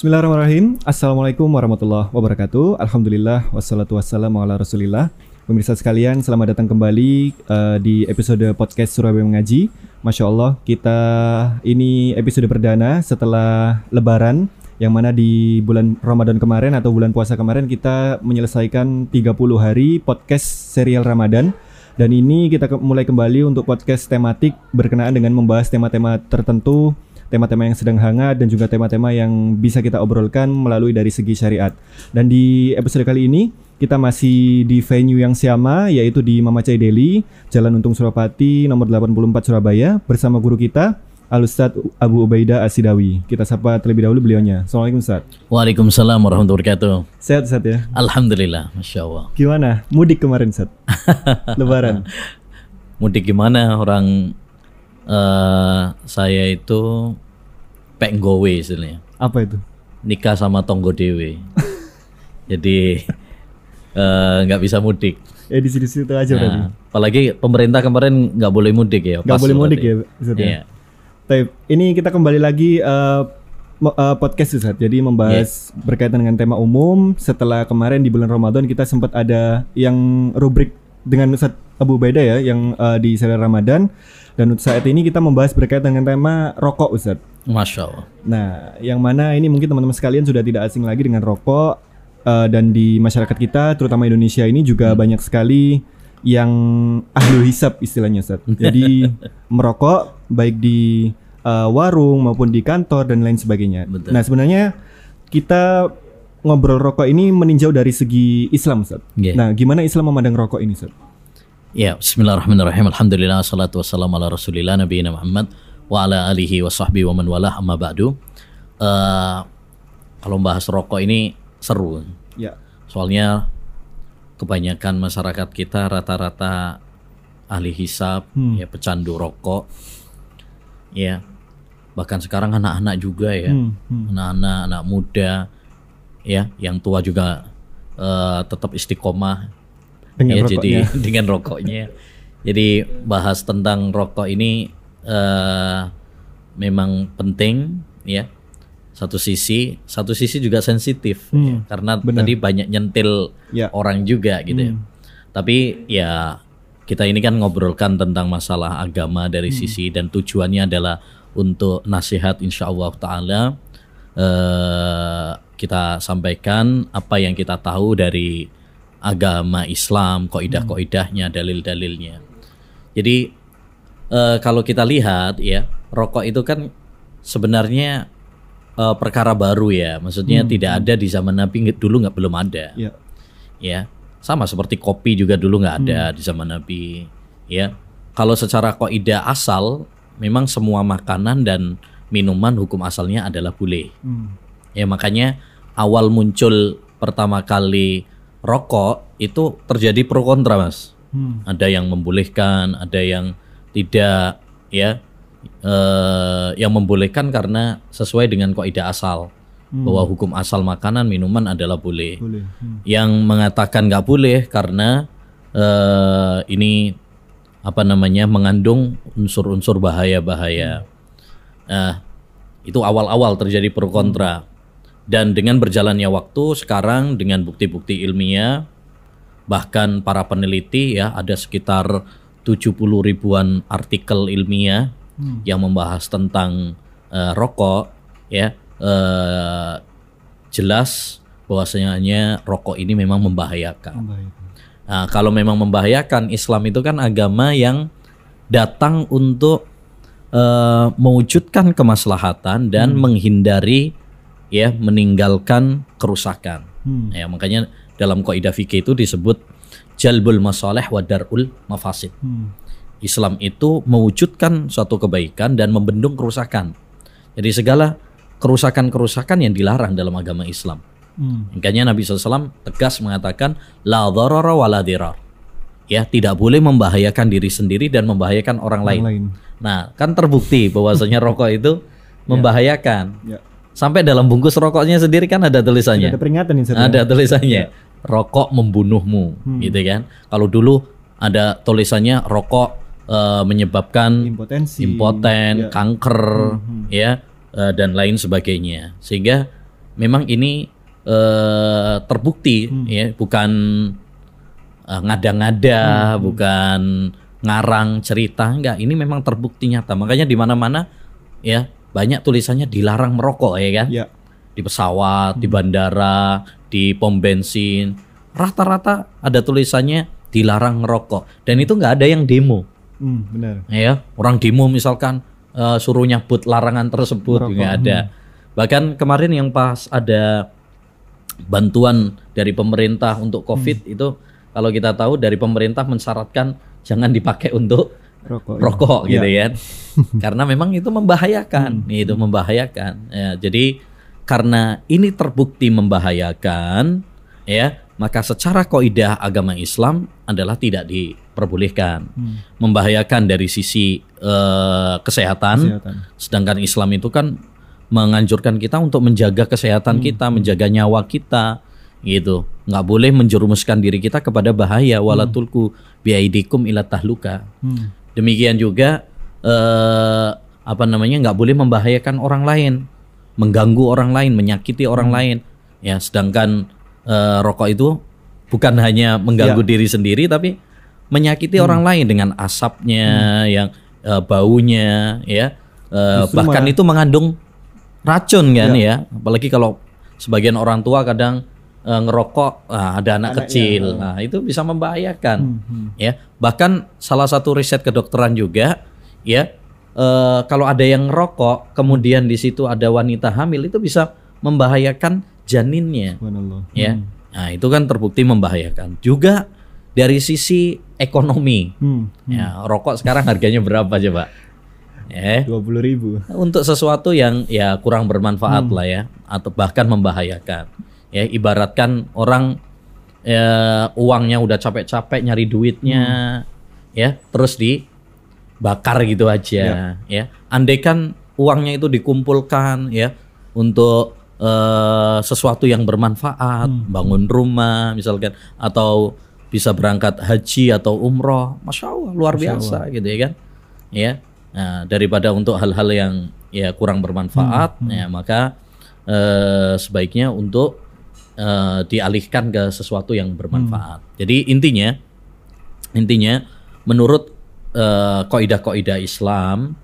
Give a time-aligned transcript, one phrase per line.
[0.00, 0.80] Bismillahirrahmanirrahim.
[0.80, 2.80] Assalamualaikum warahmatullahi wabarakatuh.
[2.80, 5.12] Alhamdulillah wassalatu wassalamu ala Rasulillah.
[5.44, 9.68] Pemirsa sekalian, selamat datang kembali uh, di episode podcast Surabaya Mengaji.
[10.00, 10.96] Masya Allah, kita
[11.68, 14.48] ini episode perdana setelah Lebaran
[14.80, 20.48] yang mana di bulan Ramadan kemarin atau bulan puasa kemarin kita menyelesaikan 30 hari podcast
[20.72, 21.52] serial Ramadan
[22.00, 26.96] dan ini kita ke mulai kembali untuk podcast tematik berkenaan dengan membahas tema-tema tertentu
[27.30, 31.70] tema-tema yang sedang hangat dan juga tema-tema yang bisa kita obrolkan melalui dari segi syariat.
[32.10, 36.76] Dan di episode kali ini kita masih di venue yang sama yaitu di Mama Cai
[36.76, 40.98] Deli, Jalan Untung Surapati nomor 84 Surabaya bersama guru kita
[41.30, 41.70] Al Ustaz
[42.02, 43.22] Abu Ubaidah Asidawi.
[43.30, 44.66] Kita sapa terlebih dahulu beliaunya.
[44.66, 45.22] Assalamualaikum Ustaz.
[45.46, 46.94] Waalaikumsalam warahmatullahi wabarakatuh.
[47.22, 47.86] Sehat Ustaz ya?
[47.94, 49.24] Alhamdulillah, Masya Allah.
[49.38, 49.86] Gimana?
[49.94, 50.66] Mudik kemarin Ustaz?
[51.62, 52.02] Lebaran.
[52.98, 54.34] Mudik gimana orang
[55.10, 57.12] uh, saya itu
[57.98, 59.02] pek gowe istilahnya.
[59.18, 59.58] Apa itu?
[60.06, 61.36] Nikah sama tonggo dewe.
[62.50, 63.04] Jadi
[63.94, 65.20] eh, nggak uh, bisa mudik.
[65.52, 66.60] Eh di situ-situ aja nah, berarti.
[66.90, 69.18] Apalagi pemerintah kemarin nggak boleh mudik ya.
[69.20, 70.34] Nggak boleh mudik ya, ya?
[70.34, 70.60] Iya.
[71.28, 73.22] Tapi ini kita kembali lagi uh,
[73.84, 74.74] uh, podcast Ustaz.
[74.80, 75.84] Jadi membahas yeah.
[75.84, 77.14] berkaitan dengan tema umum.
[77.20, 79.94] Setelah kemarin di bulan Ramadan kita sempat ada yang
[80.34, 80.74] rubrik
[81.06, 83.88] dengan Ustaz Abu Baida ya yang uh, di serial Ramadan
[84.38, 87.18] dan saat ini kita membahas berkaitan dengan tema rokok Ustaz.
[87.48, 88.04] Masya Allah.
[88.22, 88.48] Nah,
[88.84, 91.80] yang mana ini mungkin teman-teman sekalian sudah tidak asing lagi dengan rokok
[92.24, 94.98] uh, dan di masyarakat kita terutama Indonesia ini juga hmm.
[94.98, 95.80] banyak sekali
[96.20, 96.50] yang
[97.16, 98.44] ahli hisap istilahnya Ustaz.
[98.64, 99.08] Jadi
[99.48, 101.10] merokok baik di
[101.44, 103.88] uh, warung maupun di kantor dan lain sebagainya.
[103.88, 104.12] Betul.
[104.12, 104.62] Nah, sebenarnya
[105.32, 105.88] kita
[106.40, 109.00] ngobrol rokok ini meninjau dari segi Islam Ustaz.
[109.16, 109.36] Yeah.
[109.36, 110.92] Nah, gimana Islam memandang rokok ini Ustaz?
[111.70, 112.90] Ya, bismillahirrahmanirrahim.
[112.90, 115.54] Alhamdulillah salatu wassalamu ala Rasulillah nabiyina Muhammad
[115.86, 118.18] wa ala alihi wa sahbihi wa man wala amma ba'du.
[118.82, 119.46] Uh,
[120.18, 122.02] kalau bahas rokok ini seru.
[122.34, 122.58] Ya.
[122.90, 123.46] Soalnya
[124.42, 126.82] kebanyakan masyarakat kita rata-rata
[127.46, 128.58] ahli hisap, hmm.
[128.58, 129.70] ya pecandu rokok.
[130.90, 131.22] Ya.
[131.94, 133.54] Bahkan sekarang anak-anak juga ya.
[133.54, 133.78] Hmm.
[133.86, 134.10] Hmm.
[134.10, 135.32] Anak-anak anak muda
[136.26, 137.46] ya, yang tua juga
[137.94, 139.59] uh, tetap istiqomah
[140.16, 140.70] dengan ya, jadi
[141.06, 141.90] dengan rokoknya.
[142.40, 144.72] Jadi bahas tentang rokok ini
[145.04, 145.92] uh,
[146.56, 148.26] memang penting ya
[148.96, 152.20] satu sisi satu sisi juga sensitif hmm, ya, karena benar.
[152.20, 153.72] tadi banyak nyentil ya.
[153.72, 154.72] orang juga gitu ya.
[154.76, 154.80] hmm.
[154.80, 154.88] ya
[155.30, 155.56] tapi
[155.86, 156.10] ya
[156.84, 159.58] kita ini kan ngobrolkan tentang masalah agama dari hmm.
[159.62, 160.98] sisi dan tujuannya adalah
[161.38, 163.42] untuk nasihat insya Allah taala
[164.18, 168.50] eh, kita sampaikan apa yang kita tahu dari
[169.00, 172.20] agama Islam koidah-koidahnya dalil-dalilnya
[172.92, 173.32] jadi
[174.12, 176.70] eh, kalau kita lihat ya rokok itu kan
[177.20, 178.08] sebenarnya
[178.80, 179.92] uh, perkara baru ya.
[179.98, 180.50] Maksudnya hmm.
[180.50, 182.66] tidak ada di zaman Nabi dulu nggak belum ada.
[182.74, 182.92] Ya.
[183.60, 183.86] ya.
[184.20, 186.14] Sama seperti kopi juga dulu nggak ada hmm.
[186.16, 186.84] di zaman Nabi.
[187.50, 187.74] Ya.
[188.16, 189.86] Kalau secara kaidah asal
[190.20, 191.80] memang semua makanan dan
[192.10, 193.92] minuman hukum asalnya adalah boleh.
[194.04, 194.36] Hmm.
[194.76, 195.40] Ya makanya
[195.74, 198.04] awal muncul pertama kali
[198.40, 200.96] rokok itu terjadi pro kontra mas.
[201.10, 201.42] Hmm.
[201.44, 203.34] Ada yang membolehkan, ada yang
[203.74, 204.40] tidak
[204.70, 205.02] ya
[205.66, 209.34] uh, yang membolehkan karena sesuai dengan kaidah asal
[209.74, 209.84] hmm.
[209.86, 212.18] bahwa hukum asal makanan minuman adalah boleh.
[212.18, 212.44] boleh.
[212.62, 212.78] Hmm.
[212.86, 215.10] Yang mengatakan nggak boleh karena
[215.54, 216.94] uh, ini
[217.60, 220.88] apa namanya mengandung unsur-unsur bahaya-bahaya.
[221.68, 222.00] Nah,
[222.64, 224.48] itu awal-awal terjadi pro kontra.
[225.08, 228.68] Dan dengan berjalannya waktu sekarang dengan bukti-bukti ilmiah
[229.50, 232.06] bahkan para peneliti ya ada sekitar
[232.46, 235.42] 70 ribuan artikel ilmiah hmm.
[235.42, 236.78] yang membahas tentang
[237.10, 237.90] uh, rokok
[238.30, 239.82] ya uh,
[240.54, 241.18] jelas
[241.50, 243.94] bahwasanya rokok ini memang membahayakan.
[244.06, 244.44] membahayakan.
[244.86, 247.90] Nah, kalau memang membahayakan Islam itu kan agama yang
[248.50, 249.66] datang untuk
[250.34, 252.98] uh, mewujudkan kemaslahatan dan hmm.
[252.98, 253.94] menghindari
[254.50, 256.66] ya meninggalkan kerusakan.
[256.82, 257.14] Hmm.
[257.14, 259.40] Ya makanya dalam kaidah fikih itu disebut
[259.96, 262.12] jalbul masalih wa darul mafasid.
[262.20, 262.52] Hmm.
[263.00, 266.76] Islam itu mewujudkan suatu kebaikan dan membendung kerusakan.
[267.32, 267.96] Jadi segala
[268.40, 270.84] kerusakan-kerusakan yang dilarang dalam agama Islam.
[271.16, 271.48] Hmm.
[271.56, 275.16] Makanya Nabi SAW tegas mengatakan la dharara wa la dirar.
[275.90, 279.02] Ya, tidak boleh membahayakan diri sendiri dan membahayakan orang, orang lain.
[279.02, 279.22] lain.
[279.58, 282.28] Nah, kan terbukti bahwasanya rokok itu ya.
[282.30, 283.04] membahayakan.
[283.26, 283.38] Ya.
[283.80, 286.12] Sampai dalam bungkus rokoknya sendiri kan ada tulisannya.
[286.12, 287.62] Ada peringatan ini Ada tulisannya.
[287.64, 287.72] Ya.
[288.04, 289.60] Rokok membunuhmu, hmm.
[289.64, 290.04] gitu kan.
[290.28, 290.84] Kalau dulu
[291.16, 292.76] ada tulisannya rokok
[293.08, 295.68] uh, menyebabkan impotensi, impoten, ya.
[295.72, 296.84] kanker, hmm, hmm.
[296.92, 297.24] ya
[297.56, 299.00] uh, dan lain sebagainya.
[299.00, 299.48] Sehingga
[299.96, 300.68] memang ini
[301.04, 303.50] eh, terbukti ya bukan
[304.88, 306.80] eh, ngada-ngada, bukan
[307.40, 308.76] ngarang cerita enggak.
[308.76, 309.96] Ini memang terbukti nyata.
[309.96, 310.84] Makanya di mana-mana
[311.40, 313.86] ya banyak tulisannya dilarang merokok ya kan.
[313.90, 314.04] Ya.
[314.54, 317.94] Di pesawat, di bandara, di pom bensin,
[318.34, 321.46] rata-rata ada tulisannya dilarang ngerokok.
[321.46, 322.66] Dan itu nggak ada yang demo
[323.00, 323.64] Hmm, benar.
[323.72, 325.24] ya orang demo misalkan
[325.56, 327.98] eh, suruh nyabut larangan tersebut Merokok, juga ada
[328.52, 330.52] bahkan kemarin yang pas ada
[331.48, 334.20] bantuan dari pemerintah untuk covid itu
[334.52, 338.56] kalau kita tahu dari pemerintah mensyaratkan jangan dipakai untuk Rokok.
[338.56, 338.62] ya.
[338.62, 339.46] rokok gitu Iya.
[339.50, 339.56] ya.
[340.24, 342.92] Karena memang itu membahayakan itu membahayakan.
[343.10, 343.80] Ya, jadi
[344.22, 347.02] karena ini terbukti membahayakan
[347.42, 352.08] ya maka secara kaidah agama Islam adalah tidak diperbolehkan.
[352.56, 355.94] Membahayakan dari sisi eh, kesehatan, Kesehatan.
[356.16, 357.36] sedangkan Islam itu kan
[357.90, 361.58] menganjurkan kita untuk menjaga kesehatan kita menjaga nyawa kita
[362.00, 362.46] gitu.
[362.64, 365.02] Nggak boleh menjerumuskan diri kita kepada bahaya.
[365.02, 367.44] Walatulku biaidikum ila tahluka.
[367.60, 367.92] Hmm.
[368.12, 369.06] Demikian juga
[369.40, 370.28] eh,
[370.60, 372.72] apa namanya nggak boleh membahayakan orang lain,
[373.34, 375.36] mengganggu orang lain, menyakiti orang lain.
[375.80, 376.68] Ya, sedangkan
[377.06, 377.88] eh, rokok itu
[378.50, 380.58] bukan hanya mengganggu diri sendiri tapi
[381.10, 383.68] menyakiti orang lain dengan asapnya, yang
[384.02, 385.56] eh, baunya, ya.
[385.90, 387.26] Eh, bahkan malah- itu mengandung
[388.06, 388.94] racun kan ya.
[389.10, 389.80] Apalagi kalau
[390.16, 391.42] sebagian orang tua kadang
[391.86, 396.16] eh, ngerokok, ah, ada anak Anaknya, kecil, nah itu bisa membahayakan Hmm, ya.
[396.40, 398.84] Bahkan salah satu riset kedokteran juga
[399.24, 399.52] ya
[399.96, 406.16] eh, kalau ada yang ngerokok kemudian di situ ada wanita hamil itu bisa membahayakan janinnya
[406.72, 406.96] ya.
[407.30, 408.98] Nah itu kan terbukti membahayakan.
[409.04, 409.46] Juga
[409.92, 411.74] dari sisi ekonomi.
[411.80, 412.08] Hmm.
[412.30, 414.30] ya rokok sekarang harganya berapa coba?
[415.10, 415.42] Ya.
[415.42, 416.22] Dua puluh ribu.
[416.38, 420.70] untuk sesuatu yang ya kurang bermanfaat lah ya atau bahkan membahayakan
[421.10, 422.58] ya ibaratkan orang
[423.26, 426.04] ya, uangnya udah capek-capek nyari duitnya
[426.94, 430.24] ya terus dibakar gitu aja ya.
[430.50, 433.14] andaikan uangnya itu dikumpulkan ya
[433.54, 439.14] untuk eh, sesuatu yang bermanfaat bangun rumah misalkan atau
[439.50, 443.32] bisa berangkat haji atau umroh masya Allah luar biasa gitu ya kan?
[443.90, 446.14] Ya Nah, daripada untuk hal-hal yang
[446.50, 448.58] ya kurang bermanfaat ya maka
[449.06, 450.82] eh, sebaiknya untuk
[451.34, 454.96] eh, dialihkan ke sesuatu yang bermanfaat jadi intinya
[455.92, 456.42] intinya
[456.82, 457.30] menurut
[457.72, 459.74] eh, kaidah-kaidah Islam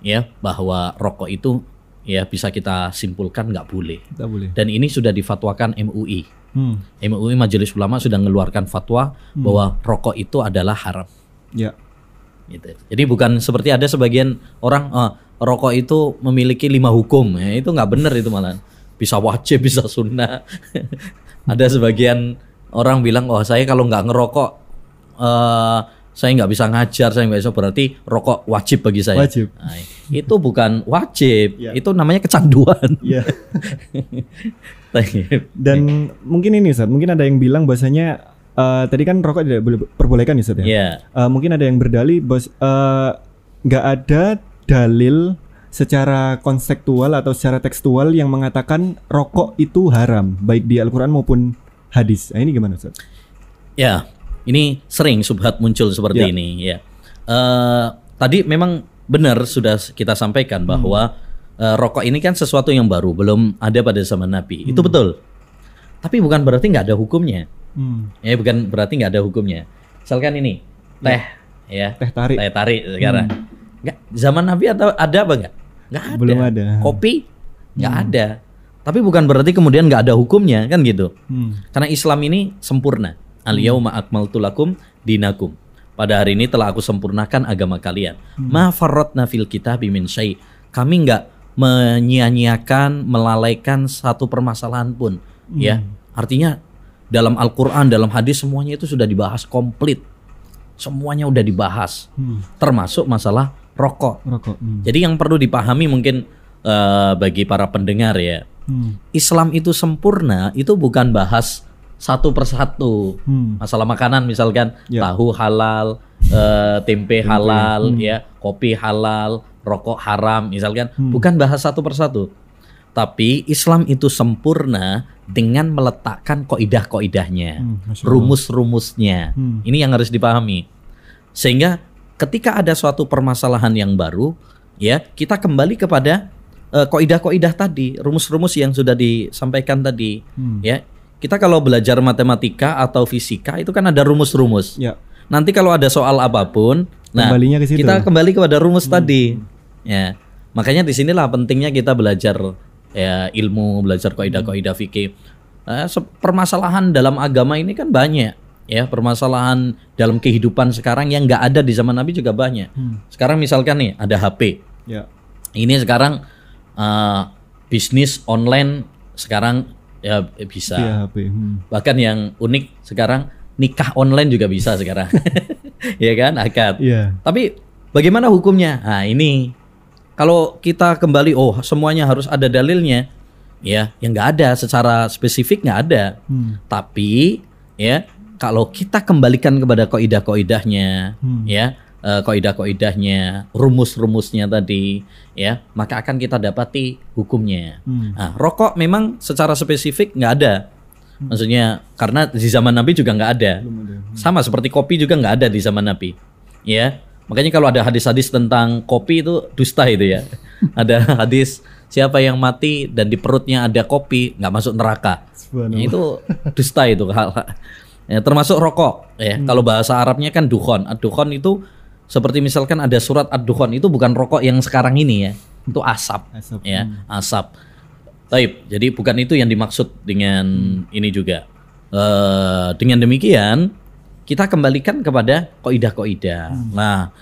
[0.00, 1.60] ya bahwa rokok itu
[2.02, 4.48] ya bisa kita simpulkan nggak boleh Tidak boleh.
[4.52, 6.82] dan ini sudah difatwakan MUI Hmm.
[6.98, 11.06] MUI Majelis Ulama sudah mengeluarkan fatwa bahwa rokok itu adalah haram
[11.54, 11.78] Ya.
[12.50, 12.74] gitu.
[12.90, 17.86] Jadi bukan seperti ada sebagian orang "Ah, rokok itu memiliki lima hukum, ya, itu nggak
[17.88, 18.58] benar itu malah
[19.00, 20.44] bisa wajib bisa sunnah.
[21.48, 22.36] ada sebagian
[22.70, 24.50] orang bilang oh saya kalau nggak ngerokok
[25.18, 25.80] eh
[26.10, 29.24] saya nggak bisa ngajar, saya nggak bisa berarti rokok wajib bagi saya.
[29.24, 29.48] Wajib.
[29.56, 29.78] Nah,
[30.12, 31.72] itu bukan wajib, Ya.
[31.72, 32.98] itu namanya kecanduan.
[33.00, 33.24] Ya.
[35.56, 38.20] Dan mungkin ini Ustaz, mungkin ada yang bilang bahasanya
[38.52, 40.64] eh, tadi kan rokok tidak boleh perbolehkan ya Ustaz ya.
[40.66, 43.10] ya, Eh, mungkin ada yang berdalih bos eh,
[43.64, 44.22] nggak ada
[44.66, 45.38] dalil
[45.70, 51.54] secara konseptual atau secara tekstual yang mengatakan rokok itu haram baik di Al-Qur'an maupun
[51.90, 52.34] hadis.
[52.34, 52.98] Nah, ini gimana Ustaz?
[53.78, 54.04] Ya,
[54.42, 56.28] ini sering subhat muncul seperti Ya.
[56.28, 56.46] ini.
[56.60, 56.78] Ya,
[57.24, 57.86] Eh,
[58.18, 61.14] tadi memang benar sudah kita sampaikan bahwa
[61.54, 64.66] eh, rokok ini kan sesuatu yang baru, belum ada pada zaman Nabi.
[64.66, 65.22] Itu betul.
[66.00, 67.46] Tapi bukan berarti nggak ada hukumnya.
[67.76, 68.10] Hmm.
[68.18, 69.68] Ya, bukan berarti nggak ada hukumnya.
[70.02, 70.58] Misalkan ini
[70.98, 71.22] teh,
[71.70, 72.34] ya, Teh tarik.
[72.40, 73.26] teh tarik sekarang.
[73.84, 75.54] Nggak, zaman Nabi ada ada apa nggak?
[75.90, 76.18] Nggak ada.
[76.18, 76.64] Belum ada.
[76.80, 77.26] Kopi
[77.76, 78.26] nggak ada.
[78.80, 81.12] Tapi bukan berarti kemudian nggak ada hukumnya kan gitu.
[81.28, 81.52] Hmm.
[81.70, 83.14] Karena Islam ini sempurna.
[83.44, 85.52] Al yauma akmaltu lakum dinakum.
[85.98, 88.16] Pada hari ini telah aku sempurnakan agama kalian.
[88.40, 90.40] Ma farratna fil kitabi min syai.
[90.72, 91.22] Kami nggak
[91.60, 95.20] menyia-nyiakan, melalaikan satu permasalahan pun,
[95.52, 95.84] ya.
[96.16, 96.56] Artinya
[97.12, 100.00] dalam Al-Qur'an, dalam hadis semuanya itu sudah dibahas komplit.
[100.80, 102.08] Semuanya udah dibahas.
[102.16, 102.40] Hmm.
[102.56, 104.20] Termasuk masalah rokok.
[104.22, 104.56] Rokok.
[104.56, 104.84] Hmm.
[104.84, 106.28] Jadi yang perlu dipahami mungkin
[106.60, 109.00] eh, bagi para pendengar ya, Hmm.
[109.10, 111.64] Islam itu sempurna itu bukan bahas
[111.96, 113.56] satu persatu Hmm.
[113.56, 115.08] masalah makanan misalkan Ya.
[115.08, 122.28] tahu halal eh, tempe halal ya kopi halal rokok haram misalkan bukan bahas satu persatu
[122.92, 129.60] tapi Islam itu sempurna dengan meletakkan koidah-koidahnya Hmm, rumus-rumusnya Hmm.
[129.62, 130.68] ini yang harus dipahami
[131.32, 131.78] sehingga
[132.20, 134.36] ketika ada suatu permasalahan yang baru
[134.76, 136.28] ya kita kembali kepada
[136.70, 140.60] eh, koidah-koidah tadi, rumus-rumus yang sudah disampaikan tadi, Hmm.
[140.60, 140.84] ya.
[141.18, 144.78] Kita kalau belajar matematika atau fisika itu kan ada rumus-rumus.
[144.78, 144.94] Ya.
[145.26, 147.82] Nanti kalau ada soal apa pun, nah Kembalinya ke situ.
[147.82, 149.34] kita kembali kepada rumus tadi.
[149.82, 150.14] Ya.
[150.50, 152.38] Makanya di sinilah pentingnya kita belajar
[152.90, 155.10] ya ilmu, belajar kaidah-kaidah fikih.
[155.62, 158.32] Eh, se- permasalahan dalam agama ini kan banyak
[158.70, 162.70] ya, permasalahan dalam kehidupan sekarang yang nggak ada di zaman Nabi juga banyak.
[163.10, 164.62] Sekarang misalkan nih ada HP.
[164.86, 165.10] Ya.
[165.50, 166.22] Ini sekarang
[166.78, 167.20] eh,
[167.66, 168.86] bisnis online
[169.18, 169.66] sekarang
[169.98, 170.78] ya bisa.
[170.78, 171.16] Via HP.
[171.26, 171.66] Hmm.
[171.66, 173.26] Bahkan yang unik sekarang
[173.58, 175.10] nikah online juga bisa sekarang.
[176.02, 176.78] ya kan, akad.
[176.78, 177.18] Iya.
[177.26, 177.58] Tapi
[177.90, 178.78] bagaimana hukumnya?
[178.80, 179.52] Nah, ini
[180.14, 183.10] kalau kita kembali oh semuanya harus ada dalilnya.
[183.60, 186.16] Ya, yang nggak ada secara spesifik nggak ada.
[186.24, 186.56] Hmm.
[186.64, 187.44] Tapi
[187.76, 188.08] ya
[188.40, 191.44] kalau kita kembalikan kepada koidah-koidahnya, Hmm.
[191.44, 195.04] ya eh, koidah-koidahnya, rumus-rumusnya tadi,
[195.36, 197.84] ya maka akan kita dapati hukumnya.
[197.84, 198.16] Hmm.
[198.16, 200.72] Nah, rokok memang secara spesifik nggak ada.
[201.20, 203.60] Maksudnya karena di zaman Nabi juga nggak ada.
[203.60, 203.96] Ada.
[204.16, 206.16] Sama seperti kopi juga nggak ada di zaman Nabi.
[206.64, 210.24] Ya, makanya kalau ada hadis-hadis tentang kopi itu dusta itu ya.
[210.80, 211.60] ada hadis
[211.92, 215.20] siapa yang mati dan di perutnya ada kopi nggak masuk neraka.
[215.52, 216.24] Ya, itu
[216.56, 217.28] dusta itu hal.
[218.10, 219.06] Ya, termasuk rokok.
[219.22, 220.82] Ya, kalau bahasa Arabnya kan dukhon.
[220.90, 221.62] Ad-dukhon itu
[222.10, 225.32] seperti misalkan ada surat ad-dukhon itu bukan rokok yang sekarang ini ya.
[225.62, 226.26] Itu asap.
[226.34, 226.60] Asap.
[226.66, 227.54] Ya, asap.
[228.26, 228.66] Taib.
[228.66, 230.42] Jadi bukan itu yang dimaksud dengan
[230.90, 231.46] ini juga.
[231.90, 233.70] Eh, dengan demikian
[234.26, 236.74] kita kembalikan kepada koidah-koidah.
[236.74, 237.14] Nah,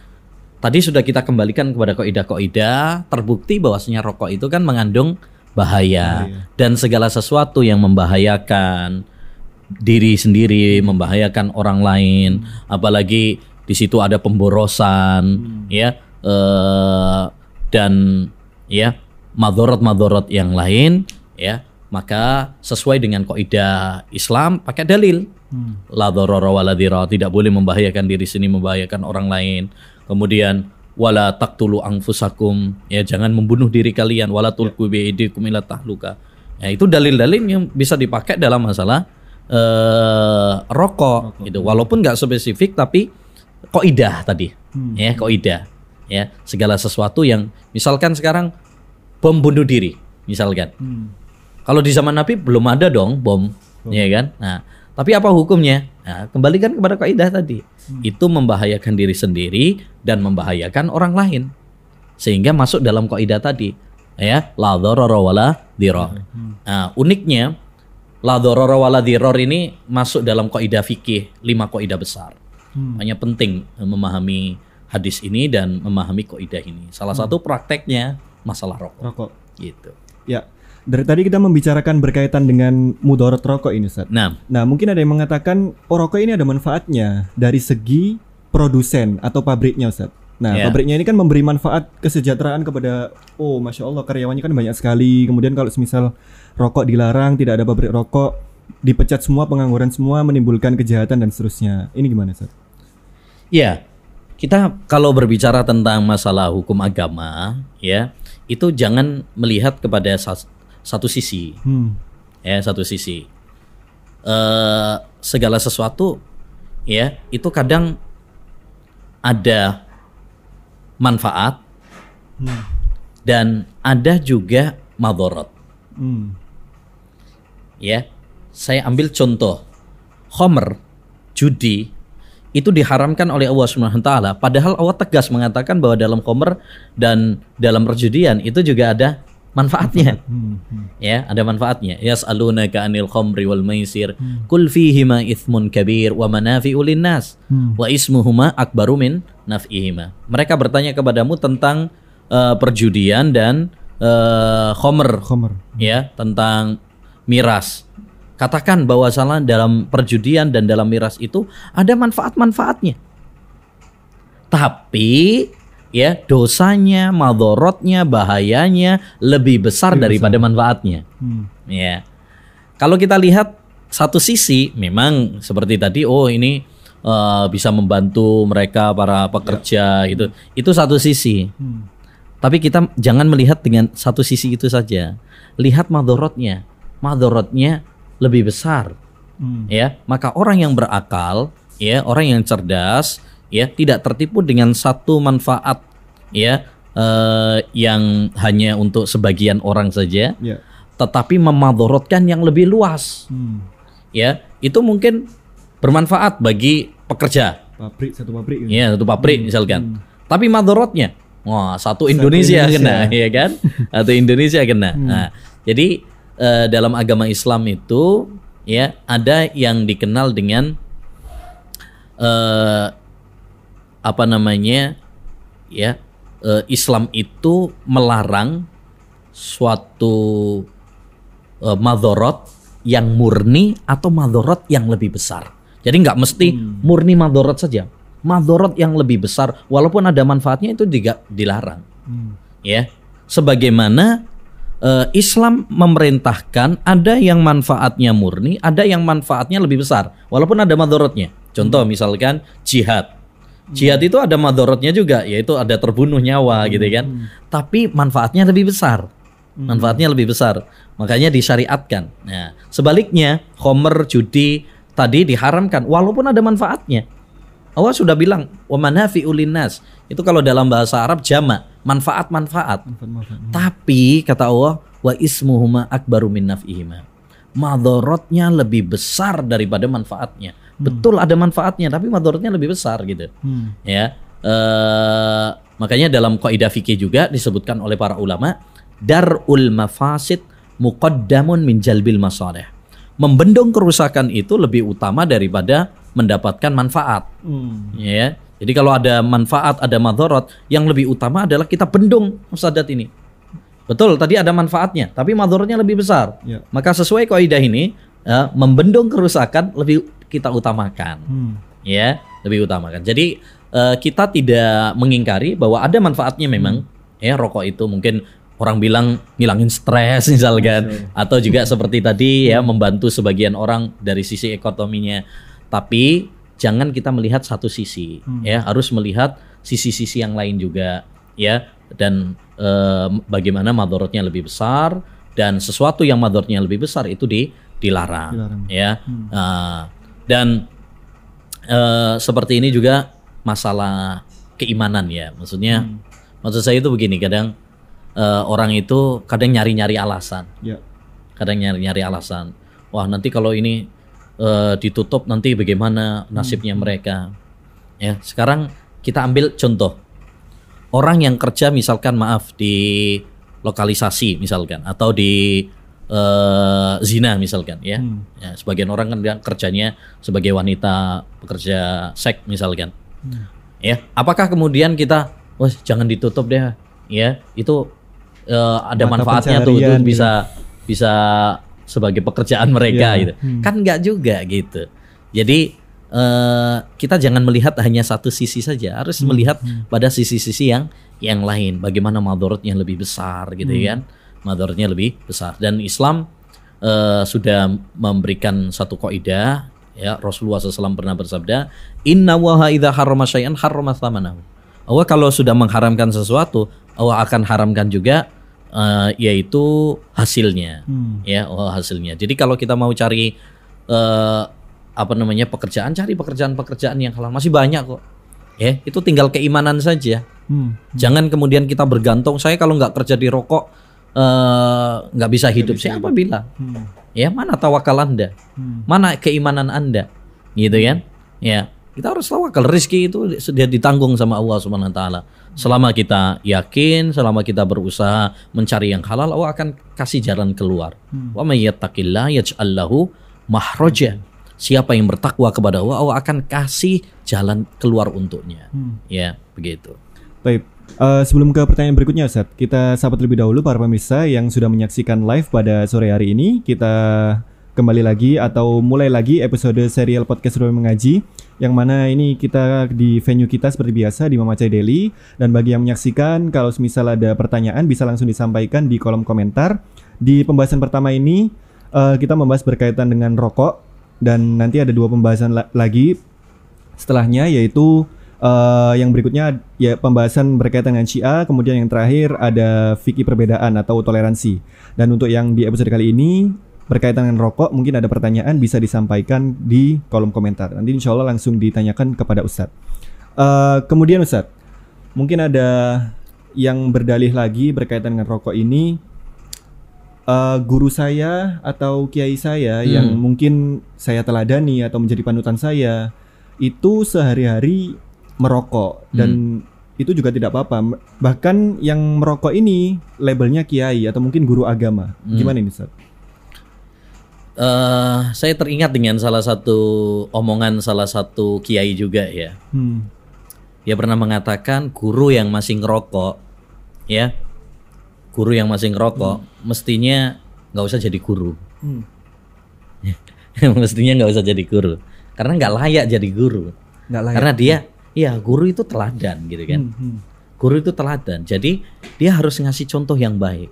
[0.61, 5.21] tadi sudah kita kembalikan kepada koidah-koidah, terbukti bahwasanya rokok itu kan mengandung
[5.57, 6.29] bahaya
[6.61, 9.09] dan segala sesuatu yang membahayakan
[9.69, 12.31] diri sendiri, membahayakan orang lain,
[12.73, 13.37] apalagi
[13.69, 15.37] di situ ada pemborosan,
[15.69, 15.93] ya,
[16.25, 17.23] eh,
[17.69, 17.93] dan
[18.65, 18.97] ya
[19.37, 21.05] madorot-madorot yang lain,
[21.37, 25.29] ya, maka sesuai dengan kaidah Islam pakai dalil.
[25.89, 29.63] La wala dhira, tidak boleh membahayakan diri sendiri, membahayakan orang lain.
[30.05, 36.21] Kemudian wala taqtulu anfusakum, ya jangan membunuh diri kalian, wala tulqu aydikum ila tahluka.
[36.61, 39.09] Ya, itu dalil-dalil yang bisa dipakai dalam masalah
[39.49, 41.65] eh rokok gitu.
[41.65, 43.09] Walaupun nggak spesifik tapi
[43.73, 44.53] kaidah tadi.
[44.95, 45.67] Ya, kaidah.
[46.09, 48.49] Ya, segala sesuatu yang misalkan sekarang
[49.21, 49.93] bom bunuh diri,
[50.25, 50.73] misalkan.
[50.81, 51.13] Hmm.
[51.69, 53.53] Kalau di zaman Nabi belum ada dong bom,
[53.93, 54.33] ya kan?
[54.41, 54.65] Nah,
[54.97, 55.85] tapi apa hukumnya?
[56.09, 57.61] Nah, kembalikan kepada kaidah tadi.
[58.01, 59.67] Itu membahayakan diri sendiri
[60.01, 61.43] dan membahayakan orang lain.
[62.17, 63.77] Sehingga masuk dalam kaidah tadi,
[64.17, 66.25] ya, la dharara wala dhirar.
[66.65, 67.53] Nah, uniknya
[68.19, 72.35] la dharara wala dhirar ini masuk dalam kaidah fikih lima kaidah besar.
[72.75, 72.99] Hmm.
[72.99, 74.59] Hanya penting eh, memahami
[74.89, 76.89] hadis ini dan memahami kaidah ini.
[76.91, 79.31] Salah satu prakteknya masalah rokok Rokok.
[79.57, 79.91] gitu.
[80.25, 80.49] Ya.
[80.89, 84.09] Dari tadi kita membicarakan berkaitan dengan mudarat rokok ini, Ustaz.
[84.09, 88.17] Nah, Nah, mungkin ada yang mengatakan oh rokok ini ada manfaatnya dari segi
[88.49, 90.09] produsen atau pabriknya, Ustaz.
[90.39, 90.65] Nah, Ya.
[90.65, 95.29] pabriknya ini kan memberi manfaat kesejahteraan kepada oh, masya Allah karyawannya kan banyak sekali.
[95.29, 96.17] Kemudian kalau semisal
[96.59, 98.35] rokok dilarang, tidak ada pabrik rokok,
[98.83, 101.89] dipecat semua, pengangguran semua, menimbulkan kejahatan dan seterusnya.
[101.95, 102.51] Ini gimana, Ustaz?
[103.49, 103.87] Ya,
[104.39, 108.13] kita kalau berbicara tentang masalah hukum agama, ya
[108.47, 110.47] itu jangan melihat kepada sa-
[110.85, 111.99] satu sisi, Hmm.
[112.45, 113.27] ya satu sisi.
[114.23, 116.23] Eh segala sesuatu,
[116.87, 117.99] ya itu kadang
[119.19, 119.83] ada
[121.03, 121.59] manfaat
[122.39, 122.63] Hmm.
[123.27, 125.51] dan ada juga madorot.
[125.99, 126.39] Hmm.
[127.79, 128.07] Ya,
[128.51, 129.63] saya ambil contoh,
[130.35, 130.77] Homer,
[131.33, 131.95] judi
[132.57, 136.59] itu diharamkan oleh Allah Subhanahu wa taala padahal Allah tegas mengatakan bahwa dalam Homer
[136.97, 139.09] dan dalam perjudian itu juga ada
[139.53, 140.23] manfaatnya.
[140.27, 140.59] Hmm.
[140.71, 140.87] Hmm.
[141.03, 141.99] Ya, ada manfaatnya.
[141.99, 144.15] Yas'alunaka 'anil khamri wal maisir.
[144.47, 147.75] Qul fihima ithmun kabir wa manafi'u linnas Hmm.
[147.75, 149.13] wa ismuhuma akbaru min
[149.51, 150.15] naf'ihima.
[150.31, 151.91] Mereka bertanya kepadamu tentang
[152.29, 155.53] eh, perjudian dan eh, khomer Khomer.
[155.81, 156.79] ya tentang
[157.29, 157.85] miras.
[158.41, 161.45] Katakan bahwa salah dalam perjudian dan dalam miras itu
[161.77, 162.97] ada manfaat-manfaatnya.
[164.49, 165.45] Tapi
[165.93, 171.05] ya dosanya, madorotnya, bahayanya lebih besar daripada manfaatnya.
[171.21, 171.51] Hmm.
[171.69, 172.07] Ya.
[172.79, 173.59] Kalau kita lihat
[173.91, 176.63] satu sisi memang seperti tadi oh ini
[177.03, 180.31] eh, bisa membantu mereka para pekerja gitu.
[180.55, 181.51] Itu satu sisi.
[181.59, 181.91] Hmm.
[182.39, 185.19] Tapi kita jangan melihat dengan satu sisi itu saja.
[185.59, 186.63] Lihat madorotnya.
[186.99, 187.87] Madorotnya
[188.19, 188.95] lebih besar.
[189.39, 189.71] Hmm.
[189.71, 195.79] Ya, maka orang yang berakal, ya, orang yang cerdas, ya, tidak tertipu dengan satu manfaat,
[196.35, 196.67] ya,
[196.99, 200.59] eh, yang hanya untuk sebagian orang saja, Ya.
[200.99, 203.31] tetapi memadorotkan yang lebih luas.
[203.31, 203.63] Hmm.
[204.11, 205.31] Ya, itu mungkin
[205.79, 207.63] bermanfaat bagi pekerja.
[207.79, 208.75] Pabrik satu pabrik gitu.
[208.75, 210.03] Ya, satu pabrik misalkan.
[210.27, 211.15] Tapi madorotnya,
[211.47, 213.07] wah satu Indonesia, Indonesia.
[213.07, 213.51] kena, ya kan?
[213.95, 214.91] Atau Indonesia kena.
[214.99, 215.27] Nah,
[215.63, 216.03] jadi
[216.39, 218.31] eh, dalam agama Islam itu
[218.65, 220.79] ya ada yang dikenal dengan
[222.19, 222.87] eh,
[224.03, 224.97] apa namanya
[225.69, 225.99] ya
[226.43, 228.65] eh, Islam itu melarang
[229.35, 230.17] suatu
[231.63, 232.49] eh, madorot
[232.87, 235.53] yang murni atau madorot yang lebih besar.
[235.83, 236.47] Jadi nggak mesti
[236.83, 237.87] murni madorot saja,
[238.23, 241.81] madorot yang lebih besar walaupun ada manfaatnya itu juga dilarang.
[242.09, 242.35] Hmm.
[242.67, 242.91] Ya,
[243.31, 244.27] sebagaimana
[244.83, 251.31] eh, Islam memerintahkan ada yang manfaatnya murni, ada yang manfaatnya lebih besar walaupun ada madorotnya.
[251.55, 253.19] Contoh misalkan jihad.
[253.69, 257.29] Jihad itu ada madorotnya juga, yaitu ada terbunuh nyawa gitu kan.
[257.53, 259.13] Tapi manfaatnya lebih besar.
[259.59, 260.65] Manfaatnya lebih besar.
[260.97, 262.09] Makanya disyariatkan.
[262.25, 267.05] Nah, sebaliknya khomer judi tadi diharamkan walaupun ada manfaatnya.
[267.75, 269.83] Allah sudah bilang wa manafi'ul linnas.
[270.09, 272.89] Itu kalau dalam bahasa Arab jama, manfaat-manfaat.
[272.89, 273.53] Manfaat-manfaat.
[273.53, 277.05] Tapi kata Allah wa ismuhuma akbaru min naf'ihima.
[277.53, 280.57] Madorotnya lebih besar daripada manfaatnya.
[280.79, 283.29] Betul ada manfaatnya tapi madorotnya lebih besar gitu.
[283.43, 283.75] Hmm.
[283.83, 284.15] Ya.
[284.47, 285.49] eh,
[285.83, 288.63] makanya dalam kaidah fikih juga disebutkan oleh para ulama
[289.03, 290.39] darul mafasid
[290.79, 292.65] muqaddamun min jalbil masalih.
[293.19, 297.27] Membendung kerusakan itu lebih utama daripada mendapatkan manfaat.
[297.43, 297.91] Hmm.
[297.99, 298.39] Ya.
[298.59, 303.07] Jadi kalau ada manfaat, ada madorot, yang lebih utama adalah kita bendung musadat ini.
[303.89, 306.37] Betul, tadi ada manfaatnya, tapi madorotnya lebih besar.
[306.45, 306.61] Ya.
[306.69, 307.97] Maka sesuai kaidah ini,
[308.27, 311.53] ya, membendung kerusakan lebih kita utamakan, Hmm.
[311.87, 313.01] ya, lebih utamakan.
[313.01, 316.89] Jadi eh, kita tidak mengingkari bahwa ada manfaatnya memang,
[317.21, 318.25] ya rokok itu mungkin
[318.57, 324.57] orang bilang ngilangin stres misalkan, atau juga seperti tadi ya membantu sebagian orang dari sisi
[324.57, 325.21] ekonominya.
[325.69, 328.67] Tapi jangan kita melihat satu sisi, ya.
[328.67, 331.07] Harus melihat sisi-sisi yang lain juga,
[331.39, 331.71] ya.
[331.95, 335.01] Dan eh, bagaimana madorotnya lebih besar
[335.33, 338.63] dan sesuatu yang madorotnya lebih besar itu di dilarang, Dilarang.
[338.67, 338.99] ya.
[339.31, 339.87] Nah,
[340.27, 340.67] dan
[341.65, 343.15] eh, seperti ini juga
[343.47, 344.27] masalah
[344.59, 345.31] keimanan ya.
[345.39, 345.87] Maksudnya
[346.43, 347.55] maksud saya itu begini kadang
[348.19, 350.45] eh, orang itu kadang nyari-nyari alasan.
[350.61, 350.83] Ya.
[351.39, 352.51] kadang nyari-nyari alasan.
[352.91, 353.87] Wah nanti kalau ini
[354.39, 357.35] eh, ditutup nanti bagaimana nasibnya mereka
[357.99, 358.71] ya sekarang
[359.03, 359.99] kita ambil contoh
[360.95, 363.19] orang yang kerja misalkan maaf di
[363.61, 365.67] lokalisasi misalkan atau di
[366.09, 367.99] eh, zina misalkan ya.
[367.99, 368.25] Hmm.
[368.39, 372.95] ya sebagian orang kan kerjanya sebagai wanita pekerja seks misalkan
[373.83, 376.73] ya apakah kemudian kita wah jangan ditutup deh
[377.11, 377.91] ya itu
[378.47, 380.09] eh, ada Mata manfaatnya tuh itu pencarian gitu.
[380.09, 380.31] bisa
[380.89, 381.13] bisa
[381.89, 383.21] sebagai pekerjaan mereka Iya.
[383.25, 383.33] gitu.
[383.65, 384.85] Kan nggak juga gitu.
[385.33, 385.59] Jadi
[386.09, 389.01] eh, kita jangan melihat hanya satu sisi saja.
[389.01, 389.57] Harus melihat
[389.89, 391.81] pada sisi-sisi yang yang lain.
[391.81, 394.05] Bagaimana madorotnya lebih besar gitu kan.
[394.45, 395.57] Madorotnya lebih besar.
[395.57, 396.29] Dan Islam
[396.81, 400.17] eh, sudah memberikan satu kaidah ya.
[400.21, 401.69] Rasulullah SAW pernah bersabda
[402.05, 404.39] inna waha idha harrama syai'an harrama thamanahu.
[404.89, 408.33] Allah kalau sudah mengharamkan sesuatu Allah akan haramkan juga
[408.71, 410.85] eh, yaitu hasilnya.
[410.85, 411.21] Hmm.
[411.25, 412.15] ya oh hasilnya.
[412.15, 413.33] Jadi kalau kita mau cari
[413.89, 414.43] eh,
[414.99, 417.31] apa namanya pekerjaan cari pekerjaan-pekerjaan yang halal.
[417.31, 418.03] Masih banyak kok.
[418.59, 420.25] Ya itu tinggal keimanan saja.
[420.49, 420.81] Hmm.
[420.97, 422.41] jangan kemudian kita bergantung.
[422.41, 423.69] Saya kalau nggak kerja di rokok
[424.17, 425.77] eh, nggak bisa hidup.
[425.77, 426.89] Siapa bilang Hmm.
[427.13, 428.33] ya mana tawakal anda?
[428.57, 428.83] Hmm.
[428.89, 430.09] mana keimanan anda?
[430.57, 431.05] Gitu kan?
[431.39, 432.63] Ya kita harus tawakal.
[432.63, 435.21] Rezeki itu sudah ditanggung sama Allah Subhanahu wa taala.
[435.59, 440.95] Selama kita yakin selama kita berusaha mencari yang halal Allah akan kasih jalan keluar.
[441.35, 443.11] Wa may yattaqillah yaj'al lahu
[443.51, 444.23] mahraja.
[444.55, 448.71] Siapa yang bertakwa kepada Allah Allah akan kasih jalan keluar untuknya.
[448.71, 449.03] Hmm.
[449.11, 449.99] ya begitu.
[450.47, 450.63] Baik,
[451.03, 455.27] eh, sebelum ke pertanyaan berikutnya Ustaz, kita sapa terlebih dahulu para pemirsa yang sudah menyaksikan
[455.27, 456.63] live pada sore hari ini.
[456.63, 456.95] Kita
[457.79, 461.23] kembali lagi atau mulai lagi episode serial podcast Ruang Mengaji
[461.63, 465.87] yang mana ini kita di venue kita seperti biasa di Mamacai Daily dan bagi yang
[465.87, 469.79] menyaksikan kalau misal ada pertanyaan bisa langsung disampaikan di kolom komentar.
[470.19, 471.55] Di pembahasan pertama ini
[471.95, 473.79] eh, kita membahas berkaitan dengan rokok
[474.19, 476.19] dan nanti ada dua pembahasan la- lagi
[476.99, 478.03] setelahnya yaitu
[478.43, 484.03] eh, yang berikutnya ya pembahasan berkaitan dengan Syiah, kemudian yang terakhir ada fikih perbedaan atau
[484.03, 484.59] toleransi.
[484.99, 489.53] Dan untuk yang di episode kali ini berkaitan dengan rokok, mungkin ada pertanyaan bisa disampaikan
[489.61, 490.73] di kolom komentar.
[490.73, 492.73] Nanti insya Allah langsung ditanyakan kepada Ustadz.
[493.39, 494.51] Eh, kemudian Ustadz,
[495.13, 495.69] mungkin ada
[496.57, 498.97] yang berdalih lagi berkaitan dengan rokok ini
[500.29, 502.89] eh, guru saya atau kiai saya Hmm.
[502.89, 506.11] yang mungkin saya teladani atau menjadi panutan saya
[506.59, 507.95] itu sehari-hari
[508.41, 509.63] merokok dan
[509.99, 510.99] itu juga tidak apa-apa.
[511.19, 515.19] Bahkan yang merokok ini labelnya kiai atau mungkin guru agama.
[515.27, 515.37] Hmm.
[515.37, 515.91] Gimana ini, Ustaz?
[517.59, 519.79] Eh, saya teringat dengan salah satu
[520.31, 522.55] omongan salah satu kiai juga ya.
[522.71, 523.11] Hmm.
[523.83, 526.39] Dia pernah mengatakan guru yang masih ngerokok,
[527.11, 527.35] ya,
[528.31, 530.39] guru yang masih ngerokok mestinya
[530.71, 531.59] nggak usah jadi guru.
[531.83, 532.07] Hmm.
[533.83, 535.03] mestinya nggak usah jadi guru,
[535.35, 536.71] karena nggak layak jadi guru.
[537.11, 537.37] Nggak layak.
[537.43, 537.77] Karena dia,
[538.15, 539.81] ya guru itu teladan gitu kan.
[539.83, 540.19] Hmm, hmm.
[540.63, 541.43] Guru itu teladan.
[541.43, 541.83] Jadi
[542.23, 543.67] dia harus ngasih contoh yang baik,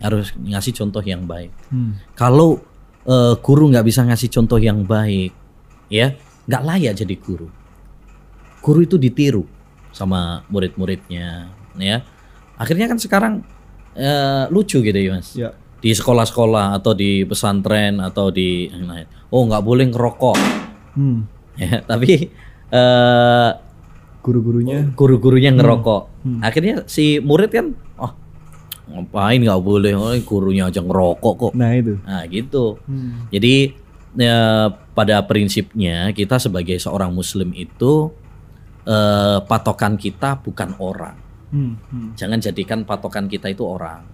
[0.00, 1.52] harus ngasih contoh yang baik.
[1.68, 2.00] Hmm.
[2.16, 2.71] Kalau
[3.04, 5.32] eh, guru nggak bisa ngasih contoh yang baik,
[5.88, 6.14] ya
[6.46, 7.48] nggak layak jadi guru.
[8.62, 9.42] Guru itu ditiru
[9.90, 12.02] sama murid-muridnya, ya.
[12.54, 13.34] Akhirnya kan sekarang
[13.94, 15.34] eh, lucu gitu ya mas.
[15.34, 15.50] Ya.
[15.82, 19.06] Di sekolah-sekolah atau di pesantren atau di lain.
[19.32, 20.38] oh nggak boleh ngerokok,
[20.94, 21.24] Hmm.
[21.58, 21.80] ya.
[21.90, 22.30] Tapi
[22.70, 23.50] eh,
[24.22, 26.02] Guru-gurunya guru-gurunya ngerokok.
[26.22, 26.38] Hmm.
[26.46, 27.74] Akhirnya si murid kan,
[28.90, 31.52] ngapain nggak boleh, oh, gurunya aja ngerokok kok.
[31.54, 31.94] Nah, itu.
[32.02, 32.82] Nah gitu.
[32.84, 33.30] Hmm.
[33.30, 33.78] Jadi
[34.18, 38.10] ya, pada prinsipnya kita sebagai seorang muslim itu
[38.84, 41.16] eh, patokan kita bukan orang.
[41.52, 41.78] Hmm.
[41.92, 42.10] Hmm.
[42.18, 44.08] Jangan jadikan patokan kita itu orang.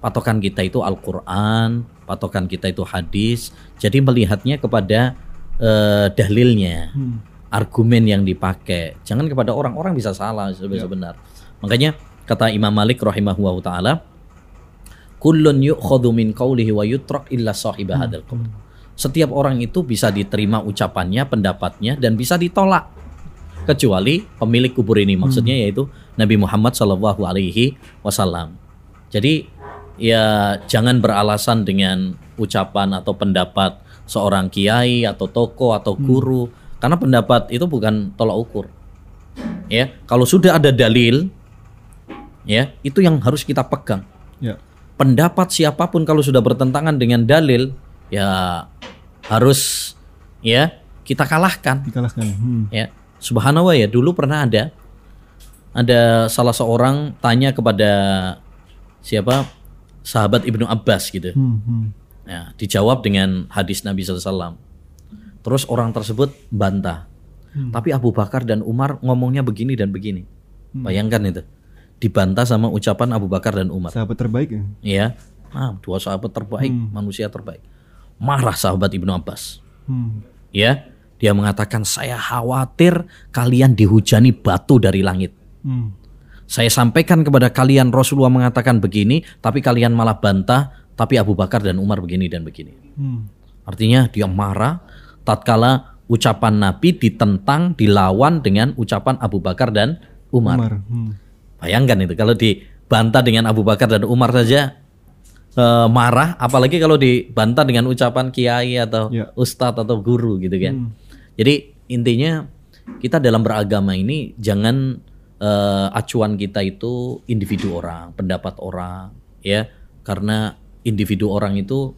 [0.00, 3.50] Patokan kita itu Al-Qur'an, patokan kita itu hadis.
[3.76, 5.12] Jadi melihatnya kepada
[5.56, 7.20] eh, dalilnya, Hmm.
[7.48, 9.00] argumen yang dipakai.
[9.04, 9.72] Jangan kepada orang.
[9.76, 11.16] Orang bisa salah sebenarnya.
[11.64, 11.96] Makanya
[12.26, 14.02] kata Imam Malik rahimahullahu taala,
[15.22, 18.44] kullun yu'khadhu min qawlihi wa yutrak illa sahiba hadzal qaul.
[18.96, 22.96] Setiap orang itu bisa diterima ucapannya, pendapatnya dan bisa ditolak
[23.66, 28.54] kecuali pemilik kubur ini maksudnya yaitu Nabi Muhammad Shallallahu alaihi wasallam.
[29.10, 29.50] Jadi
[29.98, 36.46] ya jangan beralasan dengan ucapan atau pendapat seorang kiai atau tokoh atau guru
[36.78, 38.66] karena pendapat itu bukan tolak ukur.
[39.66, 41.28] Ya, kalau sudah ada dalil
[42.46, 44.06] ya, itu yang harus kita pegang
[44.36, 44.60] Ya.
[44.94, 47.72] pendapat siapa pun kalau sudah bertentangan dengan dalil
[48.08, 48.28] ya
[49.24, 49.92] harus
[50.38, 50.70] ya
[51.02, 52.22] kita kalahkan Dikalahkan.
[52.22, 52.64] Hmm.
[52.68, 54.70] ya subhanallah ya dulu pernah ada
[55.72, 57.90] ada salah seorang tanya kepada
[59.00, 59.44] siapa
[60.00, 61.58] sahabat ibnu Abbas gitu Hmm.
[61.60, 61.86] Hmm.
[62.24, 64.56] ya dijawab dengan hadis Nabi SAW
[65.40, 67.08] terus orang tersebut bantah
[67.50, 67.72] Hmm.
[67.72, 70.28] tapi Abu Bakar dan Umar ngomongnya begini dan begini
[70.74, 71.40] bayangkan itu
[71.96, 74.62] dibantah sama ucapan Abu Bakar dan Umar Sahabat terbaik ya.
[74.84, 75.06] ya
[75.52, 77.64] ah, dua sahabat terbaik manusia terbaik
[78.20, 80.26] marah sahabat ibnu Abbas Hmm.
[80.50, 80.82] ya
[81.16, 85.30] dia mengatakan saya khawatir kalian dihujani batu dari langit
[85.62, 85.94] Hmm.
[86.44, 91.78] saya sampaikan kepada kalian Rasulullah mengatakan begini tapi kalian malah bantah tapi Abu Bakar dan
[91.78, 93.30] Umar begini dan begini Hmm.
[93.62, 94.82] artinya dia marah
[95.22, 100.02] tatkala ucapan Nabi ditentang dilawan dengan ucapan Abu Bakar dan
[100.34, 100.72] Umar, Umar.
[100.90, 101.10] Hmm.
[101.58, 104.76] Bayangkan itu kalau dibantah dengan Abu Bakar dan Umar saja
[105.56, 109.32] eh, marah apalagi kalau dibantah dengan ucapan kiai atau Ya.
[109.34, 110.90] ustadz atau guru gitu kan Hmm.
[111.34, 111.54] jadi
[111.88, 112.44] intinya
[112.98, 115.00] kita dalam beragama ini jangan
[115.36, 119.12] eh, acuan kita itu individu orang, pendapat orang,
[119.44, 119.68] ya,
[120.00, 121.92] karena individu orang itu,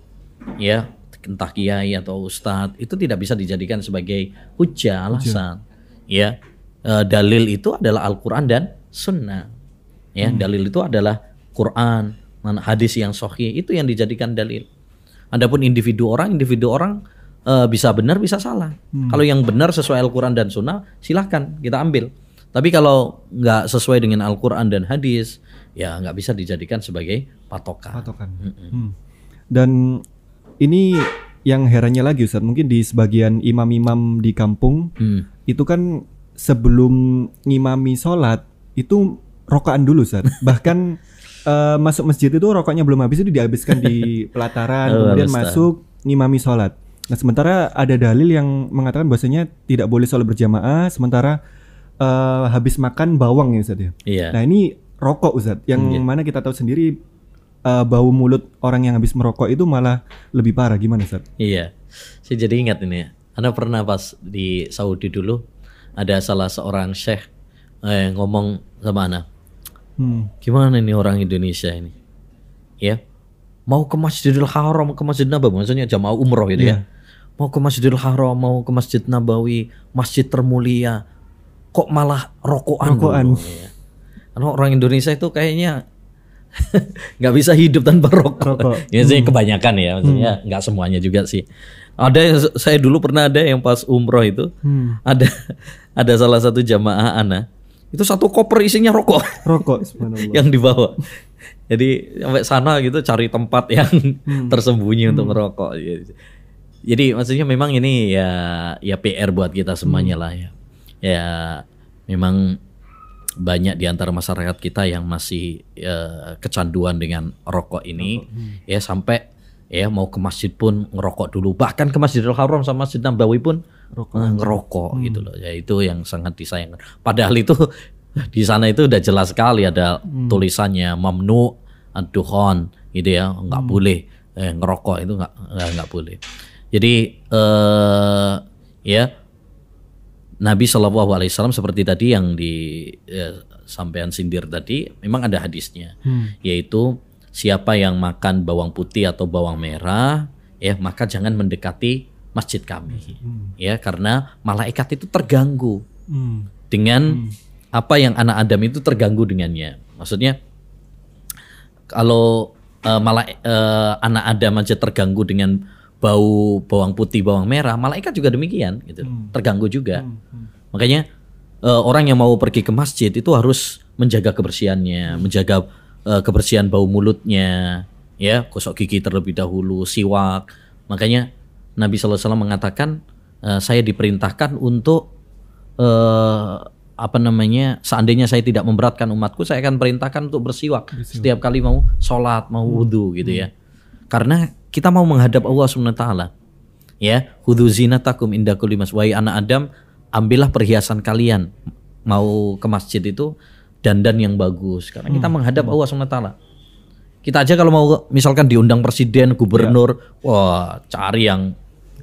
[0.59, 0.91] ya,
[1.23, 5.63] entah kiai atau ustadz itu tidak bisa dijadikan sebagai hujah alasan,
[6.11, 6.43] ya.
[6.83, 9.47] Eh, dalil itu adalah Al-Quran dan Sunnah,
[10.11, 10.35] ya.
[10.35, 11.23] Dalil itu adalah
[11.55, 12.19] Quran,
[12.67, 14.67] hadis yang sahih itu yang dijadikan dalil.
[15.31, 17.07] Adapun individu orang, individu orang
[17.47, 18.75] eh, bisa benar bisa salah.
[18.91, 22.11] Kalau yang benar sesuai Al-Quran dan Sunnah, silahkan kita ambil.
[22.49, 25.39] Tapi kalau nggak sesuai dengan Al-Quran dan hadis,
[25.77, 28.01] ya nggak bisa dijadikan sebagai patokan.
[28.01, 28.29] Patokan.
[28.41, 28.91] Hmm.
[29.47, 30.01] Dan
[30.59, 30.97] ini
[31.47, 35.29] yang herannya lagi Ustaz, mungkin di sebagian imam-imam di kampung Hmm.
[35.45, 36.05] itu kan
[36.37, 38.45] sebelum ngimami sholat
[38.79, 40.23] itu rokokan dulu Ustaz.
[40.49, 40.79] Bahkan
[41.45, 43.97] eh, masuk masjid itu rokoknya belum habis itu dihabiskan di
[44.33, 46.79] pelataran, Oh, kemudian masuk ngimami sholat.
[47.09, 51.41] Nah sementara ada dalil yang mengatakan bahwasanya tidak boleh sholat berjamaah, sementara
[51.97, 53.91] eh, habis makan bawang ya Ustaz ya.
[54.05, 54.27] Iya.
[54.31, 55.99] Nah ini rokok Ustaz, yang Iya.
[55.99, 57.01] mana kita tahu sendiri
[57.59, 61.25] eh, bau mulut orang yang habis merokok itu malah lebih parah gimana Ustaz?
[61.37, 61.73] Iya,
[62.21, 63.03] saya jadi ingat ini.
[63.03, 63.09] ya.
[63.33, 65.41] Anda pernah pas di Saudi dulu
[65.95, 67.31] ada salah seorang syekh
[67.81, 68.47] eh, ngomong
[68.81, 69.21] sama Anda,
[69.99, 70.31] Hmm.
[70.39, 71.91] gimana ini orang Indonesia ini,
[72.79, 73.03] ya
[73.67, 76.87] mau ke Masjidil Haram, ke Masjid Nabawi, maksudnya jamaah umroh gitu ya,
[77.35, 81.03] mau ke Masjidil Haram, mau ke Masjid Nabawi, masjid termulia,
[81.69, 83.27] kok malah rokokan, Rokokan.
[83.37, 83.69] ya.
[84.33, 85.91] Karena orang Indonesia itu kayaknya
[87.19, 88.41] nggak bisa hidup tanpa rokok.
[88.57, 88.77] Rokok.
[88.95, 91.43] ya sih kebanyakan ya, maksudnya nggak semuanya juga sih.
[91.99, 94.47] Ada yang saya dulu pernah ada yang pas umroh itu
[95.03, 95.27] ada
[96.01, 97.51] ada salah satu jamaah ana
[97.89, 99.23] itu satu koper isinya rokok.
[99.49, 99.79] Rokok
[100.37, 100.93] yang dibawa.
[101.69, 103.89] Jadi sampai sana gitu cari tempat yang
[104.53, 105.73] tersembunyi untuk ngerokok.
[106.85, 108.31] Jadi maksudnya memang ini ya
[108.81, 110.51] ya PR buat kita semuanya lah ya.
[110.99, 111.27] Ya
[112.09, 112.57] memang
[113.39, 118.25] banyak di antara masyarakat kita yang masih ya, kecanduan dengan rokok ini.
[118.65, 119.29] Ya sampai
[119.69, 121.53] ya mau ke masjid pun ngerokok dulu.
[121.53, 123.65] Bahkan ke Masjidil Haram sama Masjid Nabawi pun
[123.97, 125.35] eh, ngerokok gitu loh.
[125.37, 126.81] Ya itu yang sangat disayangkan.
[127.01, 127.55] Padahal itu
[128.35, 131.55] di sana itu udah jelas sekali ada tulisannya mamnu
[131.95, 133.33] ad-dukhon gitu ya.
[133.33, 133.99] Nggak boleh.
[134.39, 136.17] Eh, ngerokok itu nggak nggak nggak boleh.
[136.69, 136.95] Jadi
[137.33, 138.35] eh
[138.85, 139.05] ya
[140.39, 145.99] Nabi Shallallahu Alaihi Wasallam seperti tadi yang di ya, sampean sindir tadi, memang ada hadisnya,
[146.47, 146.95] yaitu
[147.35, 150.31] siapa yang makan bawang putih atau bawang merah,
[150.63, 153.19] ya maka jangan mendekati masjid kami,
[153.57, 156.49] ya karena malaikat itu terganggu Hmm.
[156.73, 157.29] dengan
[157.69, 159.77] apa yang anak Adam itu terganggu dengannya.
[160.01, 160.41] Maksudnya
[161.89, 165.59] kalau eh, mala- eh, anak Adam aja terganggu dengan
[165.99, 169.03] bau bawang putih, bawang merah, malaikat juga demikian gitu.
[169.35, 170.07] Terganggu juga.
[170.71, 171.09] Makanya
[171.59, 175.67] eh, orang yang mau pergi ke masjid itu harus menjaga kebersihannya, menjaga
[176.07, 177.83] eh, kebersihan bau mulutnya,
[178.17, 180.49] ya, gosok gigi terlebih dahulu, siwak.
[180.87, 181.35] Makanya
[181.79, 183.01] Nabi SAW mengatakan
[183.41, 185.15] eh, saya diperintahkan untuk
[185.79, 186.57] eh,
[186.99, 191.87] apa namanya seandainya saya tidak memberatkan umatku saya akan perintahkan untuk bersiwak setiap kali mau
[192.03, 193.55] sholat mau wudhu gitu ya.
[194.11, 196.27] Karena kita mau menghadap Allah subhanahu wa taala
[196.99, 197.31] ya.
[197.47, 199.63] Hudhu zinatakum inda kulli mas wahai anak Adam
[200.11, 201.55] ambillah perhiasan kalian
[202.03, 203.39] mau ke masjid itu
[203.79, 204.91] dandan yang bagus.
[204.91, 206.33] Karena kita menghadap Allah subhanahu wa taala.
[207.23, 211.53] Kita aja kalau mau misalkan diundang presiden gubernur wah cari yang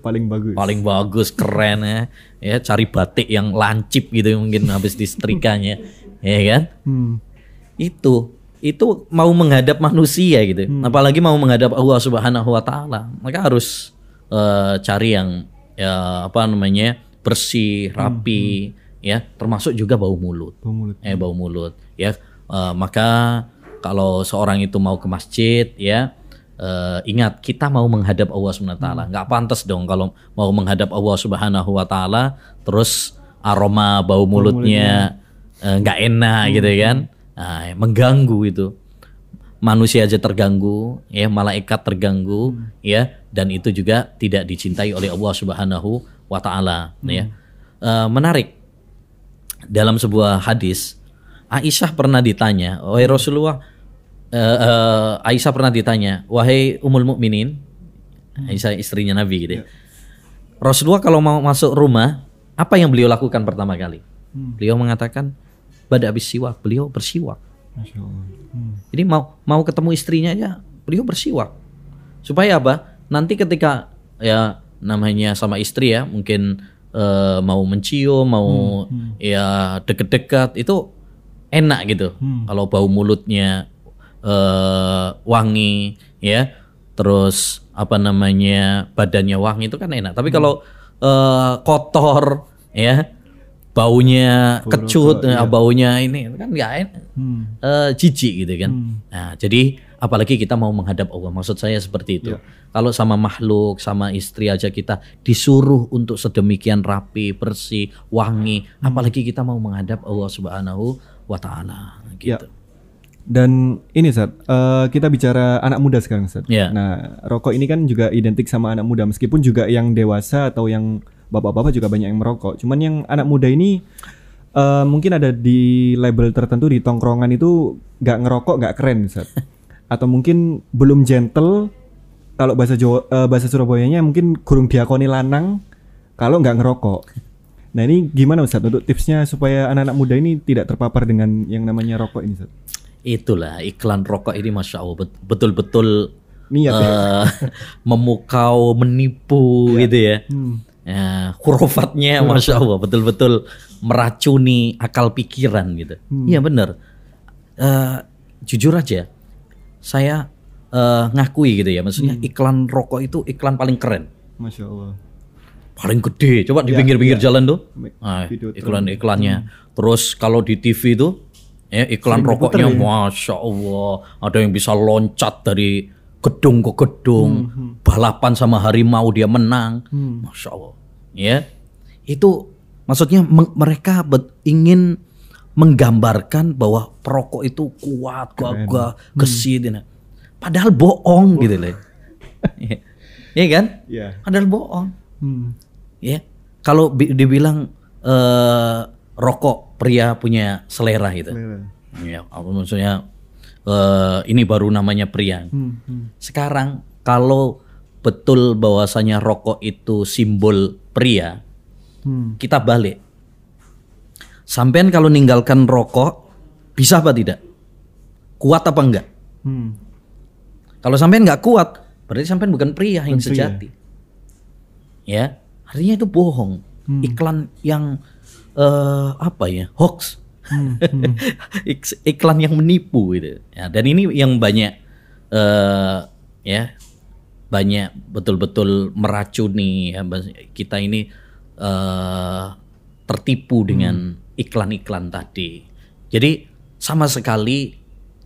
[0.06, 0.54] Paling bagus.
[0.54, 2.02] paling bagus keren ya.
[2.38, 5.82] Ya cari batik yang lancip gitu mungkin habis disetrikanya.
[6.26, 6.62] Ya kan?
[6.82, 7.13] Hmm.
[7.78, 10.65] itu itu mau menghadap manusia gitu.
[10.82, 13.13] Apalagi mau menghadap Allah Subhanahu wa taala.
[13.22, 13.94] Maka harus
[14.34, 15.46] eh, cari yang
[15.78, 18.74] ya apa namanya bersih rapi
[19.06, 19.22] ya.
[19.38, 20.58] Termasuk juga bau mulut.
[20.65, 20.98] Bau mulut.
[21.06, 22.18] eh bau mulut ya.
[22.50, 23.46] Eh, maka
[23.86, 26.18] kalau seorang itu mau ke masjid ya
[26.60, 29.04] eh, ingat kita mau menghadap Allah Subhanahu wa taala.
[29.12, 35.20] Nggak pantas dong kalau mau menghadap Allah Subhanahu wa taala terus aroma bau mulutnya
[35.62, 36.98] eh, nggak enak gitu kan?
[37.36, 38.68] Nah, mengganggu itu.
[39.63, 42.54] Manusia aja terganggu ya malaikat terganggu
[42.86, 47.32] ya dan itu juga tidak dicintai oleh Allah Subhanahu wa taala ya.
[47.82, 48.58] Eh, menarik.
[49.65, 50.94] Dalam sebuah hadis
[51.50, 53.62] Aisyah pernah ditanya wahai Rasulullah
[54.36, 57.56] eh, eh, Aisyah pernah ditanya wahai umul mukminin
[58.36, 59.63] Aisyah istrinya Nabi gitu ya.
[60.60, 64.04] Rasulullah kalau mau masuk rumah apa yang beliau lakukan pertama kali?
[64.36, 65.32] Beliau mengatakan
[65.88, 66.60] pada habis siwak.
[66.60, 67.39] Beliau bersiwak.
[67.76, 68.24] Masya Allah.
[68.56, 68.80] Hmm.
[68.88, 71.52] jadi mau mau ketemu istrinya ya beliau bersiwak.
[72.24, 73.00] Supaya apa?
[73.12, 76.63] Nanti ketika ya namanya sama istri ya mungkin
[76.95, 78.52] eh, mau mencium mau
[79.19, 80.88] ya deket-deket itu
[81.52, 82.08] enak gitu.
[82.48, 83.67] Kalau bau mulutnya
[84.26, 86.50] eh, wangi ya
[86.94, 90.66] terus apa namanya badannya wangi itu kan enak tapi kalau
[90.98, 93.14] eh, kotor ya
[93.72, 97.56] baunya kecut eh, baunya ini kan nggak enak Hmm.
[97.64, 98.72] eh, jijik gitu kan.
[99.08, 101.32] Nah, jadi apalagi kita mau menghadap Allah.
[101.32, 102.36] Maksud saya seperti itu.
[102.72, 109.48] Kalau sama makhluk, sama istri aja kita disuruh untuk sedemikian rapi, bersih, wangi, apalagi kita
[109.48, 112.36] mau menghadap Allah Subhanahu wa taala Ya.
[112.36, 112.52] gitu.
[113.26, 116.46] Dan ini Sat, eh, kita bicara anak muda sekarang Sat.
[116.46, 116.70] Ya.
[116.70, 121.02] Nah, rokok ini kan juga identik sama anak muda meskipun juga yang dewasa atau yang
[121.34, 122.62] bapak-bapak juga banyak yang merokok.
[122.62, 123.82] Cuman yang anak muda ini
[124.54, 129.26] eh, mungkin ada di label tertentu di tongkrongan itu nggak ngerokok nggak keren Sat.
[129.94, 131.74] Atau mungkin belum gentle
[132.38, 135.66] kalau bahasa Jawa eh, bahasa Surabayanya mungkin kurung diakoni lanang
[136.14, 137.02] kalau nggak ngerokok.
[137.76, 142.00] Nah ini gimana Ustaz untuk tipsnya supaya anak-anak muda ini tidak terpapar dengan yang namanya
[142.00, 142.54] rokok ini Ustaz?
[143.06, 146.10] Itulah iklan rokok ini masya Allah bet- betul-betul
[146.48, 146.82] Niat ya?
[146.82, 147.26] eh,
[147.89, 150.15] memukau, menipu gitu ya.
[150.26, 150.65] Hmm.
[150.82, 153.46] Ya, hurufatnya masya Allah betul-betul
[153.80, 156.02] meracuni akal pikiran gitu.
[156.04, 156.26] Hmm.
[156.26, 156.82] Iya bener.
[157.56, 157.98] Eh,
[158.44, 159.06] jujur aja,
[159.80, 160.34] saya
[160.68, 161.82] eh, ngakui gitu ya.
[161.82, 162.26] Maksudnya Hmm.
[162.26, 164.91] iklan rokok itu iklan paling keren, Masya Allah.
[165.74, 166.41] paling gede.
[166.44, 167.24] Coba di Ya, pinggir-pinggir ya.
[167.26, 167.60] jalan tuh,
[167.98, 168.58] nah, video Hmm.
[168.58, 169.36] iklan-iklannya.
[169.72, 171.20] Terus kalau di TV itu
[171.67, 172.78] Ya, iklan Sering diputer rokoknya ya?
[172.78, 175.89] masya Allah ada yang bisa loncat dari
[176.21, 179.86] gedung ke gedung, Hmm, balapan sama harimau dia menang,
[180.21, 180.73] masya Allah.
[181.12, 181.45] Ya,
[182.04, 182.49] itu
[182.84, 183.21] maksudnya
[183.54, 184.01] mereka
[184.41, 184.97] ingin
[185.54, 189.17] menggambarkan bahwa perokok itu kuat, gagah, Hmm.
[189.17, 189.82] gesit, ini.
[190.36, 191.73] padahal bohong gitu loh.
[192.56, 192.78] Iya
[193.34, 193.65] Iya kan?
[193.86, 194.08] Iya.
[194.21, 194.88] Padahal bohong.
[195.17, 195.58] Hmm.
[195.97, 196.21] Ya,
[196.62, 198.80] kalau bi- dibilang eh,
[199.15, 201.32] rokok pria punya selera gitu.
[202.04, 203.08] Ya, apa maksudnya
[203.64, 205.48] eh, ini baru namanya pria.
[205.48, 206.04] Hmm, hmm.
[206.20, 207.64] Sekarang kalau
[208.00, 211.42] betul bahwasanya rokok itu simbol pria,
[212.06, 212.38] Hmm.
[212.38, 213.02] kita balik.
[214.46, 216.30] Sampean kalau ninggalkan rokok
[216.78, 217.42] bisa apa tidak?
[218.38, 219.06] Kuat apa enggak?
[219.42, 219.74] Hmm.
[220.86, 223.50] Kalau sampean nggak kuat, berarti sampean bukan pria yang Bukan pria.
[223.50, 223.68] sejati.
[225.10, 226.62] Ya, artinya itu bohong.
[226.86, 227.02] Hmm.
[227.02, 227.98] Iklan yang
[228.56, 229.70] eh, apa ya?
[229.76, 230.22] Hoax.
[230.46, 231.14] Hmm, hmm.
[231.74, 233.42] Ik- iklan yang menipu gitu.
[233.50, 234.74] Ya, dan ini yang banyak
[235.34, 236.00] eh
[236.46, 236.64] ya
[237.50, 240.06] banyak betul-betul meracuni ya
[240.54, 241.10] kita ini
[241.58, 242.48] eh
[243.06, 245.66] tertipu dengan iklan-iklan tadi.
[246.10, 246.46] Jadi
[246.78, 247.74] sama sekali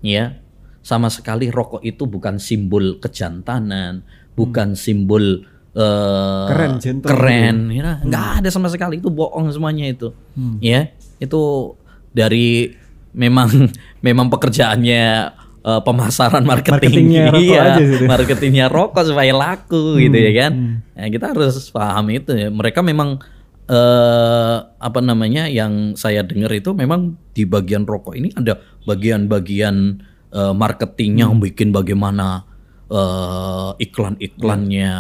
[0.04, 0.36] ya
[0.84, 4.04] sama sekali rokok itu bukan simbol kejantanan,
[4.36, 5.44] bukan simbol
[5.76, 10.10] eh, Keren, gentle keren, ya, nggak ada sama sekali itu bohong semuanya itu,
[10.64, 10.90] ya
[11.22, 11.42] itu
[12.10, 12.74] dari
[13.14, 13.50] memang
[14.06, 15.06] memang pekerjaannya
[15.62, 18.04] eh, pemasaran marketing, Marketingnya rokok iya, aja gitu.
[18.06, 20.76] marketingnya rokok supaya laku gitu ya kan, hmm.
[20.98, 23.22] ya, kita harus paham itu ya, mereka memang
[23.70, 28.58] eh apa namanya yang saya dengar itu memang di bagian rokok ini ada
[28.90, 30.02] bagian-bagian
[30.34, 32.50] eh, marketingnya bikin bagaimana
[32.90, 34.94] eh, iklan-iklannya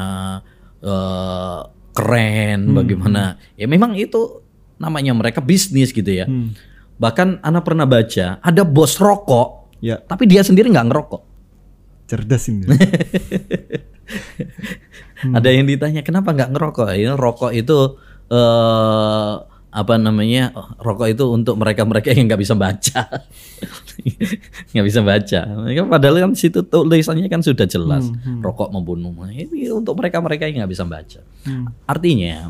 [0.79, 1.59] eh,
[1.91, 3.21] keren bagaimana
[3.53, 4.39] ya memang itu
[4.77, 6.55] namanya mereka bisnis gitu ya Hmm.
[6.95, 11.21] bahkan anak pernah baca ada bos rokok Ya, tapi dia sendiri nggak ngerokok
[12.03, 12.67] cerdas ini.
[15.37, 16.87] Ada yang ditanya kenapa nggak ngerokok?
[16.95, 17.95] Ya, rokok itu
[18.27, 19.33] eh
[19.69, 20.49] apa namanya?
[20.81, 23.01] Rokok itu untuk mereka-mereka yang nggak bisa baca,
[24.73, 25.39] nggak bisa baca.
[25.45, 28.09] Mereka padahal kan situ tulisannya kan sudah jelas,
[28.41, 29.13] rokok membunuh.
[29.29, 31.21] Ini untuk mereka-mereka yang nggak bisa baca.
[31.45, 31.69] Hmm.
[31.85, 32.49] Artinya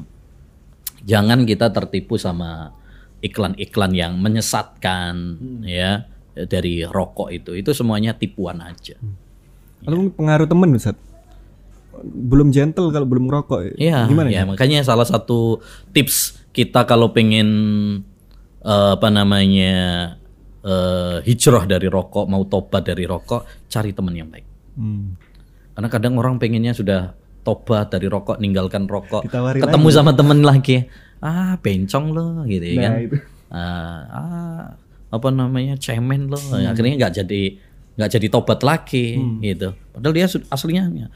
[1.04, 2.72] jangan kita tertipu sama
[3.20, 5.36] iklan-iklan yang menyesatkan
[5.68, 6.08] ya
[6.48, 7.52] dari rokok itu.
[7.56, 8.96] Itu semuanya tipuan aja.
[9.84, 10.96] Lalu mungkin pengaruh temen Ustaz.
[12.00, 13.76] Belum gentle kalau belum ngerokok.
[13.76, 15.60] Iya, Gimana ya makanya salah satu
[15.92, 17.50] tips kita kalau pengen
[18.62, 19.74] eh, apa namanya
[20.66, 24.46] eh, hijrah dari rokok, mau tobat dari rokok, cari teman yang baik.
[24.76, 25.16] Hmm.
[25.76, 30.84] Karena kadang orang pengennya sudah tobat dari rokok, ninggalkan rokok, Ditawari ketemu sama temen lagi,
[31.24, 32.94] ah bencong lo, gitu ya Nah, kan?
[33.00, 33.18] itu.
[33.50, 34.64] Ah, ah,
[35.10, 36.68] apa namanya cemen lo, Hmm.
[36.68, 37.42] akhirnya nggak jadi
[37.96, 39.40] nggak jadi tobat lagi, Hmm.
[39.40, 39.72] gitu.
[39.96, 41.10] Padahal dia aslinya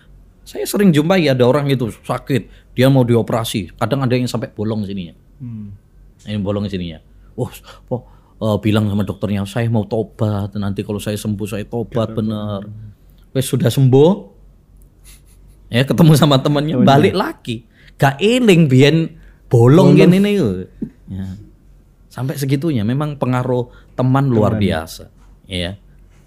[0.43, 4.83] saya sering jumpai ada orang itu sakit, dia mau dioperasi, kadang ada yang sampai bolong
[4.83, 5.75] sininya, Hmm.
[6.23, 7.03] ini bolong sininya.
[7.35, 8.01] Wah, kok
[8.39, 12.63] eh, bilang sama dokternya saya mau tobat, nanti kalau saya sembuh saya tobat bener.
[13.35, 14.11] Wes sudah sembuh,
[15.73, 17.65] ya ketemu sama temannya balik lagi,
[17.97, 20.69] gak eling biyen bolong kan ini yuk.
[21.09, 21.27] Ya.
[22.13, 25.09] Sampai segitunya memang pengaruh teman luar biasa,
[25.49, 25.81] ya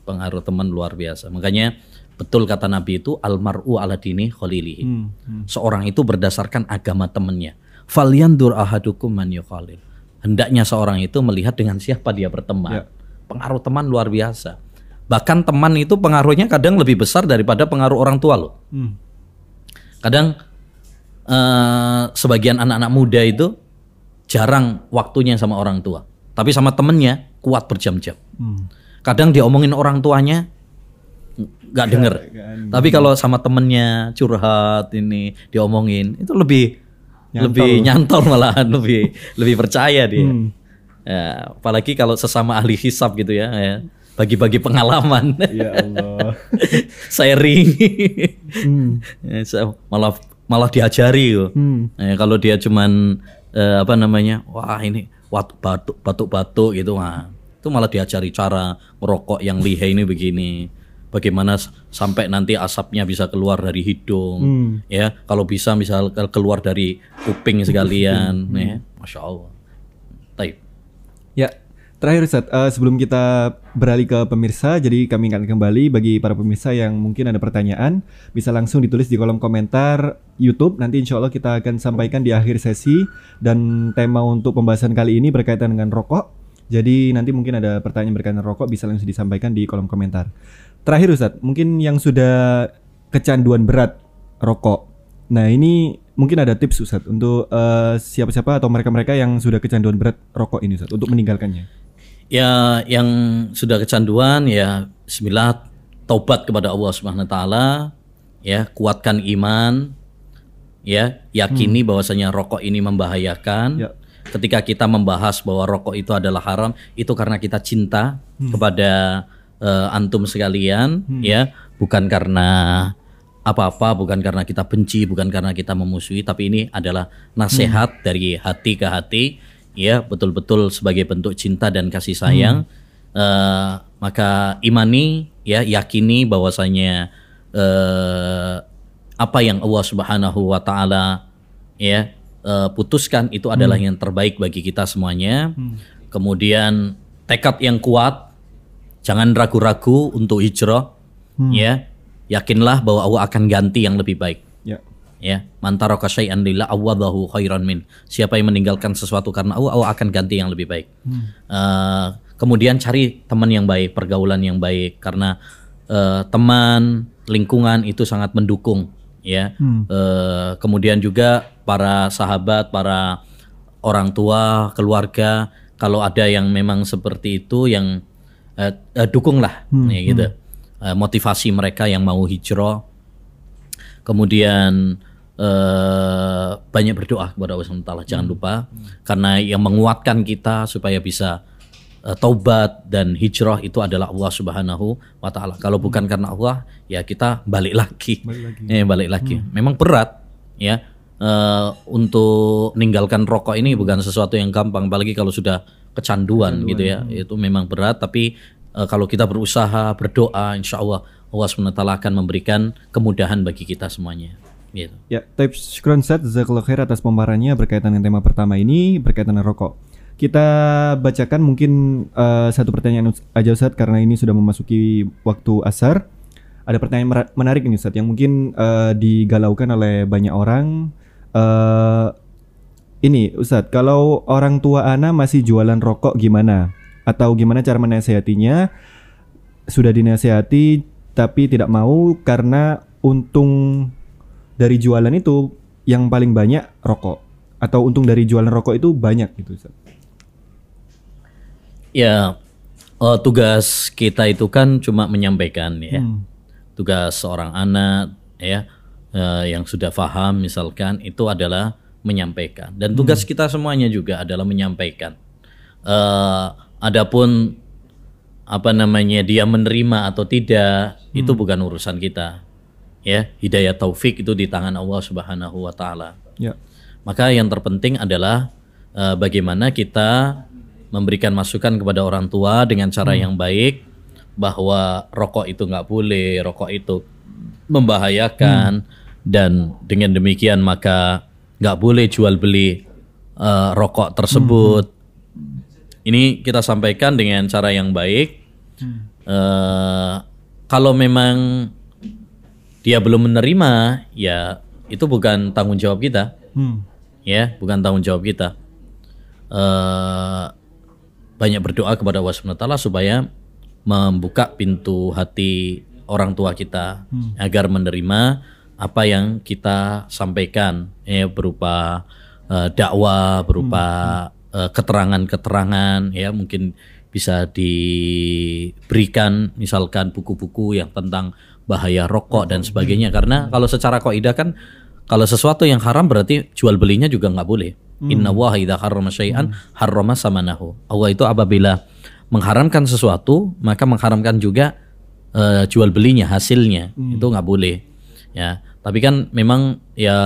[0.06, 1.30] pengaruh teman luar biasa.
[1.30, 1.78] Makanya
[2.14, 4.82] betul kata Nabi itu almaru ala dini khalilihi.
[4.82, 5.06] Hmm.
[5.26, 5.44] Hmm.
[5.46, 7.54] Seorang itu berdasarkan agama temannya.
[7.86, 9.78] Falyandur ahadukum man yukhalil.
[10.22, 12.82] Hendaknya seorang itu melihat dengan siapa dia berteman.
[12.82, 12.84] Ya.
[13.30, 14.58] Pengaruh teman luar biasa.
[15.06, 18.58] Bahkan teman itu pengaruhnya kadang lebih besar daripada pengaruh orang tua loh.
[18.74, 18.98] Hmm.
[20.02, 20.34] Kadang
[21.30, 23.54] eh, sebagian anak-anak muda itu
[24.26, 26.02] jarang waktunya sama orang tua.
[26.34, 28.18] Tapi sama temennya kuat berjam-jam.
[28.34, 28.66] Hmm.
[29.06, 30.50] Kadang dia omongin orang tuanya
[31.70, 32.14] nggak denger.
[32.18, 36.85] nggak Tapi kalau sama temennya curhat ini diomongin itu lebih
[37.36, 37.44] Nyantol.
[37.52, 39.02] lebih nyantol malahan lebih
[39.36, 40.24] lebih percaya dia.
[40.24, 40.48] Hmm.
[41.04, 43.76] Ya, apalagi kalau sesama ahli hisap gitu ya, ya.
[44.16, 46.32] bagi-bagi pengalaman, Ya Allah.
[47.14, 47.68] sharing,
[48.64, 49.04] Hmm.
[49.20, 50.16] Ya, saya malah
[50.46, 51.52] malah diajari loh.
[51.52, 51.92] Hmm.
[51.94, 53.20] Eh, kalau dia cuman
[53.52, 58.74] eh, apa namanya, wah ini wat- batuk batuk batuk gitu, wah itu malah diajari cara
[58.96, 60.70] merokok yang lihai ini begini,
[61.08, 61.56] bagaimana
[61.88, 64.70] sampai nanti asapnya bisa keluar dari hidung, Hmm.
[64.90, 69.50] ya kalau bisa misal ke- keluar dari kuping sekalian, ya, masya Allah.
[70.34, 70.56] Taib.
[71.32, 71.48] Ya,
[71.96, 76.72] terakhir Ustaz, eh, sebelum kita beralih ke pemirsa, jadi kami ingatkan kembali bagi para pemirsa
[76.72, 78.00] yang mungkin ada pertanyaan,
[78.32, 80.76] bisa langsung ditulis di kolom komentar YouTube.
[80.76, 83.04] Nanti insya Allah kita akan sampaikan di akhir sesi
[83.40, 86.48] dan tema untuk pembahasan kali ini berkaitan dengan rokok.
[86.66, 90.26] Jadi nanti mungkin ada pertanyaan berkaitan rokok bisa langsung disampaikan di kolom komentar.
[90.86, 92.70] Terakhir Ustadz, mungkin yang sudah
[93.10, 93.98] kecanduan berat
[94.38, 94.86] rokok.
[95.34, 100.14] Nah ini mungkin ada tips Ustadz untuk uh, siapa-siapa atau mereka-mereka yang sudah kecanduan berat
[100.30, 101.66] rokok ini Ustadz untuk meninggalkannya.
[102.30, 103.08] Ya yang
[103.50, 105.66] sudah kecanduan ya bismillah
[106.06, 107.66] taubat kepada Allah Subhanahu wa taala
[108.46, 109.90] ya kuatkan iman
[110.86, 111.88] ya yakini hmm.
[111.90, 113.68] bahwasanya rokok ini membahayakan.
[113.82, 113.90] Ya.
[114.26, 118.54] Ketika kita membahas bahwa rokok itu adalah haram, itu karena kita cinta hmm.
[118.54, 118.90] kepada
[119.60, 121.22] uh, antum sekalian, hmm.
[121.22, 122.48] ya, bukan karena
[123.46, 127.06] apa-apa, bukan karena kita benci, bukan karena kita memusuhi, tapi ini adalah
[127.38, 128.02] nasihat hmm.
[128.02, 129.24] dari hati ke hati,
[129.78, 132.66] ya, betul-betul sebagai bentuk cinta dan kasih sayang.
[132.66, 132.84] Hmm.
[133.16, 137.08] Uh, maka imani, ya, yakini bahwasanya
[137.56, 138.60] uh,
[139.16, 141.24] apa yang Allah Subhanahu wa taala
[141.80, 142.12] ya
[142.44, 143.86] uh, putuskan itu adalah hmm.
[143.88, 145.56] yang terbaik bagi kita semuanya.
[145.56, 145.80] Hmm.
[146.12, 148.25] Kemudian tekad yang kuat,
[149.06, 150.90] jangan ragu-ragu untuk hijrah
[151.38, 151.52] hmm.
[151.54, 151.86] ya.
[152.26, 154.42] Yakinlah bahwa Allah akan ganti yang lebih baik.
[154.66, 154.82] Ya.
[155.22, 157.86] Ya, mantaraka syai'an lillah awadahu khairan min.
[158.10, 160.90] Siapa yang meninggalkan sesuatu karena Allah, Allah akan ganti yang lebih baik.
[161.06, 161.24] Hmm.
[161.46, 165.38] Uh, kemudian cari teman yang baik, pergaulan yang baik karena
[165.86, 168.90] uh, teman, lingkungan itu sangat mendukung
[169.26, 169.52] ya.
[169.58, 169.84] Hmm.
[169.90, 170.00] E,
[170.62, 173.26] kemudian juga para sahabat, para
[173.82, 178.00] orang tua, keluarga, kalau ada yang memang seperti itu yang
[178.56, 179.88] e, e, dukunglah, hmm.
[179.92, 180.26] ya gitu.
[180.26, 180.36] Hmm.
[180.82, 182.82] E, motivasi mereka yang mau hijrah.
[184.02, 184.96] Kemudian
[185.36, 185.50] e,
[186.58, 188.32] banyak berdoa kepada Allah SWT, jangan hmm.
[188.32, 189.04] lupa, hmm.
[189.06, 191.44] karena yang menguatkan kita supaya bisa
[192.06, 195.58] uh, taubat dan hijrah itu adalah Allah Subhanahu wa taala.
[195.58, 196.10] Kalau bukan hmm.
[196.10, 198.22] karena Allah, ya kita balik lagi.
[198.22, 198.62] Balik lagi.
[198.70, 199.34] Ya, balik lagi.
[199.42, 199.50] Hmm.
[199.50, 200.22] Memang berat
[200.56, 200.80] ya
[201.20, 205.66] uh, untuk meninggalkan rokok ini bukan sesuatu yang gampang apalagi kalau sudah
[205.96, 206.98] kecanduan, kecanduan gitu ya.
[207.00, 207.24] Hmm.
[207.24, 208.36] Itu memang berat tapi
[208.76, 214.36] uh, kalau kita berusaha, berdoa, insya Allah Allah SWT akan memberikan kemudahan bagi kita semuanya.
[214.76, 214.92] Gitu.
[215.08, 219.72] Ya, tips syukron set khair atas pemaparannya berkaitan dengan tema pertama ini berkaitan dengan rokok.
[220.16, 220.46] Kita
[220.96, 221.72] bacakan mungkin
[222.16, 226.08] uh, satu pertanyaan aja Ustaz karena ini sudah memasuki waktu asar.
[226.66, 230.92] Ada pertanyaan menarik ini Ustaz yang mungkin uh, digalaukan oleh banyak orang.
[231.36, 232.16] Uh,
[233.06, 236.74] ini Ustaz, kalau orang tua Ana masih jualan rokok gimana?
[237.06, 238.74] Atau gimana cara menasehatinya?
[239.70, 240.82] Sudah dinasehati
[241.14, 243.86] tapi tidak mau karena untung
[244.58, 245.54] dari jualan itu
[245.86, 247.22] yang paling banyak rokok
[247.62, 249.72] atau untung dari jualan rokok itu banyak gitu Ustaz.
[251.96, 252.36] Ya,
[253.00, 256.02] uh, tugas kita itu kan cuma menyampaikan ya.
[256.02, 256.26] Hmm.
[256.76, 258.68] Tugas seorang anak ya
[259.16, 262.70] uh, yang sudah paham misalkan itu adalah menyampaikan.
[262.78, 263.28] Dan tugas hmm.
[263.34, 265.18] kita semuanya juga adalah menyampaikan.
[265.82, 267.58] Uh, adapun
[268.46, 271.18] apa namanya dia menerima atau tidak hmm.
[271.18, 272.46] itu bukan urusan kita.
[273.02, 276.14] Ya, hidayah taufik itu di tangan Allah Subhanahu wa taala.
[276.38, 276.54] Ya.
[277.02, 278.50] Maka yang terpenting adalah
[278.94, 280.42] uh, bagaimana kita
[280.90, 283.20] memberikan masukan kepada orang tua dengan cara hmm.
[283.22, 283.82] yang baik
[284.38, 287.02] bahwa rokok itu nggak boleh, rokok itu
[287.66, 288.90] membahayakan hmm.
[289.26, 291.26] dan dengan demikian maka
[291.60, 292.84] nggak boleh jual beli
[293.40, 294.84] uh, rokok tersebut.
[295.32, 295.64] Hmm.
[296.06, 298.40] Ini kita sampaikan dengan cara yang baik.
[298.80, 299.10] Hmm.
[299.26, 300.14] Uh,
[300.66, 301.68] kalau memang
[302.86, 306.38] dia belum menerima, ya itu bukan tanggung jawab kita.
[306.54, 306.86] Hmm.
[307.26, 308.54] Ya, bukan tanggung jawab kita.
[309.50, 310.54] Uh,
[311.36, 313.26] banyak berdoa kepada Allah SWT supaya
[313.86, 317.38] membuka pintu hati orang tua kita hmm.
[317.38, 318.42] agar menerima
[318.76, 322.04] apa yang kita sampaikan ya berupa
[322.48, 323.86] uh, dakwah berupa
[324.52, 326.76] uh, keterangan-keterangan ya mungkin
[327.08, 331.32] bisa diberikan misalkan buku-buku yang tentang
[331.64, 334.52] bahaya rokok dan sebagainya karena kalau secara kaidah kan
[335.08, 338.12] kalau sesuatu yang haram berarti jual belinya juga nggak boleh Hmm.
[338.12, 339.76] Inna Allah idza harrama syai'an hmm.
[339.76, 340.76] harrama samanahu.
[340.88, 341.80] Allah itu apabila
[342.28, 344.76] mengharamkan sesuatu, maka mengharamkan juga
[345.32, 346.92] uh, jual belinya, hasilnya.
[346.92, 347.16] Hmm.
[347.16, 347.76] Itu nggak boleh.
[348.36, 348.60] Ya.
[348.84, 350.18] Tapi kan memang ya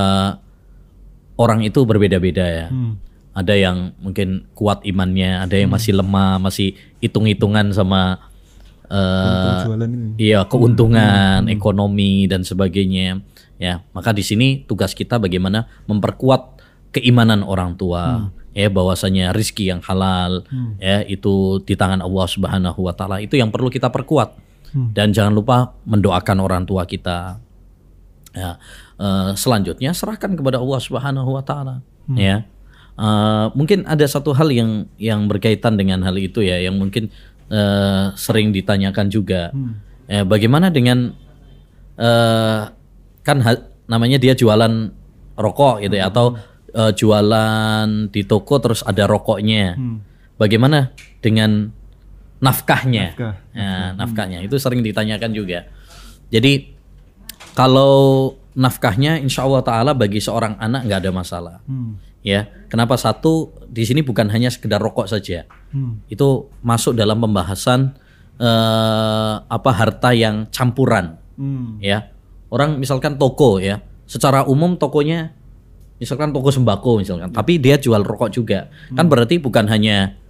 [1.38, 2.66] orang itu berbeda-beda ya.
[2.68, 2.98] Hmm.
[3.30, 5.78] Ada yang mungkin kuat imannya, ada yang hmm.
[5.78, 8.18] masih lemah, masih hitung-hitungan sama
[8.90, 9.64] uh,
[10.18, 11.54] iya keuntungan hmm.
[11.54, 13.22] ekonomi dan sebagainya.
[13.60, 18.54] Ya, maka di sini tugas kita bagaimana memperkuat keimanan orang tua hmm.
[18.54, 20.82] ya bahwasanya rizki yang halal hmm.
[20.82, 24.34] ya itu di tangan Allah Subhanahu wa taala itu yang perlu kita perkuat
[24.74, 24.90] hmm.
[24.90, 27.38] dan jangan lupa mendoakan orang tua kita
[28.30, 28.60] ya
[29.00, 32.18] uh, selanjutnya serahkan kepada Allah Subhanahu wa taala hmm.
[32.18, 32.46] ya
[33.00, 37.08] Uh, mungkin ada satu hal yang yang berkaitan dengan hal itu ya, yang mungkin
[37.48, 39.48] uh, sering ditanyakan juga.
[39.56, 39.80] Hmm.
[40.04, 41.16] Eh, bagaimana dengan
[41.96, 42.68] uh,
[43.24, 43.36] kan
[43.88, 44.92] namanya dia jualan
[45.32, 46.12] rokok gitu ya, hmm.
[46.12, 46.26] atau
[46.76, 49.80] uh, jualan di toko terus ada rokoknya.
[49.80, 50.04] Hmm.
[50.36, 50.92] Bagaimana
[51.24, 51.72] dengan
[52.36, 53.16] nafkahnya?
[53.16, 53.34] Nafkah.
[53.56, 55.72] Ya, nafkahnya itu sering ditanyakan juga.
[56.28, 56.76] Jadi
[57.54, 61.56] kalau nafkahnya insya Allah Taala bagi seorang anak nggak ada masalah.
[61.64, 66.12] Hmm ya kenapa satu di sini bukan hanya sekedar rokok saja hmm.
[66.12, 67.96] itu masuk dalam pembahasan
[68.36, 71.80] uh, apa harta yang campuran hmm.
[71.80, 72.12] ya
[72.52, 75.32] orang misalkan toko ya secara umum tokonya
[75.96, 78.96] misalkan toko sembako misalkan tapi dia jual rokok juga hmm.
[79.00, 80.20] kan berarti bukan hanya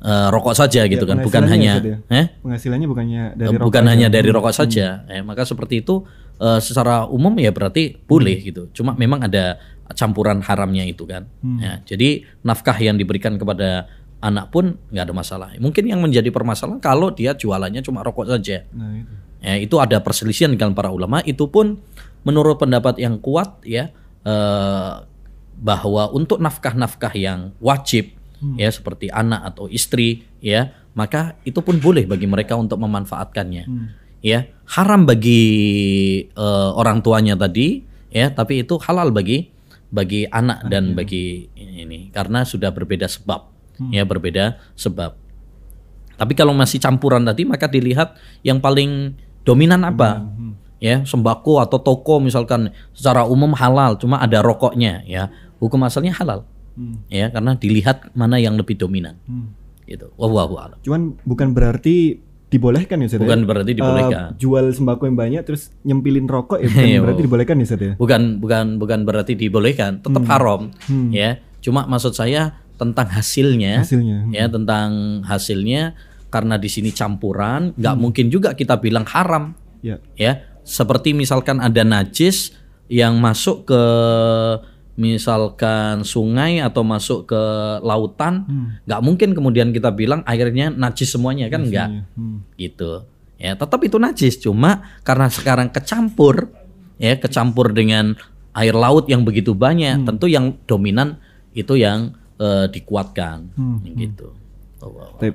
[0.00, 2.32] uh, rokok saja gitu ya, kan bukan hanya eh?
[2.40, 4.60] penghasilannya bukannya dari bukan hanya dari rokok hmm.
[4.64, 6.08] saja eh, maka seperti itu
[6.40, 8.46] uh, secara umum ya berarti boleh hmm.
[8.48, 9.58] gitu cuma memang ada
[9.92, 11.28] campuran haramnya itu kan.
[11.44, 11.60] Hmm.
[11.60, 13.84] Ya, jadi nafkah yang diberikan kepada
[14.24, 15.48] anak pun nggak ada masalah.
[15.60, 18.64] Mungkin yang menjadi permasalahan kalau dia jualannya cuma rokok saja.
[18.72, 19.12] Nah, itu.
[19.44, 21.20] Ya, itu ada perselisihan dengan para ulama.
[21.28, 21.76] Itu pun
[22.24, 23.92] menurut pendapat yang kuat ya
[24.24, 24.92] eh,
[25.60, 28.56] bahwa untuk nafkah-nafkah yang wajib hmm.
[28.56, 33.64] ya seperti anak atau istri ya maka itu pun boleh bagi mereka untuk memanfaatkannya.
[33.68, 33.88] Hmm.
[34.24, 35.44] Ya haram bagi
[36.32, 39.52] uh, orang tuanya tadi ya tapi itu halal bagi
[39.92, 43.92] bagi anak dan bagi ini karena sudah berbeda sebab hmm.
[43.92, 45.14] ya berbeda sebab.
[46.14, 48.14] Tapi kalau masih campuran tadi maka dilihat
[48.46, 50.22] yang paling dominan apa?
[50.22, 50.54] Hmm.
[50.82, 55.32] Ya, sembako atau toko misalkan secara umum halal, cuma ada rokoknya ya.
[55.56, 56.44] Hukum asalnya halal.
[56.76, 57.00] Hmm.
[57.08, 59.16] Ya, karena dilihat mana yang lebih dominan.
[59.24, 59.56] Hmm.
[59.88, 60.12] Gitu.
[60.20, 60.78] Wallahu a'lam.
[60.84, 62.20] Cuman bukan berarti
[62.54, 63.46] dibolehkan ya Ustaz Bukan ya?
[63.50, 64.22] berarti dibolehkan.
[64.30, 67.92] Uh, jual sembako yang banyak terus nyempilin rokok ya bukan berarti dibolehkan ya Ustaz ya?
[67.98, 70.30] Bukan bukan bukan berarti dibolehkan, tetap hmm.
[70.30, 71.10] haram hmm.
[71.10, 71.42] ya.
[71.58, 74.18] Cuma maksud saya tentang hasilnya, hasilnya.
[74.28, 74.32] Hmm.
[74.34, 74.88] ya tentang
[75.26, 75.98] hasilnya
[76.30, 78.02] karena di sini campuran, nggak hmm.
[78.02, 79.58] mungkin juga kita bilang haram.
[79.82, 79.98] Ya.
[80.14, 80.46] ya.
[80.64, 82.56] Seperti misalkan ada najis
[82.88, 83.82] yang masuk ke
[84.94, 87.42] misalkan sungai atau masuk ke
[87.82, 88.66] lautan hmm.
[88.86, 89.06] nggak hmm.
[89.06, 92.54] mungkin kemudian kita bilang airnya najis semuanya kan nggak hmm.
[92.54, 93.02] gitu
[93.34, 96.46] ya tetap itu najis cuma karena sekarang kecampur
[97.02, 98.14] ya kecampur dengan
[98.54, 100.06] air laut yang begitu banyak hmm.
[100.06, 101.18] tentu yang dominan
[101.58, 103.98] itu yang uh, dikuatkan hmm.
[103.98, 104.30] gitu
[104.78, 105.18] oh, wow.
[105.18, 105.34] Taip,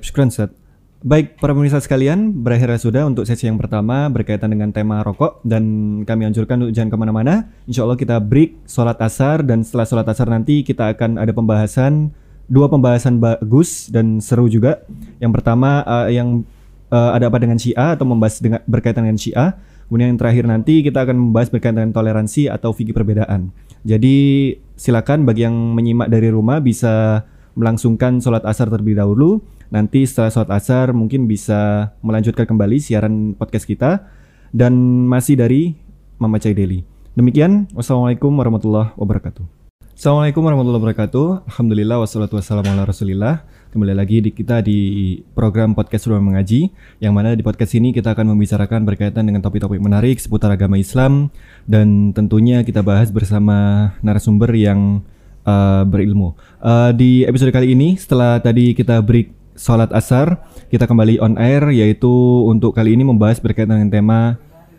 [1.00, 5.64] Baik, para pemirsa sekalian, berakhirnya sudah untuk sesi yang pertama berkaitan dengan tema rokok dan
[6.04, 7.48] kami anjurkan untuk jangan ke mana-mana.
[7.64, 12.12] Insya Allah kita break sholat asar dan setelah sholat asar nanti kita akan ada pembahasan
[12.52, 14.84] dua pembahasan bagus dan seru juga.
[15.24, 16.44] Yang pertama uh, yang
[16.92, 19.56] uh, ada apa dengan Syiah atau membahas dengan berkaitan dengan Syiah.
[19.88, 23.48] Kemudian yang terakhir nanti kita akan membahas berkaitan dengan toleransi atau fikih perbedaan.
[23.88, 27.24] Jadi silakan bagi yang menyimak dari rumah bisa
[27.56, 29.40] melangsungkan sholat asar terlebih dahulu
[29.70, 34.02] Nanti setelah sholat asar mungkin bisa melanjutkan kembali siaran podcast kita
[34.50, 34.74] dan
[35.06, 35.78] masih dari
[36.18, 36.82] Mama Cai Daily.
[37.14, 39.46] Demikian, wassalamualaikum warahmatullahi wabarakatuh.
[39.94, 41.26] Assalamualaikum warahmatullahi wabarakatuh.
[41.54, 43.46] Alhamdulillah wassalatu wassalamu ala rasulillah.
[43.70, 48.18] Kembali lagi di kita di program podcast Rumah Mengaji Yang mana di podcast ini kita
[48.18, 51.30] akan membicarakan berkaitan dengan topik-topik menarik seputar agama Islam
[51.70, 55.06] Dan tentunya kita bahas bersama narasumber yang
[55.46, 60.40] uh, berilmu uh, Di episode kali ini setelah tadi kita break sholat asar
[60.72, 62.08] kita kembali on air yaitu
[62.48, 64.20] untuk kali ini membahas berkaitan dengan tema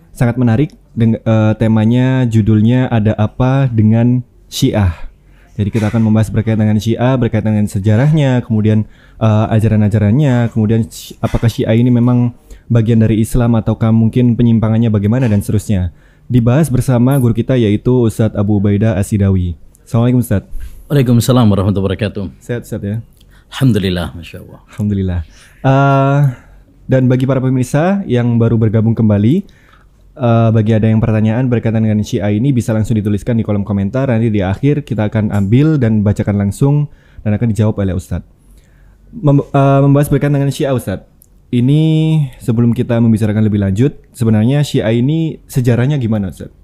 [0.10, 5.08] sangat menarik Deng uh, temanya judulnya ada apa dengan Syiah.
[5.56, 8.84] Jadi kita akan membahas berkaitan dengan Syiah berkaitan dengan sejarahnya kemudian
[9.22, 10.84] uh, ajaran-ajarannya kemudian
[11.24, 12.36] apakah Syiah ini memang
[12.68, 15.96] bagian dari Islam ataukah mungkin penyimpangannya bagaimana dan seterusnya.
[16.28, 20.52] Dibahas bersama guru kita yaitu Ustadz Abu Ubaidah Asidawi Assalamualaikum Ustadz.
[20.92, 22.24] Waalaikumsalam warahmatullahi wabarakatuh.
[22.40, 23.11] Sehat Ustadz ya
[23.52, 24.60] Alhamdulillah, masya Allah.
[24.72, 25.22] Alhamdulillah.
[25.62, 26.20] Uh,
[26.88, 29.44] dan bagi para pemirsa yang baru bergabung kembali,
[30.18, 34.08] uh, bagi ada yang pertanyaan berkaitan dengan Syiah ini bisa langsung dituliskan di kolom komentar.
[34.10, 36.88] Nanti di akhir kita akan ambil dan bacakan langsung
[37.22, 38.28] dan akan dijawab oleh Ustadz.
[39.12, 41.08] Mem uh, membahas berkaitan dengan Syiah Ustadz.
[41.52, 41.84] Ini
[42.40, 46.56] sebelum kita membicarakan lebih lanjut, sebenarnya Syiah ini sejarahnya gimana Ustadz?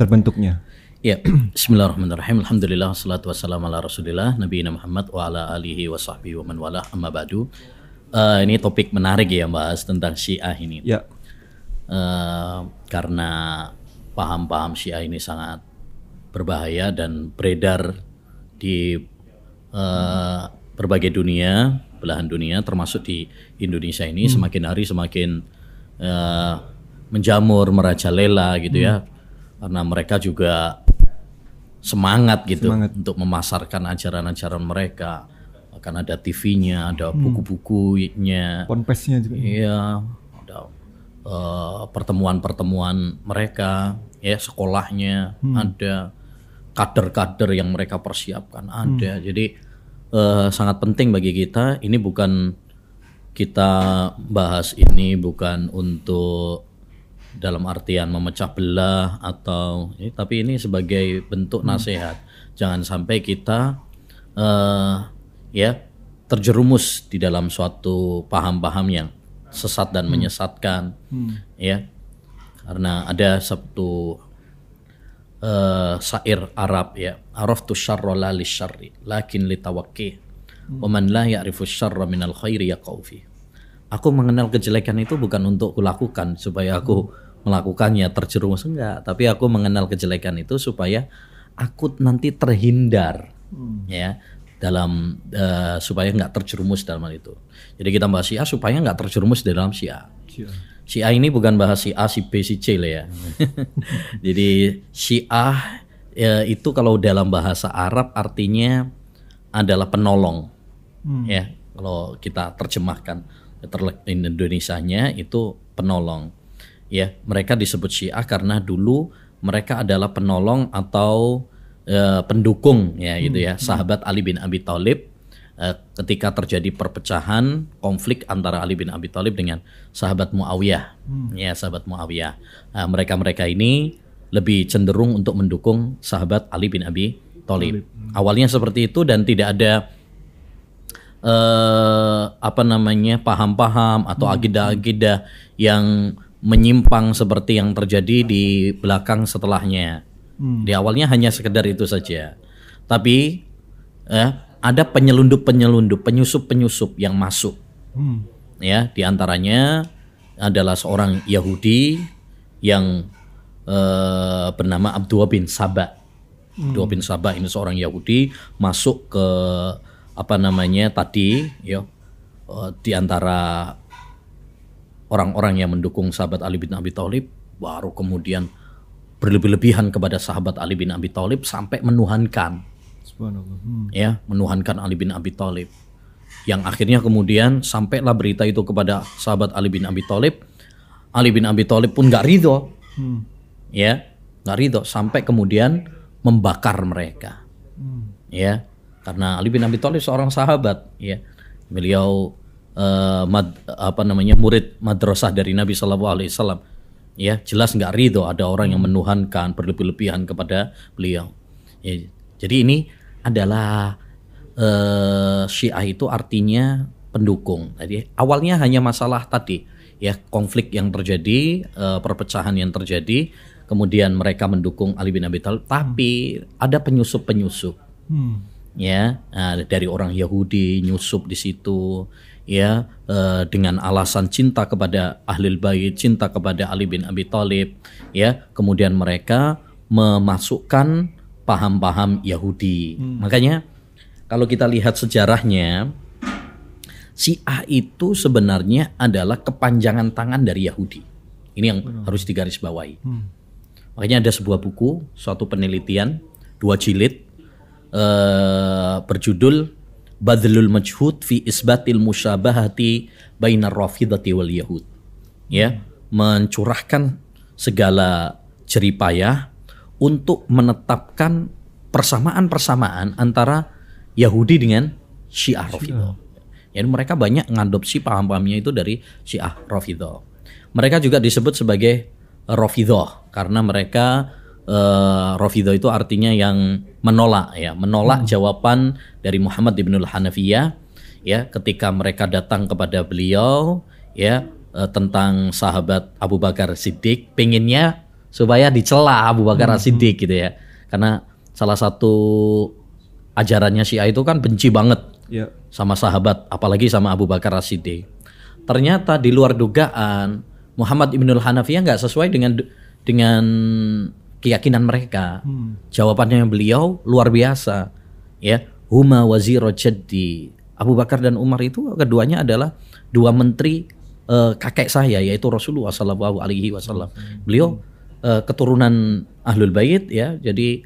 [0.00, 0.64] Terbentuknya.
[1.06, 1.22] Ya,
[1.54, 2.42] bismillahirrahmanirrahim.
[2.42, 6.82] Alhamdulillah wassalatu wassalamu ala Rasulillah Nabi Muhammad wa ala alihi wa sahbihi wa man wala
[6.90, 7.46] amma ba'du.
[8.10, 10.82] Uh, ini topik menarik ya bahas tentang Syiah ini.
[10.82, 11.06] Ya.
[11.86, 13.30] Uh, karena
[14.18, 15.62] paham-paham Syiah ini sangat
[16.34, 18.02] berbahaya dan beredar
[18.58, 18.98] di
[19.70, 20.42] uh,
[20.74, 23.30] berbagai dunia, belahan dunia termasuk di
[23.62, 24.42] Indonesia ini hmm.
[24.42, 25.38] semakin hari semakin
[26.02, 26.66] uh,
[27.14, 28.94] menjamur merajalela gitu ya.
[28.98, 29.06] hmm.
[29.06, 29.14] ya.
[29.62, 30.82] Karena mereka juga
[31.80, 32.92] semangat gitu Semangat.
[32.96, 35.26] untuk memasarkan ajaran-ajaran mereka.
[35.70, 37.20] Akan ada TV-nya, ada Hmm.
[37.22, 39.36] buku-bukunya, Ponpesnya juga.
[39.38, 40.02] Iya,
[40.42, 40.58] ada
[41.26, 46.10] eh, pertemuan-pertemuan mereka, ya sekolahnya ada,
[46.76, 49.18] kader-kader yang mereka persiapkan ada.
[49.18, 49.56] Jadi
[50.06, 51.82] eh, sangat penting bagi kita.
[51.82, 52.54] Ini bukan
[53.34, 53.70] kita
[54.16, 56.65] bahas ini bukan untuk
[57.36, 62.16] dalam artian memecah belah atau ini, tapi ini sebagai bentuk nasihat.
[62.56, 63.80] Jangan sampai kita
[64.36, 64.96] eh,
[65.52, 65.70] ya
[66.26, 69.08] terjerumus di dalam suatu paham-paham yang
[69.52, 70.96] sesat dan menyesatkan,
[71.60, 71.86] ya.
[72.66, 74.18] Karena ada satu
[75.38, 80.24] eh, syair Arab ya, araftu syarra la lisyarri, lakin litawakki.
[80.66, 82.98] Wa man la ya'rifu syarra minal khairi yaqau.
[83.86, 87.06] Aku mengenal kejelekan itu bukan untuk kulakukan supaya aku
[87.46, 91.06] melakukannya terjerumus enggak, tapi aku mengenal kejelekan itu supaya
[91.54, 93.30] aku nanti terhindar
[93.86, 94.18] ya
[94.58, 97.32] dalam eh, supaya nggak terjerumus dalam hal itu.
[97.78, 100.10] Jadi kita bahas Syiah supaya nggak terjerumus di dalam Syiah.
[100.82, 103.04] Syiah ini bukan bahas si A, si B, si C lah ya.
[104.26, 105.82] Jadi Syiah
[106.14, 108.86] ya, itu kalau dalam bahasa Arab artinya
[109.50, 110.50] adalah penolong.
[111.26, 113.22] Ya, kalau kita terjemahkan
[113.66, 116.34] terle- Indonesianya itu penolong.
[116.86, 119.10] Ya, mereka disebut Syiah karena dulu
[119.42, 121.44] mereka adalah penolong atau
[121.86, 125.10] eh, pendukung ya gitu ya, sahabat Ali bin Abi Thalib.
[125.56, 131.00] Eh, ketika terjadi perpecahan konflik antara Ali bin Abi Thalib dengan sahabat Muawiyah.
[131.32, 132.36] Ya sahabat Muawiyah.
[132.76, 133.96] Nah, mereka-mereka ini
[134.34, 137.16] lebih cenderung untuk mendukung sahabat Ali bin Abi
[137.48, 137.88] Thalib.
[138.12, 139.88] Awalnya seperti itu dan tidak ada
[141.24, 145.24] eh, apa namanya paham-paham atau akidah-akidah
[145.56, 146.14] yang
[146.44, 150.04] menyimpang seperti yang terjadi di belakang setelahnya
[150.36, 152.36] di awalnya hanya sekedar itu saja
[152.86, 153.46] tapi
[154.06, 154.30] eh,
[154.66, 157.54] ada penyelundup-penyelundup, penyusup-penyusup yang masuk.
[157.94, 158.26] Hmm.
[158.58, 159.84] Ya, di antaranya
[160.34, 162.00] adalah seorang Yahudi
[162.64, 163.06] yang
[163.68, 165.92] eh, bernama Abdullah bin Sabah.
[166.56, 169.28] Abdullah bin Sabah ini seorang Yahudi masuk ke
[170.16, 171.84] apa namanya tadi, ya,
[172.48, 173.70] eh, di antara
[175.08, 178.50] orang-orang yang mendukung sahabat Ali bin Abi Thalib, baru kemudian
[179.16, 182.60] berlebih-lebihan kepada sahabat Ali bin Abi Thalib sampai menuhankan
[183.00, 183.56] Subhanallah.
[183.64, 183.88] Hmm.
[183.88, 185.72] ya menuhankan Ali bin Abi Thalib
[186.44, 190.44] yang akhirnya kemudian sampailah berita itu kepada sahabat Ali bin Abi Thalib
[191.16, 193.24] Ali bin Abi Thalib pun nggak ridho Hmm.
[193.72, 194.04] ya
[194.44, 195.84] nggak ridho sampai kemudian
[196.20, 197.40] membakar mereka
[197.72, 198.12] Hmm.
[198.28, 198.68] ya
[199.00, 201.24] karena Ali bin Abi Thalib seorang sahabat ya
[201.68, 202.36] beliau
[202.76, 206.60] eh, mad- apa namanya murid madrasah dari Nabi Shallallahu Alaihi Wasallam.
[207.16, 211.32] Ya jelas nggak ridho ada orang yang menuhankan berlebih-lebihan kepada beliau.
[211.80, 212.04] Ya,
[212.36, 212.92] jadi ini
[213.24, 213.96] adalah
[214.52, 217.72] eh, Syiah itu artinya pendukung.
[217.80, 219.64] Jadi awalnya hanya masalah tadi
[219.96, 223.32] ya konflik yang terjadi eh, perpecahan yang terjadi
[223.66, 227.88] kemudian mereka mendukung Ali bin Abi Thalib tapi ada penyusup-penyusup.
[228.06, 228.38] Hmm.
[228.78, 232.06] ya nah, dari orang Yahudi nyusup di situ
[232.46, 237.76] ya eh, dengan alasan cinta kepada ahlul bait cinta kepada Ali bin Abi Thalib
[238.14, 238.46] ya.
[238.54, 241.12] Kemudian mereka memasukkan
[241.46, 242.98] paham-paham Yahudi.
[242.98, 243.62] Makanya
[244.26, 245.94] kalau kita lihat sejarahnya
[247.16, 251.00] Syiah itu sebenarnya adalah kepanjangan tangan dari Yahudi.
[251.56, 253.00] Ini yang harus digarisbawahi.
[253.00, 253.24] Hmm.
[253.96, 256.20] Makanya ada sebuah buku, suatu penelitian,
[256.60, 257.24] dua jilid,
[257.96, 259.72] eh, berjudul
[260.16, 264.84] Badlul Majhud fi Isbatil Musyabahati Bainar Rafidati wal Yahud.
[265.46, 267.20] Ya, mencurahkan
[267.54, 269.52] segala jeripayah
[270.02, 271.48] untuk menetapkan
[271.94, 273.72] persamaan-persamaan antara
[274.18, 274.92] Yahudi dengan
[275.30, 276.12] Syiah Rafidah.
[276.76, 280.20] Jadi mereka banyak mengadopsi paham-pahamnya itu dari Syiah Rafidah.
[280.76, 282.12] Mereka juga disebut sebagai
[282.44, 284.28] Rafidah karena mereka
[284.66, 290.74] eh, Rafidah itu artinya yang menolak ya, menolak jawaban dari Muhammad ibnul Hanafiyah
[291.26, 293.82] ya ketika mereka datang kepada beliau
[294.14, 300.54] ya eh, tentang sahabat Abu Bakar Siddiq pengennya supaya dicela Abu Bakar Siddiq gitu ya.
[300.86, 301.24] Karena
[301.56, 302.12] salah satu
[303.32, 305.50] ajarannya Syiah itu kan benci banget Ya.
[305.74, 308.06] sama sahabat, apalagi sama Abu Bakar As-Siddiq.
[308.62, 310.46] Ternyata di luar dugaan
[310.78, 312.54] Muhammad Ibnul Hanafiyah nggak sesuai dengan
[313.02, 313.42] dengan
[314.40, 315.42] keyakinan mereka.
[315.90, 317.90] Jawabannya beliau luar biasa.
[318.40, 320.52] Ya, huma waziro jaddi.
[320.76, 322.76] Abu Bakar dan Umar itu keduanya adalah
[323.08, 323.88] dua menteri
[324.28, 327.08] eh, kakek saya yaitu Rasulullah Shallallahu alaihi wasallam.
[327.48, 327.80] Beliau
[328.20, 330.36] eh, keturunan Ahlul Bait ya.
[330.36, 330.84] Jadi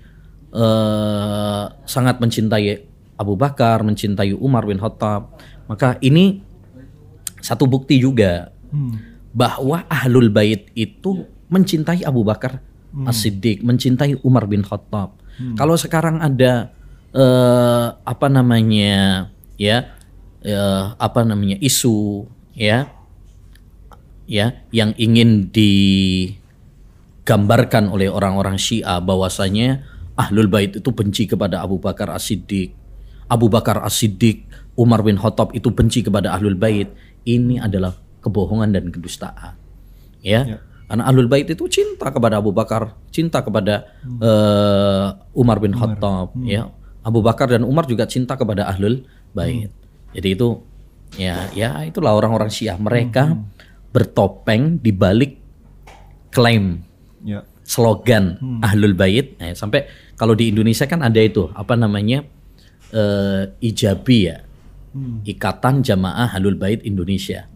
[0.55, 2.87] eh, sangat mencintai
[3.21, 5.37] Abu Bakar, mencintai Umar bin Khattab,
[5.69, 6.41] maka ini
[7.41, 8.53] satu bukti juga
[9.31, 15.15] bahwa ahlul bait itu mencintai Abu Bakar As-Siddiq, mencintai Umar bin Khattab.
[15.57, 16.69] Kalau sekarang ada
[17.17, 19.25] eh, apa namanya
[19.57, 19.89] ya
[20.45, 22.93] eh, apa namanya isu ya
[24.29, 29.83] ya yang ingin digambarkan oleh orang-orang Syiah bahwasanya
[30.15, 32.77] Ahlul Bait itu benci kepada Abu Bakar As-Siddiq.
[33.31, 34.45] Abu Bakar As-Siddiq,
[34.77, 36.93] Umar bin Khattab itu benci kepada Ahlul Bait.
[37.25, 39.57] Ini adalah kebohongan dan kedustaan.
[40.21, 40.45] Ya.
[40.45, 40.61] Ya.
[40.91, 45.07] Karena Ahlul Bait itu cinta kepada Abu Bakar, cinta kepada eh,
[45.39, 46.67] Umar bin Khattab, ya.
[47.07, 49.71] Abu Bakar dan Umar juga cinta kepada Ahlul Bait.
[50.11, 50.67] Jadi itu
[51.15, 53.39] ya ya itulah orang-orang Syiah mereka
[53.95, 55.39] bertopeng di balik
[56.35, 56.83] klaim
[57.21, 57.45] Ya.
[57.63, 59.39] slogan Ahlul Bait.
[59.39, 59.87] Nah, sampai
[60.19, 62.27] kalau di Indonesia kan ada itu apa namanya
[62.91, 64.43] eh, ijabi ya,
[65.23, 67.47] Ikatan Jamaah Ahlul Bait Indonesia.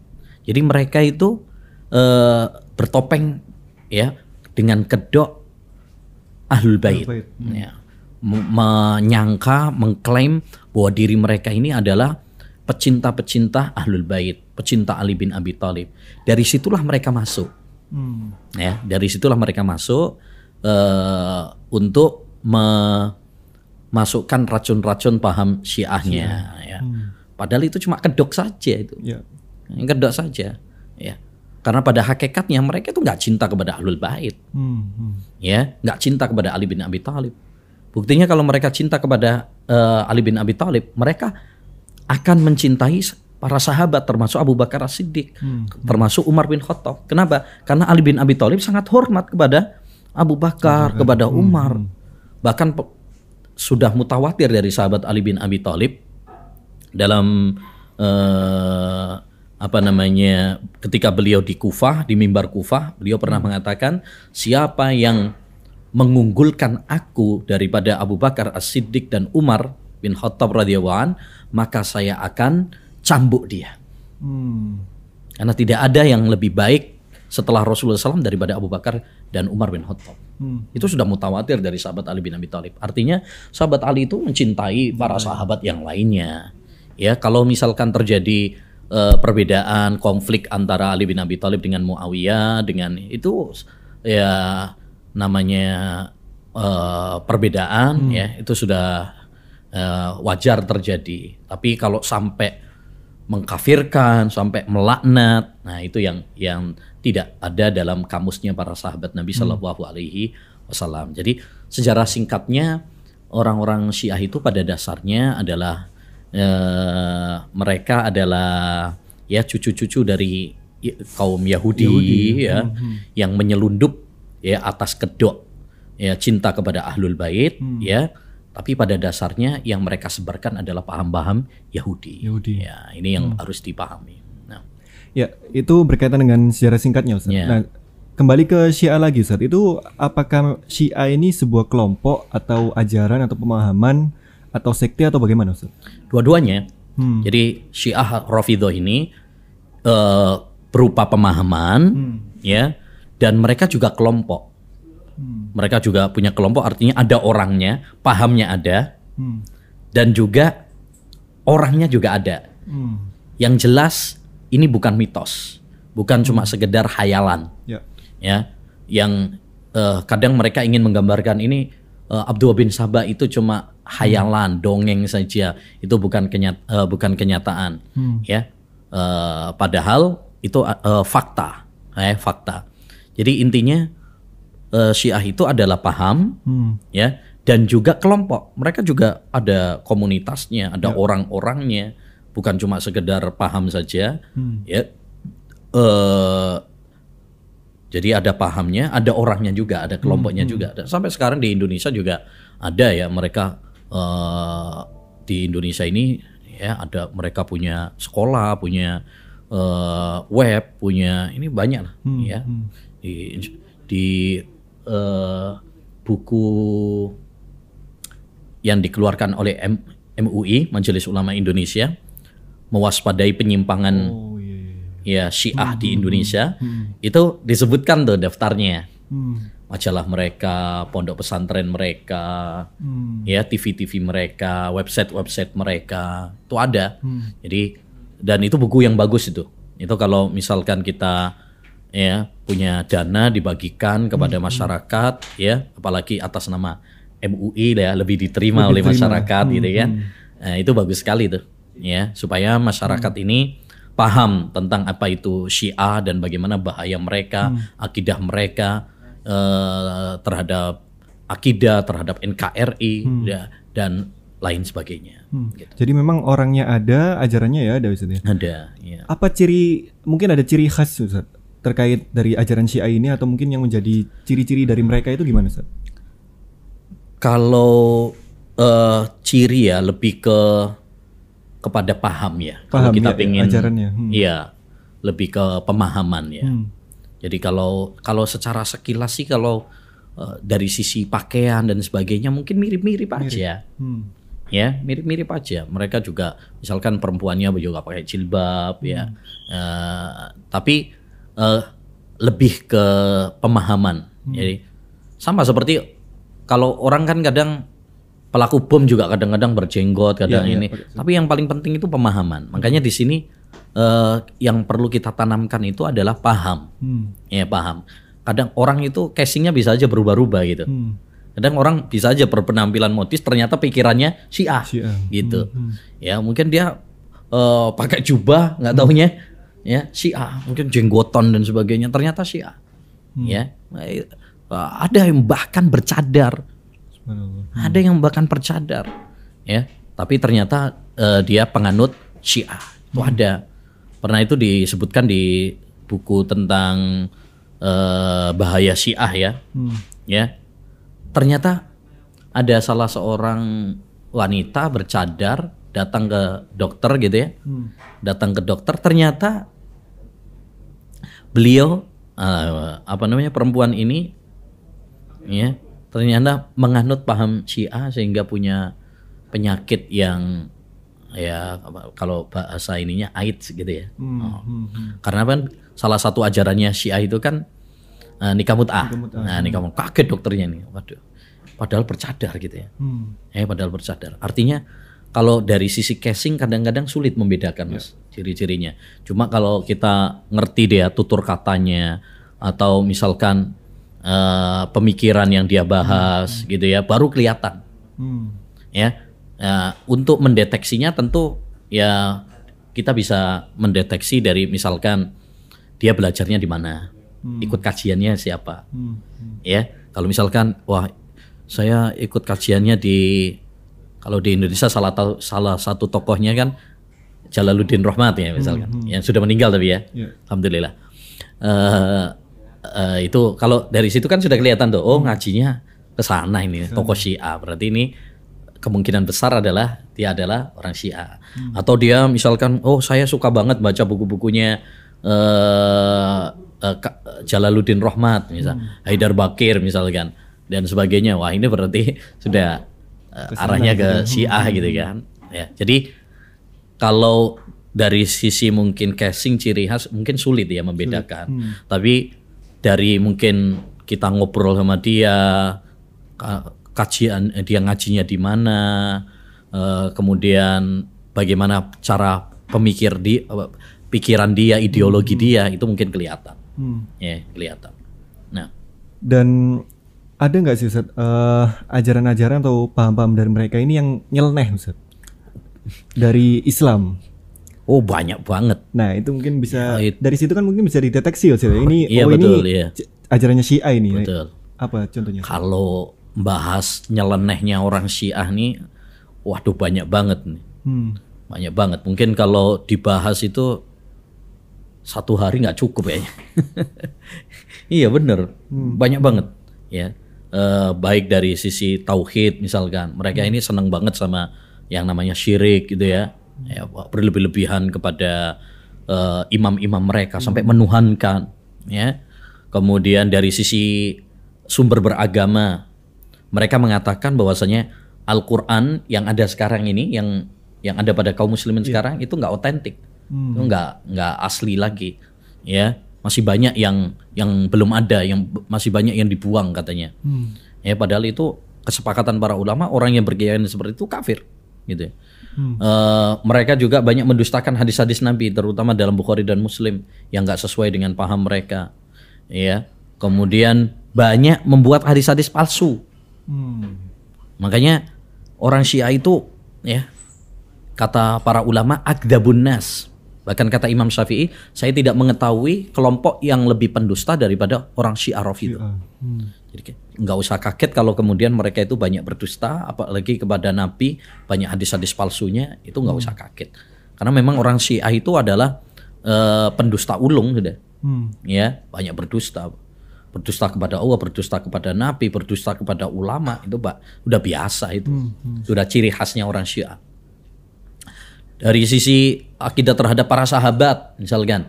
[0.47, 1.43] Jadi mereka itu
[1.91, 3.41] eh, bertopeng
[3.89, 4.15] ya
[4.53, 5.43] dengan kedok
[6.51, 7.07] Ahlul Bait.
[7.07, 7.75] Bait, Ya.
[8.25, 12.17] M- menyangka, mengklaim bahwa diri mereka ini adalah
[12.65, 15.89] pecinta-pecinta Ahlul Bait, pecinta Ali bin Abi Thalib.
[16.23, 17.49] Dari situlah mereka masuk
[17.85, 18.35] Hmm.
[18.57, 20.19] ya dari situlah mereka masuk
[20.67, 22.27] eh, untuk
[23.93, 26.27] memasukkan racun-racun paham syiahnya
[26.65, 26.79] ya
[27.37, 29.21] padahal itu cuma kedok saja itu Ya.
[29.71, 30.59] kedok saja
[30.97, 31.15] ya
[31.65, 34.37] karena pada hakikatnya mereka itu nggak cinta kepada ahlul bait.
[34.53, 34.85] Hmm.
[34.95, 35.15] Hmm.
[35.41, 37.33] ya nggak cinta kepada Ali bin Abi Thalib.
[37.91, 41.33] Buktinya kalau mereka cinta kepada eh, Ali bin Abi Thalib mereka
[42.05, 43.01] akan mencintai
[43.41, 45.37] para sahabat termasuk Abu Bakar As-Siddiq
[45.83, 47.09] termasuk Umar bin Khattab.
[47.09, 47.49] Kenapa?
[47.65, 49.81] Karena Ali bin Abi Thalib sangat hormat kepada
[50.13, 51.81] Abu Bakar kepada Umar.
[52.41, 52.93] bahkan pe-
[53.57, 55.97] sudah mutawatir dari sahabat Ali bin Abi Thalib
[56.91, 57.57] dalam
[57.97, 59.13] eh,
[59.65, 65.33] apa namanya ketika beliau di Kufah di mimbar Kufah beliau pernah mengatakan siapa yang
[65.97, 69.73] mengunggulkan aku daripada Abu Bakar As-Siddiq dan Umar
[70.05, 71.11] bin Khattab radhiyallahu an
[71.49, 73.81] maka saya akan cambuk dia
[74.25, 74.81] Hmm.
[75.37, 76.97] karena tidak ada yang lebih baik
[77.29, 80.69] setelah Rasulullah SAW daripada Abu Bakar dan Umar bin Khattab Hmm.
[80.77, 82.75] itu sudah mutawatir dari sahabat Ali bin Abi Thalib.
[82.83, 83.23] Artinya
[83.55, 86.51] sahabat Ali itu mencintai para sahabat yang lainnya.
[86.99, 88.59] Ya, kalau misalkan terjadi
[88.91, 93.53] eh, perbedaan konflik antara Ali bin Abi Thalib dengan Muawiyah dengan itu
[94.05, 94.73] ya
[95.15, 95.67] namanya
[96.53, 99.15] eh, perbedaan ya itu sudah
[99.71, 101.47] eh, wajar terjadi.
[101.49, 102.65] Tapi kalau sampai
[103.25, 109.81] mengkafirkan sampai melaknat nah itu yang yang tidak ada dalam kamusnya para sahabat Nabi Shallallahu
[109.81, 110.37] Alaihi
[110.69, 111.17] Wasallam.
[111.17, 111.41] Jadi
[111.73, 112.85] sejarah singkatnya
[113.33, 115.89] orang-orang Syiah itu pada dasarnya adalah
[116.35, 118.93] eh, mereka adalah
[119.25, 120.51] ya cucu-cucu dari
[120.83, 121.89] i- kaum Yahudi,
[122.45, 122.67] ya
[123.15, 123.97] yang menyelundup
[124.43, 125.47] ya atas kedok
[125.97, 128.11] ya cinta kepada ahlul bait ya
[128.51, 132.23] tapi pada dasarnya yang mereka sebarkan adalah paham-paham Yahudi.
[132.23, 132.63] Yahudi.
[132.63, 134.23] Ya, ini yang harus dipahami.
[134.47, 134.63] Nah,
[135.11, 137.35] Ya, itu berkaitan dengan sejarah singkatnya Ustaz.
[137.35, 137.47] Ya.
[137.51, 137.61] Nah,
[138.15, 139.43] kembali ke Syiah lagi Ustaz.
[139.43, 144.15] Itu apakah Syiah ini sebuah kelompok atau ajaran atau pemahaman
[144.55, 145.75] atau sekte atau bagaimana Ustaz?
[146.07, 146.71] dua-duanya.
[146.95, 147.27] Hmm.
[147.27, 149.11] Jadi Syiah Rafidhah ini
[149.83, 150.35] eh,
[150.71, 151.91] berupa pemahaman
[152.39, 152.79] ya
[153.19, 154.55] dan mereka juga kelompok.
[155.55, 158.79] Mereka juga punya kelompok artinya ada orangnya, pahamnya ada
[159.15, 159.47] Hmm.
[159.95, 160.67] dan juga
[161.47, 162.51] orangnya juga ada.
[162.67, 163.11] Hmm.
[163.39, 163.95] Yang jelas
[164.51, 165.63] ini bukan mitos,
[165.95, 167.51] bukan cuma sekedar hayalan.
[167.67, 167.83] Ya.
[168.19, 168.51] ya
[168.91, 169.39] yang
[169.71, 171.71] eh, kadang mereka ingin menggambarkan ini
[172.11, 175.55] eh, Abdullah bin Sabah itu cuma hayalan dongeng saja.
[175.79, 177.81] Itu bukan kenyat eh, bukan kenyataan
[178.25, 178.49] ya.
[178.91, 182.65] Eh, padahal itu eh, fakta eh, fakta.
[183.15, 183.87] Jadi intinya
[184.73, 186.81] eh, Syiah itu adalah paham Hmm.
[186.91, 188.57] ya dan juga kelompok.
[188.57, 191.93] Mereka juga ada komunitasnya ada orang-orangnya.
[192.35, 194.19] Bukan cuma sekedar paham saja
[194.67, 194.81] ya.
[195.75, 196.57] Eh
[197.95, 200.75] jadi ada pahamnya ada orangnya juga ada kelompoknya juga.
[200.75, 202.27] Dan sampai sekarang di Indonesia juga
[202.59, 203.07] ada ya.
[203.07, 204.79] Mereka eh
[205.25, 206.21] di Indonesia ini
[206.55, 209.03] ya ada mereka punya sekolah punya
[209.49, 212.41] eh, web punya ini banyak lah ya
[212.99, 213.41] di
[213.85, 214.07] di
[214.85, 215.51] eh,
[216.01, 216.47] buku
[218.61, 219.85] yang dikeluarkan oleh M-
[220.17, 221.93] MUI Majelis Ulama Indonesia
[222.69, 224.57] mewaspadai penyimpangan Oh iya.
[225.03, 225.25] iya.
[225.27, 226.57] ya Syiah di Indonesia
[227.01, 229.37] itu disebutkan tuh daftarnya Hmm.
[229.65, 232.25] Majalah mereka, pondok pesantren mereka,
[232.79, 233.25] Hmm.
[233.25, 237.01] ya TV-TV mereka, website-website mereka itu ada.
[237.41, 237.63] Jadi
[238.21, 239.49] dan itu buku yang bagus itu.
[239.81, 241.35] Itu kalau misalkan kita
[241.91, 246.79] ya punya dana dibagikan kepada masyarakat ya, apalagi atas nama
[247.25, 249.91] MUI ya lebih diterima oleh masyarakat gitu kan.
[250.45, 251.41] Nah, itu bagus sekali tuh
[251.81, 253.65] ya supaya masyarakat ini
[253.97, 257.49] paham tentang apa itu Syiah dan bagaimana bahaya mereka,
[257.81, 258.91] akidah mereka
[259.25, 260.85] eh, terhadap
[261.29, 262.95] akidah, terhadap NKRI
[263.25, 264.13] ya, dan
[264.45, 265.25] lain sebagainya.
[265.57, 265.73] Gitu.
[265.73, 268.21] Jadi memang orangnya ada, ajarannya ya ada Ustaz ya.
[268.23, 269.01] Ada, ya.
[269.09, 271.25] Apa ciri mungkin ada ciri khas Ustaz
[271.65, 275.65] terkait dari ajaran Syiah ini atau mungkin yang menjadi ciri-ciri dari mereka itu gimana Ustaz?
[277.17, 278.13] Kalau
[278.61, 280.41] eh, ciri ya lebih ke
[281.65, 282.61] kepada paham ya.
[282.69, 283.89] Kalau Paham kita ya, pengen ajarannya.
[283.97, 284.11] Hmm.
[284.13, 284.37] Iya,
[285.01, 286.45] lebih ke pemahaman ya.
[286.45, 286.69] Hmm.
[287.25, 289.65] Jadi kalau kalau secara sekilas sih kalau
[290.21, 293.65] eh, dari sisi pakaian dan sebagainya mungkin mirip-mirip aja.
[293.81, 294.13] Hmm.
[294.53, 295.65] Ya, mirip-mirip aja.
[295.65, 299.09] Mereka juga misalkan perempuannya juga pakai jilbab ya.
[299.49, 300.93] Eh, tapi
[301.41, 301.61] eh,
[302.21, 302.85] lebih ke
[303.41, 304.13] pemahaman.
[304.25, 304.55] Jadi
[305.17, 305.81] sama seperti
[306.45, 307.51] kalau orang kan kadang
[308.35, 310.67] pelaku bom juga kadang-kadang berjenggot kadang Iya, iya, ini.
[310.93, 312.51] Tapi yang paling penting itu pemahaman.
[312.51, 313.25] Makanya di sini
[313.75, 316.71] eh, yang perlu kita tanamkan itu adalah paham.
[316.79, 317.05] Hmm.
[317.29, 317.83] Ya paham.
[318.25, 320.65] Kadang orang itu casingnya bisa aja berubah-ubah gitu.
[320.65, 320.97] Hmm.
[321.35, 324.95] Kadang orang bisa aja berpenampilan modis ternyata pikirannya Syiah, Syiah.
[325.11, 325.51] gitu.
[325.99, 326.79] Ya mungkin dia
[327.29, 329.09] eh, pakai jubah nggak taunya
[329.65, 332.55] ya Syiah, mungkin jenggoton dan sebagainya ternyata Syiah.
[333.15, 333.55] Ya.
[333.79, 334.07] Eh,
[334.55, 336.47] ada yang bahkan bercadar.
[336.95, 337.45] Subhanallah.
[337.59, 338.87] Ada yang bahkan bercadar,
[339.43, 339.67] ya.
[339.95, 342.61] Tapi ternyata eh, dia penganut Syiah.
[342.91, 343.47] Itu ada.
[344.05, 345.57] Pernah itu disebutkan di
[345.89, 347.09] buku tentang
[347.65, 349.73] eh, bahaya Syiah ya, Hmm.
[350.05, 350.37] ya.
[351.17, 351.65] Ternyata
[352.29, 353.73] ada salah seorang
[354.13, 357.73] wanita bercadar datang ke dokter gitu ya, Hmm.
[358.05, 359.49] datang ke dokter ternyata
[361.33, 364.15] beliau eh, apa namanya perempuan ini
[365.27, 365.57] ya
[365.91, 368.79] ternyata menganut paham Syiah sehingga punya
[369.35, 370.53] penyakit yang
[371.15, 371.63] ya
[371.95, 373.87] kalau bahasa ininya AIDS gitu ya.
[373.97, 374.21] Hmm.
[374.21, 374.41] Oh.
[374.45, 374.67] Hmm.
[374.71, 374.91] Hmm.
[375.01, 375.41] Karena kan
[375.79, 377.47] salah satu ajarannya Syiah itu kan
[378.19, 378.91] eh, nikah mut'ah.
[379.15, 379.91] Nah, nikah mut'ah.
[379.91, 380.63] Kaget dokternya nih.
[380.71, 381.01] Waduh.
[381.55, 382.69] Padahal bercadar gitu ya.
[382.79, 383.15] Hmm.
[383.31, 384.19] Eh padahal bercadar.
[384.19, 384.63] Artinya
[385.15, 388.75] kalau dari sisi casing kadang-kadang sulit membedakan Mas ciri-cirinya.
[389.07, 392.03] Cuma kalau kita ngerti dia tutur katanya
[392.43, 393.55] atau misalkan
[394.03, 397.63] eh, pemikiran yang dia bahas gitu ya baru kelihatan
[397.95, 398.35] Hmm.
[398.75, 399.04] ya.
[399.35, 402.23] Ya, untuk mendeteksinya tentu ya
[402.71, 405.11] kita bisa mendeteksi dari misalkan
[405.79, 406.91] dia belajarnya di mana,
[407.43, 408.95] ikut kajiannya siapa, Hmm.
[409.19, 409.37] Hmm.
[409.43, 409.67] ya.
[409.91, 410.87] Kalau misalkan wah
[411.47, 412.99] saya ikut kajiannya di
[413.99, 416.55] kalau di Indonesia salah tahu salah satu tokohnya kan
[417.31, 420.15] Jalaluddin Rahmat ya misalkan, yang sudah meninggal tapi ya, Ya.
[420.31, 420.73] alhamdulillah.
[421.43, 422.07] Eh,
[422.71, 425.59] eh, itu kalau dari situ kan sudah kelihatan tuh, oh ngajinya
[425.95, 427.35] ke sana ini tokoh Syiah.
[427.39, 427.91] Berarti ini
[428.65, 431.21] kemungkinan besar adalah dia adalah orang Syiah.
[431.53, 434.65] Atau dia misalkan, oh saya suka banget baca buku-bukunya
[435.05, 436.25] eh,
[436.65, 436.99] Ka-
[437.29, 438.57] Jalaluddin Rahmat misal,
[438.89, 440.17] Haidar Bakir misalkan
[440.49, 441.21] dan sebagainya.
[441.21, 442.65] Wah, ini berarti sudah
[443.13, 445.05] eh, arahnya ke Syiah gitu kan.
[445.29, 445.53] Ya.
[445.53, 445.93] Jadi
[446.81, 447.37] kalau
[447.75, 451.27] dari sisi mungkin casing ciri khas mungkin sulit ya membedakan.
[451.69, 452.15] Tapi
[452.65, 455.13] dari mungkin kita ngobrol sama dia,
[456.75, 458.59] kajian eh, dia ngajinya di mana,
[459.49, 463.55] eh, kemudian bagaimana cara pemikir di apa,
[463.89, 466.35] pikiran dia, ideologi dia itu mungkin kelihatan.
[466.55, 466.87] Hmm.
[466.99, 467.73] Ya, kelihatan.
[468.31, 468.51] Nah,
[468.99, 469.59] Dan
[470.17, 474.75] ada nggak sih Ustaz eh, ajaran-ajaran atau paham-paham dari mereka ini yang nyeleneh Ustaz?
[475.95, 476.99] Dari Islam.
[477.65, 478.61] oh banyak banget.
[478.77, 481.41] Nah, itu mungkin bisa Ya, it- dari situ kan mungkin bisa dideteksi ya.
[481.41, 482.69] Ini Iya, oh betul, ini iya.
[483.09, 484.05] ajarannya Syiah ini.
[484.05, 484.37] Betul.
[484.61, 485.25] Apa contohnya?
[485.25, 488.63] Kalau bahas nyelenehnya orang Syiah nih,
[489.27, 490.43] waduh banyak banget nih.
[490.65, 490.97] Hmm.
[491.25, 491.81] banyak banget.
[491.85, 493.61] Mungkin kalau dibahas itu
[494.85, 495.99] satu hari nggak cukup ya.
[497.65, 498.29] Iya bener.
[498.53, 499.27] Banyak banget
[499.73, 499.97] ya.
[500.29, 502.93] Eh, baik dari sisi tauhid misalkan.
[502.93, 504.37] Mereka ini senang banget sama
[504.69, 506.13] yang namanya syirik gitu ya.
[506.45, 508.37] Ya wah, berlebih-lebihan kepada
[508.85, 511.33] eh, imam-imam mereka sampai menuhankan
[511.65, 512.05] ya.
[512.53, 513.97] Kemudian dari sisi
[514.45, 515.65] sumber beragama
[516.35, 517.71] mereka mengatakan bahwasanya
[518.05, 520.27] Al-Quran yang ada sekarang ini yang
[520.67, 522.75] yang ada pada kaum muslimin sekarang itu nggak otentik
[523.07, 524.99] itu nggak nggak asli lagi
[525.47, 529.97] ya masih banyak yang yang belum ada, yang masih banyak yang dibuang katanya.
[530.05, 530.37] Hmm.
[530.61, 534.21] Ya padahal itu kesepakatan para ulama orang yang berkeyakinan seperti itu kafir
[534.69, 534.93] gitu ya.
[535.35, 539.83] Eh, mereka juga banyak mendustakan hadis-hadis Nabi terutama dalam Bukhari dan Muslim
[540.13, 541.73] yang nggak sesuai dengan paham mereka.
[542.29, 542.69] Ya.
[543.01, 545.81] Kemudian banyak membuat hadis-hadis palsu.
[546.25, 546.79] Hmm.
[547.39, 547.89] Makanya
[548.41, 549.27] orang Syiah itu
[549.65, 549.89] ya
[550.75, 552.91] kata para ulama akdabun nas.
[553.25, 558.61] Bahkan kata Imam Syafi'i, saya tidak mengetahui kelompok yang lebih pendusta daripada orang Syiah Rafidhah.
[558.61, 558.77] Ah.
[559.01, 559.33] Hmm.
[559.49, 563.97] Jadi nggak usah kaget kalau kemudian mereka itu banyak berdusta, apalagi kepada Nabi
[564.29, 566.53] banyak hadis-hadis palsunya itu nggak usah kaget.
[567.01, 568.61] Karena memang orang Syiah itu adalah
[569.05, 571.17] eh, pendusta ulung sudah, Hmm.
[571.25, 572.53] ya banyak berdusta,
[573.15, 578.11] berdusta kepada Allah, berdusta kepada Nabi, berdusta kepada ulama itu pak udah biasa itu,
[578.43, 579.79] sudah ciri khasnya orang Syiah.
[581.35, 584.49] Dari sisi akidah terhadap para sahabat, misalkan,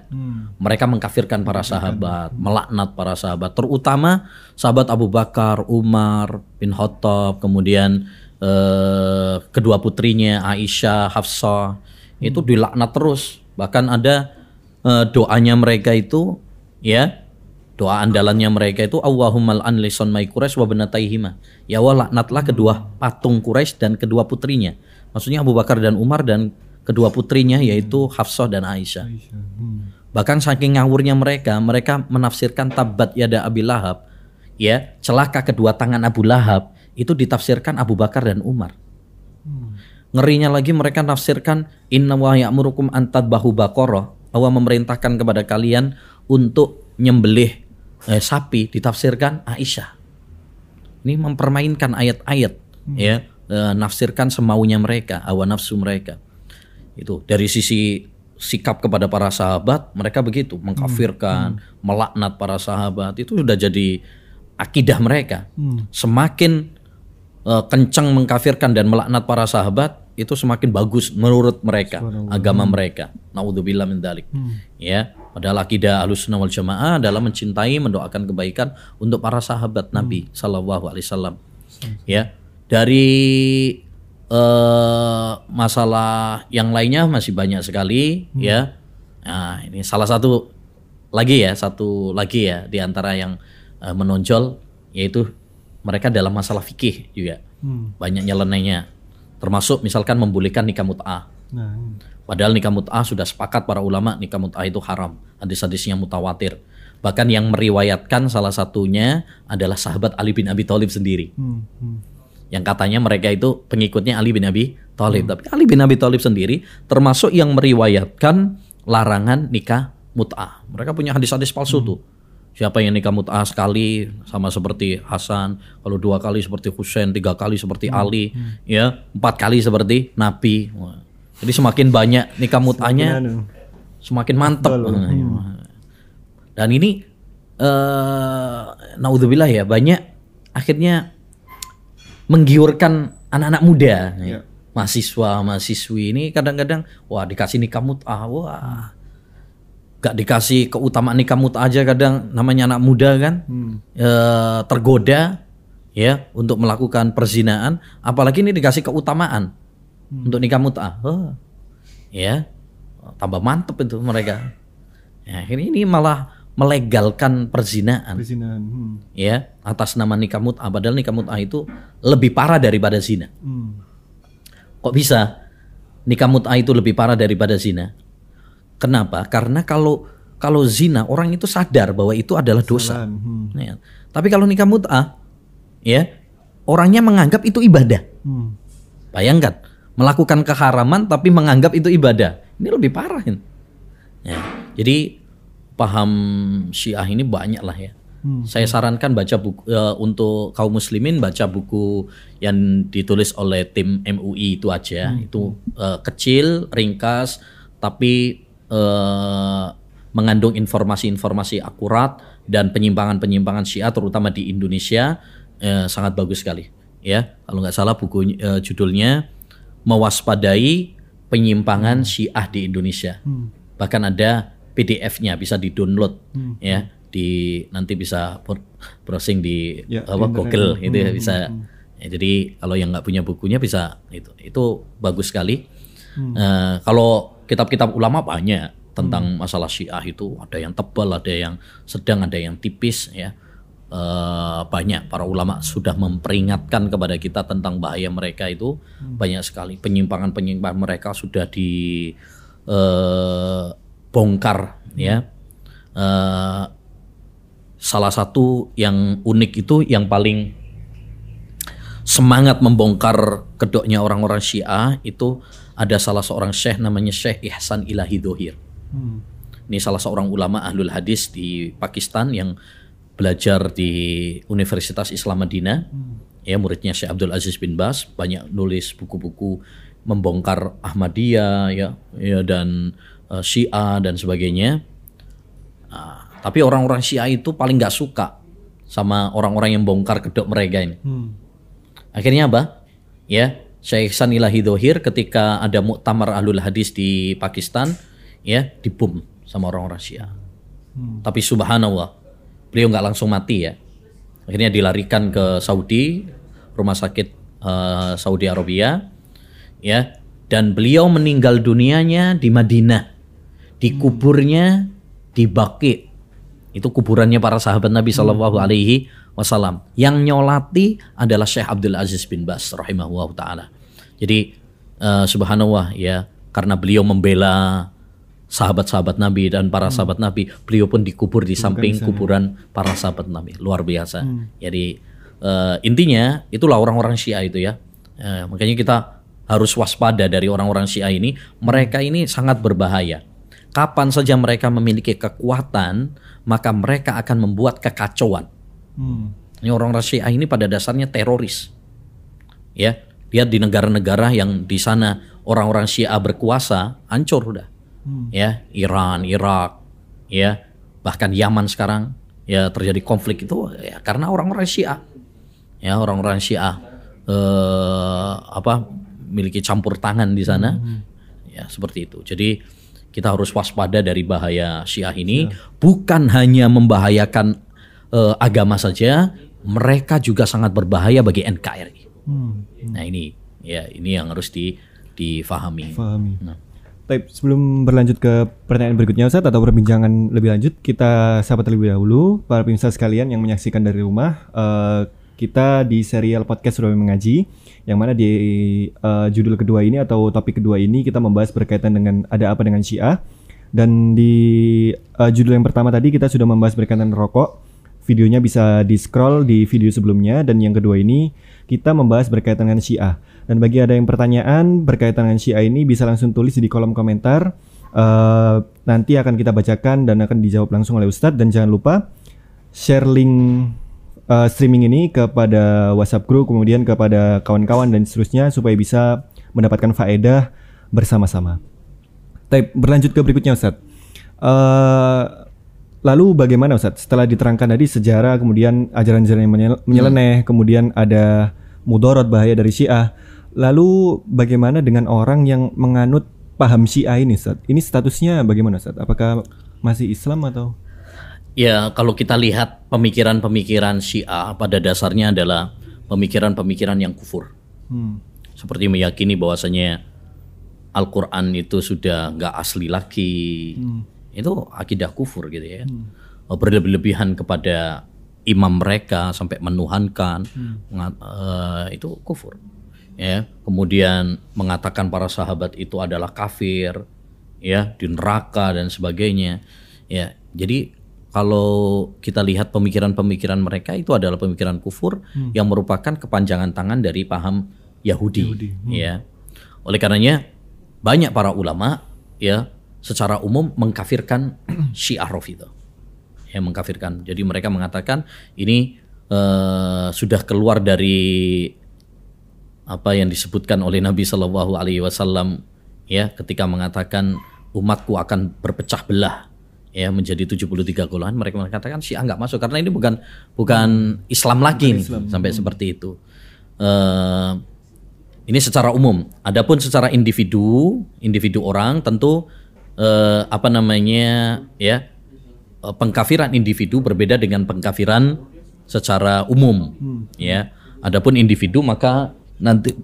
[0.57, 8.07] mereka mengkafirkan para sahabat, melaknat para sahabat, terutama sahabat Abu Bakar, Umar bin Khattab, kemudian
[8.39, 11.81] eh, kedua putrinya Aisyah, Hafsah,
[12.23, 13.43] itu dilaknat terus.
[13.59, 14.31] Bahkan ada
[14.85, 16.39] eh, doanya mereka itu,
[16.85, 17.24] ya,
[17.75, 21.31] doa andalannya mereka itu Allahumma an lison mai Quraisy wa banataihima.
[21.67, 24.75] Ya Allah laknatlah kedua patung Quraisy dan kedua putrinya.
[25.11, 26.55] Maksudnya Abu Bakar dan Umar dan
[26.87, 29.07] kedua putrinya yaitu Hafsah dan Aisyah.
[29.59, 29.91] Hmm.
[30.15, 34.07] Bahkan saking ngawurnya mereka, mereka menafsirkan tabat yada Abi Lahab,
[34.55, 38.71] ya, celaka kedua tangan Abu Lahab itu ditafsirkan Abu Bakar dan Umar.
[40.15, 44.15] Ngerinya lagi mereka nafsirkan inna wa ya'murukum an tadbahu baqarah.
[44.31, 45.99] Allah memerintahkan kepada kalian
[46.31, 47.64] untuk nyembelih
[48.09, 49.97] eh, sapi ditafsirkan Aisyah.
[51.05, 52.53] Ini mempermainkan ayat-ayat
[52.97, 56.17] ya, eh, nafsirkan semaunya mereka, hawa nafsu mereka.
[56.97, 63.55] Itu dari sisi sikap kepada para sahabat mereka begitu mengkafirkan, melaknat para sahabat itu sudah
[63.55, 64.01] jadi
[64.59, 65.49] akidah mereka.
[65.91, 66.73] Semakin
[67.45, 71.99] eh, kencang mengkafirkan dan melaknat para sahabat itu semakin bagus menurut mereka
[72.31, 73.11] agama mereka.
[73.35, 74.23] Nauzubillah min dzalik.
[74.79, 80.87] Ya, padahal akidah Ahlussunnah wal Jamaah adalah mencintai, mendoakan kebaikan untuk para sahabat Nabi sallallahu
[80.87, 81.35] alaihi wasallam.
[82.07, 82.31] Ya.
[82.65, 83.05] Dari
[84.25, 88.73] eh masalah yang lainnya masih banyak sekali ya.
[89.21, 90.49] Nah, ini salah satu
[91.13, 93.37] lagi ya, satu lagi ya di antara yang
[93.83, 94.57] eh, menonjol
[94.95, 95.29] yaitu
[95.85, 97.43] mereka dalam masalah fikih juga.
[98.01, 98.89] Banyak nyelenehnya.
[99.37, 101.27] Termasuk misalkan membolehkan nikah mut'ah.
[101.51, 102.25] Nah, hmm.
[102.25, 105.21] Padahal nikah mut'ah sudah sepakat para ulama nikah mut'ah itu haram.
[105.37, 106.57] Hadis-hadisnya mutawatir.
[107.05, 111.29] Bahkan yang meriwayatkan salah satunya adalah sahabat Ali bin Abi Thalib sendiri.
[111.37, 111.61] Hmm.
[111.77, 112.01] Hmm.
[112.49, 115.29] Yang katanya mereka itu pengikutnya Ali bin Abi Thalib.
[115.29, 118.57] Tapi Ali bin Abi Thalib sendiri termasuk yang meriwayatkan
[118.89, 120.65] larangan nikah mut'ah.
[120.71, 121.99] Mereka punya hadis-hadis palsu tuh.
[122.55, 127.59] Siapa yang nikah mut'ah sekali sama seperti Hasan, kalau dua kali seperti Husain, tiga kali
[127.59, 128.31] seperti Ali,
[128.63, 130.71] ya empat kali seperti Nabi.
[130.71, 131.03] Wah.
[131.43, 133.43] Jadi semakin banyak nikah mut'ahnya, Anu.
[133.99, 134.71] semakin mantep.
[136.55, 137.03] Dan ini
[137.59, 138.63] eh
[139.03, 139.99] naudzubillah ya banyak
[140.55, 141.11] akhirnya
[142.31, 144.39] menggiurkan anak-anak muda, ya.
[144.71, 148.94] mahasiswa, mahasiswi ini kadang-kadang wah dikasih nikah mut'ah, wah
[150.05, 153.41] gak dikasih keutamaan nikah mut'ah aja kadang namanya anak muda kan
[153.97, 155.41] eh, tergoda
[155.97, 159.55] ya untuk melakukan perzinaan, apalagi ini dikasih keutamaan
[160.11, 161.33] untuk nikah mut'ah, oh,
[162.13, 162.45] ya
[163.17, 164.53] tambah mantep itu mereka.
[165.25, 168.61] Ya, ini ini malah melegalkan perzinaan Perzinahan.
[168.61, 168.93] Hmm.
[169.11, 171.65] ya atas nama nikah mut'ah padahal nikah mut'ah itu
[172.05, 173.33] lebih parah daripada zina.
[173.41, 173.81] Hmm.
[174.85, 175.41] Kok bisa
[176.05, 177.97] nikah mut'ah itu lebih parah daripada zina?
[178.77, 179.23] Kenapa?
[179.27, 183.07] Karena kalau kalau zina orang itu sadar bahwa itu adalah dosa.
[183.07, 183.49] Hmm.
[183.55, 183.79] Ya.
[184.11, 185.15] Tapi kalau nikah mut'ah
[185.81, 186.05] ya
[186.67, 188.03] orangnya menganggap itu ibadah.
[188.21, 188.55] Hmm.
[189.15, 189.63] Bayangkan
[189.95, 192.43] melakukan keharaman tapi menganggap itu ibadah.
[192.59, 193.23] Ini lebih parah.
[193.23, 193.39] ini.
[194.27, 194.39] Ya.
[194.75, 195.23] Jadi
[195.79, 196.11] paham
[196.71, 197.91] Syiah ini banyak lah ya.
[198.25, 202.09] Saya sarankan baca buku eh, untuk kaum muslimin baca buku
[202.41, 205.13] yang ditulis oleh tim MUI itu aja.
[205.13, 207.37] Itu eh, kecil, ringkas,
[207.77, 209.67] tapi eh,
[210.15, 215.19] mengandung informasi-informasi akurat dan penyimpangan-penyimpangan Syiah terutama di Indonesia
[215.59, 216.71] eh, sangat bagus sekali.
[217.05, 219.29] Ya, kalau nggak salah buku eh, judulnya
[219.85, 220.97] mewaspadai
[221.29, 223.21] penyimpangan Syiah di Indonesia.
[223.77, 226.13] Bahkan ada PDF-nya bisa di-download
[226.59, 228.59] ya di nanti bisa br-
[229.07, 230.35] browsing di Ya, apa di.
[230.35, 231.35] Google itu ya bisa.
[231.95, 234.63] Ya, jadi kalau yang nggak punya bukunya bisa itu itu
[234.99, 235.63] bagus sekali.
[236.15, 240.39] Eh, kalau kitab-kitab ulama banyak tentang masalah Syiah itu.
[240.39, 243.35] Ada yang tebal, ada yang sedang, ada yang tipis ya.
[243.85, 245.11] Eh, banyak.
[245.11, 248.79] Para ulama sudah memperingatkan kepada kita tentang bahaya mereka itu.
[248.99, 249.77] Banyak sekali.
[249.77, 252.29] Penyimpangan-penyimpangan mereka sudah dibongkar
[254.97, 255.27] ya.
[255.95, 256.65] Eh,
[257.75, 260.55] salah satu yang unik itu yang paling
[262.05, 265.41] semangat membongkar kedoknya orang-orang Syiah itu
[265.75, 268.55] ada salah seorang syekh namanya Syekh Ihsan Ilahi Dohir.
[269.65, 272.55] Ini salah seorang ulama ahlul hadis di Pakistan yang
[273.19, 273.91] belajar di
[274.47, 275.91] Universitas Islam Madinah.
[276.45, 279.59] Ya muridnya Syekh Abdul Aziz bin Bas banyak nulis buku-buku
[280.05, 282.93] membongkar Ahmadiyah ya, ya dan
[283.33, 284.85] eh, Syiah dan sebagainya.
[285.89, 288.37] Ah, tapi orang-orang Syiah itu paling nggak suka
[288.85, 291.01] sama orang-orang yang bongkar kedok mereka ini.
[292.13, 292.85] Akhirnya apa?
[293.25, 297.93] Ya, Syekh Ihsan Ilahi Dohir ketika ada muktamar ahlul hadis di Pakistan,
[298.41, 300.33] ya dibom sama orang-orang Syiah.
[301.21, 302.17] Tapi subhanallah,
[302.73, 303.77] beliau nggak langsung mati ya.
[304.49, 306.25] Akhirnya dilarikan ke Saudi,
[306.73, 307.27] rumah sakit
[307.61, 309.05] eh, Saudi Arabia,
[309.85, 310.17] ya.
[310.49, 313.05] Dan beliau meninggal dunianya di Madinah,
[313.77, 314.89] dikuburnya
[315.29, 316.09] di Baqi.
[316.73, 319.85] Itu kuburannya para sahabat Nabi Shallallahu Alaihi Wasallam.
[319.93, 323.74] Yang nyolati adalah Syekh Abdul Aziz bin Bas rahimahullah taala.
[324.19, 324.55] Jadi
[324.99, 327.89] eh, subhanallah ya karena beliau membela
[328.45, 333.57] sahabat-sahabat Nabi dan para sahabat Nabi, beliau pun dikubur di samping kuburan para sahabat Nabi.
[333.59, 334.23] Luar biasa.
[334.61, 334.95] Jadi
[335.43, 337.75] eh, intinya itulah orang-orang Syiah itu ya.
[338.15, 338.97] Eh, makanya kita
[339.45, 341.35] harus waspada dari orang-orang Syiah ini.
[341.59, 343.21] Mereka ini sangat berbahaya.
[343.75, 346.15] Kapan saja mereka memiliki kekuatan,
[346.47, 348.47] maka mereka akan membuat kekacauan.
[348.95, 349.35] Hmm.
[349.59, 351.75] Ini orang-orang Syiah ini pada dasarnya teroris.
[352.75, 352.95] Ya,
[353.35, 357.67] lihat di negara-negara yang di sana orang-orang Syiah berkuasa, hancur udah.
[358.31, 359.83] Ya, Iran, Irak,
[360.31, 360.63] ya,
[361.03, 362.15] bahkan Yaman sekarang
[362.47, 365.03] ya terjadi konflik itu ya karena orang-orang Syiah.
[365.83, 366.79] Ya, orang-orang Syiah
[367.27, 368.87] eh apa
[369.27, 370.79] memiliki campur tangan di sana.
[371.51, 372.23] Ya, seperti itu.
[372.23, 372.63] Jadi
[373.11, 377.59] kita harus waspada dari bahaya Syiah ini bukan hanya membahayakan
[378.15, 382.05] eh, agama saja, mereka juga sangat berbahaya bagi NKRI.
[382.25, 382.65] Hmm.
[382.89, 383.33] Nah, ini
[383.65, 384.77] ya ini yang harus di
[385.15, 385.95] difahami.
[385.95, 386.33] Pahami.
[386.43, 386.57] Nah.
[387.05, 392.41] Baik, sebelum berlanjut ke pertanyaan berikutnya Ustadz atau perbincangan lebih lanjut, kita sahabat terlebih dahulu
[392.49, 395.01] para pemirsa sekalian yang menyaksikan dari rumah, eh,
[395.37, 397.45] kita di serial podcast Surabaya Mengaji,
[397.85, 398.25] yang mana di
[398.89, 402.81] eh, judul kedua ini atau topik kedua ini kita membahas berkaitan dengan ada apa dengan
[402.81, 403.21] Syiah.
[403.69, 407.61] Dan di eh, judul yang pertama tadi kita sudah membahas berkaitan rokok.
[408.05, 411.33] Videonya bisa di scroll di video sebelumnya dan yang kedua ini
[411.65, 413.17] kita membahas berkaitan dengan Syiah.
[413.49, 417.57] Dan bagi ada yang pertanyaan berkaitan dengan Syiah ini bisa langsung tulis di kolom komentar.
[417.95, 421.93] Eh, nanti akan kita bacakan dan akan dijawab langsung oleh Ustadz dan jangan lupa
[422.69, 423.33] share link
[424.29, 429.25] eh, streaming ini kepada WhatsApp group kemudian kepada kawan-kawan dan seterusnya supaya bisa
[429.57, 430.53] mendapatkan faedah
[430.93, 431.57] bersama-sama.
[432.53, 433.81] Tapi berlanjut ke berikutnya Ustadz.
[434.45, 435.44] Eh,
[436.05, 442.29] lalu bagaimana Ustadz setelah diterangkan tadi sejarah kemudian ajaran-ajaran yang menyel- menyeleneh kemudian ada mudorot
[442.29, 443.17] bahaya dari Syiah.
[443.55, 446.29] Lalu bagaimana dengan orang yang menganut
[446.61, 447.65] paham Syiah ini Ustadz?
[447.65, 449.01] Ini statusnya bagaimana Ustadz?
[449.01, 449.41] Apakah
[449.81, 450.77] masih Islam atau
[451.55, 455.71] Ya, kalau kita lihat pemikiran-pemikiran Syiah pada dasarnya adalah
[456.11, 457.55] pemikiran-pemikiran yang kufur.
[457.87, 458.19] Hmm.
[458.59, 460.03] Seperti meyakini bahwasanya
[460.91, 463.75] Al-Qur'an itu sudah nggak asli lagi.
[464.35, 465.87] Itu akidah kufur gitu ya.
[466.45, 468.05] Berlebih-lebihan kepada
[468.45, 470.45] imam mereka sampai menuhankan
[470.91, 472.59] menga- eh, itu kufur.
[473.15, 477.07] Ya, kemudian mengatakan para sahabat itu adalah kafir,
[477.57, 479.63] ya, di neraka dan sebagainya.
[480.05, 480.91] Ya, jadi
[481.31, 487.71] kalau kita lihat pemikiran-pemikiran mereka itu adalah pemikiran kufur yang merupakan kepanjangan tangan dari paham
[488.03, 488.43] Yahudi,
[488.93, 489.23] ya.
[489.81, 490.43] Oleh karenanya
[490.99, 492.03] banyak para ulama
[492.37, 492.67] ya
[493.05, 494.57] secara umum mengkafirkan
[494.97, 495.69] Syiah Rafidhah.
[496.49, 497.21] Ya mengkafirkan.
[497.21, 498.25] Jadi mereka mengatakan
[498.57, 498.97] ini
[499.29, 501.69] eh, sudah keluar dari
[502.89, 505.61] apa yang disebutkan oleh Nabi Shallallahu Alaihi Wasallam
[506.05, 507.37] ya ketika mengatakan
[507.73, 509.49] umatku akan berpecah belah
[509.93, 511.37] ya menjadi 73 golongan.
[511.37, 513.21] Mereka mengatakan Syiah nggak masuk karena ini bukan
[513.53, 516.17] bukan Islam lagi nih sampai seperti itu.
[516.81, 517.53] Eh,
[518.45, 519.29] ini secara umum.
[519.45, 522.49] Adapun secara individu individu orang tentu
[522.99, 525.07] eh, apa namanya ya
[525.83, 528.39] eh, pengkafiran individu berbeda dengan pengkafiran
[528.85, 529.93] secara umum
[530.37, 530.71] ya.
[531.05, 532.97] Adapun individu maka nanti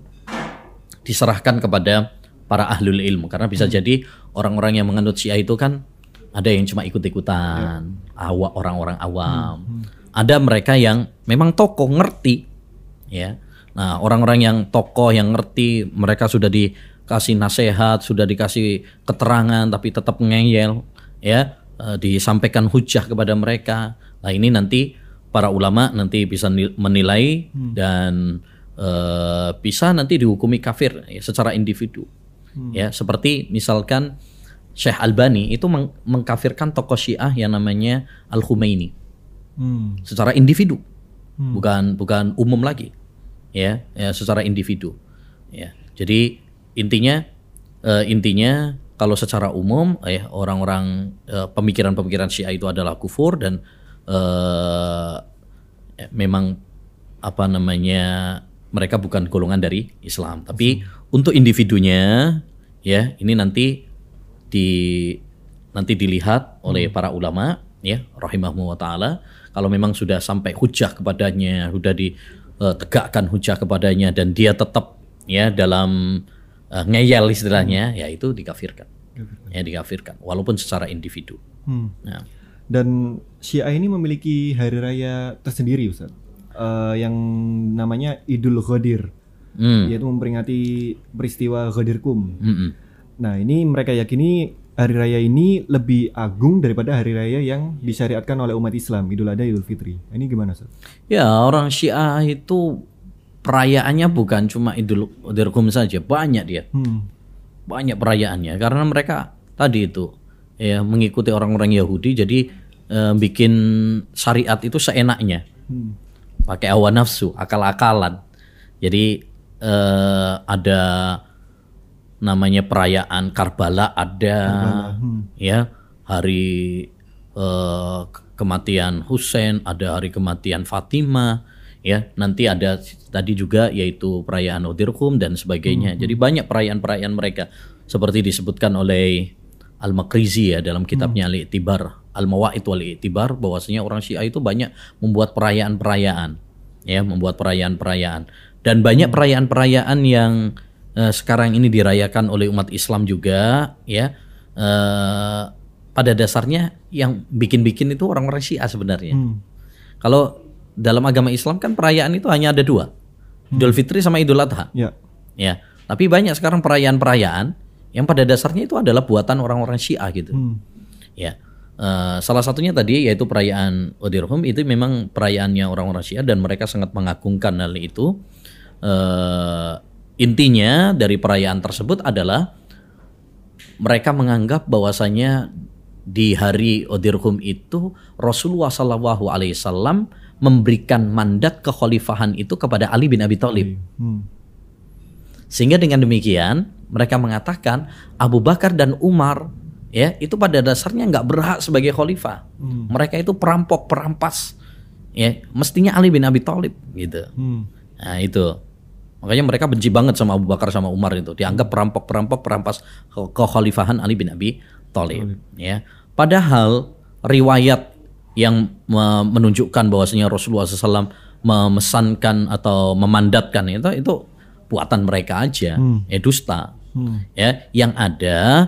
[1.05, 2.17] diserahkan kepada
[2.49, 3.29] para ahlul ilmu.
[3.29, 4.01] Karena bisa jadi
[4.33, 5.85] orang-orang yang menganut Syiah itu kan
[6.31, 9.85] ada yang cuma ikut-ikutan, awak orang-orang awam.
[10.11, 12.47] Ada mereka yang memang tokoh ngerti
[13.11, 13.37] ya.
[13.71, 16.51] Nah, orang-orang yang tokoh yang ngerti, mereka sudah
[17.11, 20.79] dikasih nasihat, sudah dikasih keterangan tapi tetap ngeyel
[21.19, 23.99] ya, eh, disampaikan hujah kepada mereka.
[24.23, 24.95] Nah, ini nanti
[25.27, 28.39] para ulama nanti bisa nil- menilai dan
[28.79, 32.07] eh, bisa nanti dihukumi kafir ya, secara individu.
[32.71, 34.19] Ya, seperti misalkan
[34.75, 38.95] Syekh Albani itu meng- mengkafirkan tokoh Syiah yang namanya Al Khumaini
[39.51, 39.99] Hmm.
[40.07, 40.79] secara individu,
[41.35, 42.95] bukan bukan umum lagi,
[43.51, 44.95] ya, ya secara individu,
[45.51, 45.75] ya.
[45.91, 46.39] Jadi
[46.75, 47.25] intinya
[47.85, 53.65] eh, intinya kalau secara umum, eh orang-orang eh, pemikiran-pemikiran Syiah itu adalah kufur dan
[54.05, 55.17] eh,
[56.13, 56.57] memang
[57.21, 58.03] apa namanya
[58.69, 62.39] mereka bukan golongan dari Islam, tapi untuk individunya,
[62.85, 63.83] ya ini nanti
[64.47, 64.69] di
[65.71, 69.25] nanti dilihat oleh para ulama ya rahimahmu wa taala.
[69.51, 74.95] Kalau memang sudah sampai hujah kepadanya sudah ditegakkan hujah kepadanya dan dia tetap
[75.27, 76.21] ya dalam
[76.71, 78.87] eh, ngeyel istilahnya ya itu dikafirkan
[79.51, 81.93] ya dikafirkan walaupun secara individu Hmm.
[82.01, 82.25] nah,
[82.65, 86.09] Dan Syiah ini memiliki hari raya tersendiri Ustaz.
[86.51, 87.13] Eh, yang
[87.75, 89.13] namanya Idul Ghadir,
[89.55, 90.59] hmm, yaitu memperingati
[91.13, 92.41] peristiwa Ghadir Kum.
[92.41, 92.69] mm, mm.
[93.21, 98.57] Nah, ini mereka yakini hari raya ini lebih agung daripada hari raya yang disyariatkan oleh
[98.57, 100.01] umat Islam, Idul Adha, Idul Fitri.
[100.09, 100.71] Ini gimana, Ustaz?
[101.05, 102.81] ya orang Syiah itu
[103.41, 106.63] perayaannya bukan cuma Idul Adha saja banyak dia.
[106.71, 107.09] Hmm.
[107.61, 110.11] banyak perayaannya karena mereka tadi itu
[110.57, 112.39] ya mengikuti orang-orang Yahudi jadi
[112.89, 113.53] eh, bikin
[114.13, 115.45] syariat itu seenaknya.
[115.69, 115.95] Hmm.
[116.41, 118.17] pakai hawa nafsu akal-akalan.
[118.81, 119.21] Jadi
[119.61, 120.81] eh, ada
[122.21, 124.37] namanya perayaan Karbala ada
[125.37, 125.69] ya
[126.05, 126.85] hari
[127.33, 131.45] eh, ke- kematian Husain ada hari kematian Fatimah
[131.81, 132.77] ya nanti ada
[133.09, 135.97] tadi juga yaitu perayaan Udirhum dan sebagainya.
[135.97, 137.49] Jadi banyak perayaan-perayaan mereka.
[137.89, 139.35] Seperti disebutkan oleh
[139.81, 146.51] Al-Makrizi ya dalam kitabnya Al-I'tibar Al-Mawa'id wal I'tibar bahwasanya orang Syiah itu banyak membuat perayaan-perayaan
[146.85, 148.29] ya membuat perayaan-perayaan.
[148.61, 150.53] Dan banyak perayaan-perayaan yang
[150.93, 154.13] eh, sekarang ini dirayakan oleh umat Islam juga ya.
[154.53, 155.43] Eh,
[155.91, 159.15] pada dasarnya yang bikin-bikin itu orang-orang Syiah sebenarnya.
[159.15, 159.43] Hmm.
[160.01, 162.91] kalau dalam agama Islam kan perayaan itu hanya ada dua.
[163.51, 164.71] Idul Fitri sama Idul Adha.
[164.71, 164.95] Ya.
[165.35, 167.51] ya tapi banyak sekarang perayaan-perayaan
[167.91, 170.31] yang pada dasarnya itu adalah buatan orang-orang Syiah gitu.
[170.31, 170.55] Hmm.
[171.11, 171.35] ya
[171.81, 176.93] Eh, salah satunya tadi yaitu perayaan Udirhum itu memang perayaannya orang-orang Syiah dan mereka sangat
[176.93, 178.21] mengagungkan hal itu.
[178.85, 179.73] Eh,
[180.21, 182.53] intinya dari perayaan tersebut adalah
[183.81, 185.49] mereka menganggap bahwasanya
[186.05, 190.05] di hari Udirhum itu Rasulullah Shallallahu Alaihi Wasallam
[190.41, 194.25] memberikan mandat kekhalifahan itu kepada Ali bin Abi Thalib Hmm.
[195.45, 197.87] sehingga dengan demikian mereka mengatakan
[198.17, 199.47] Abu Bakar dan Umar
[199.91, 202.47] ya itu pada dasarnya nggak berhak sebagai khalifah.
[202.59, 204.55] Mereka itu perampok, perampas.
[205.11, 207.27] Ya, mestinya Ali bin Abi Thalib gitu.
[207.35, 207.67] Hmm.
[207.99, 208.55] Nah, itu.
[209.19, 211.35] Makanya mereka benci banget sama Abu Bakar sama Umar itu.
[211.35, 212.79] Dianggap perampok-perampok, perampas
[213.11, 215.83] ke- kekhalifahan Ali bin Abi Thalib, ya.
[216.15, 217.90] Padahal riwayat
[218.35, 224.13] yang me- menunjukkan bahwasanya Rasulullah SAW memesankan atau memandatkan itu itu
[224.69, 225.75] buatan mereka aja,
[226.07, 226.77] ya dusta.
[227.35, 228.67] Ya, yang ada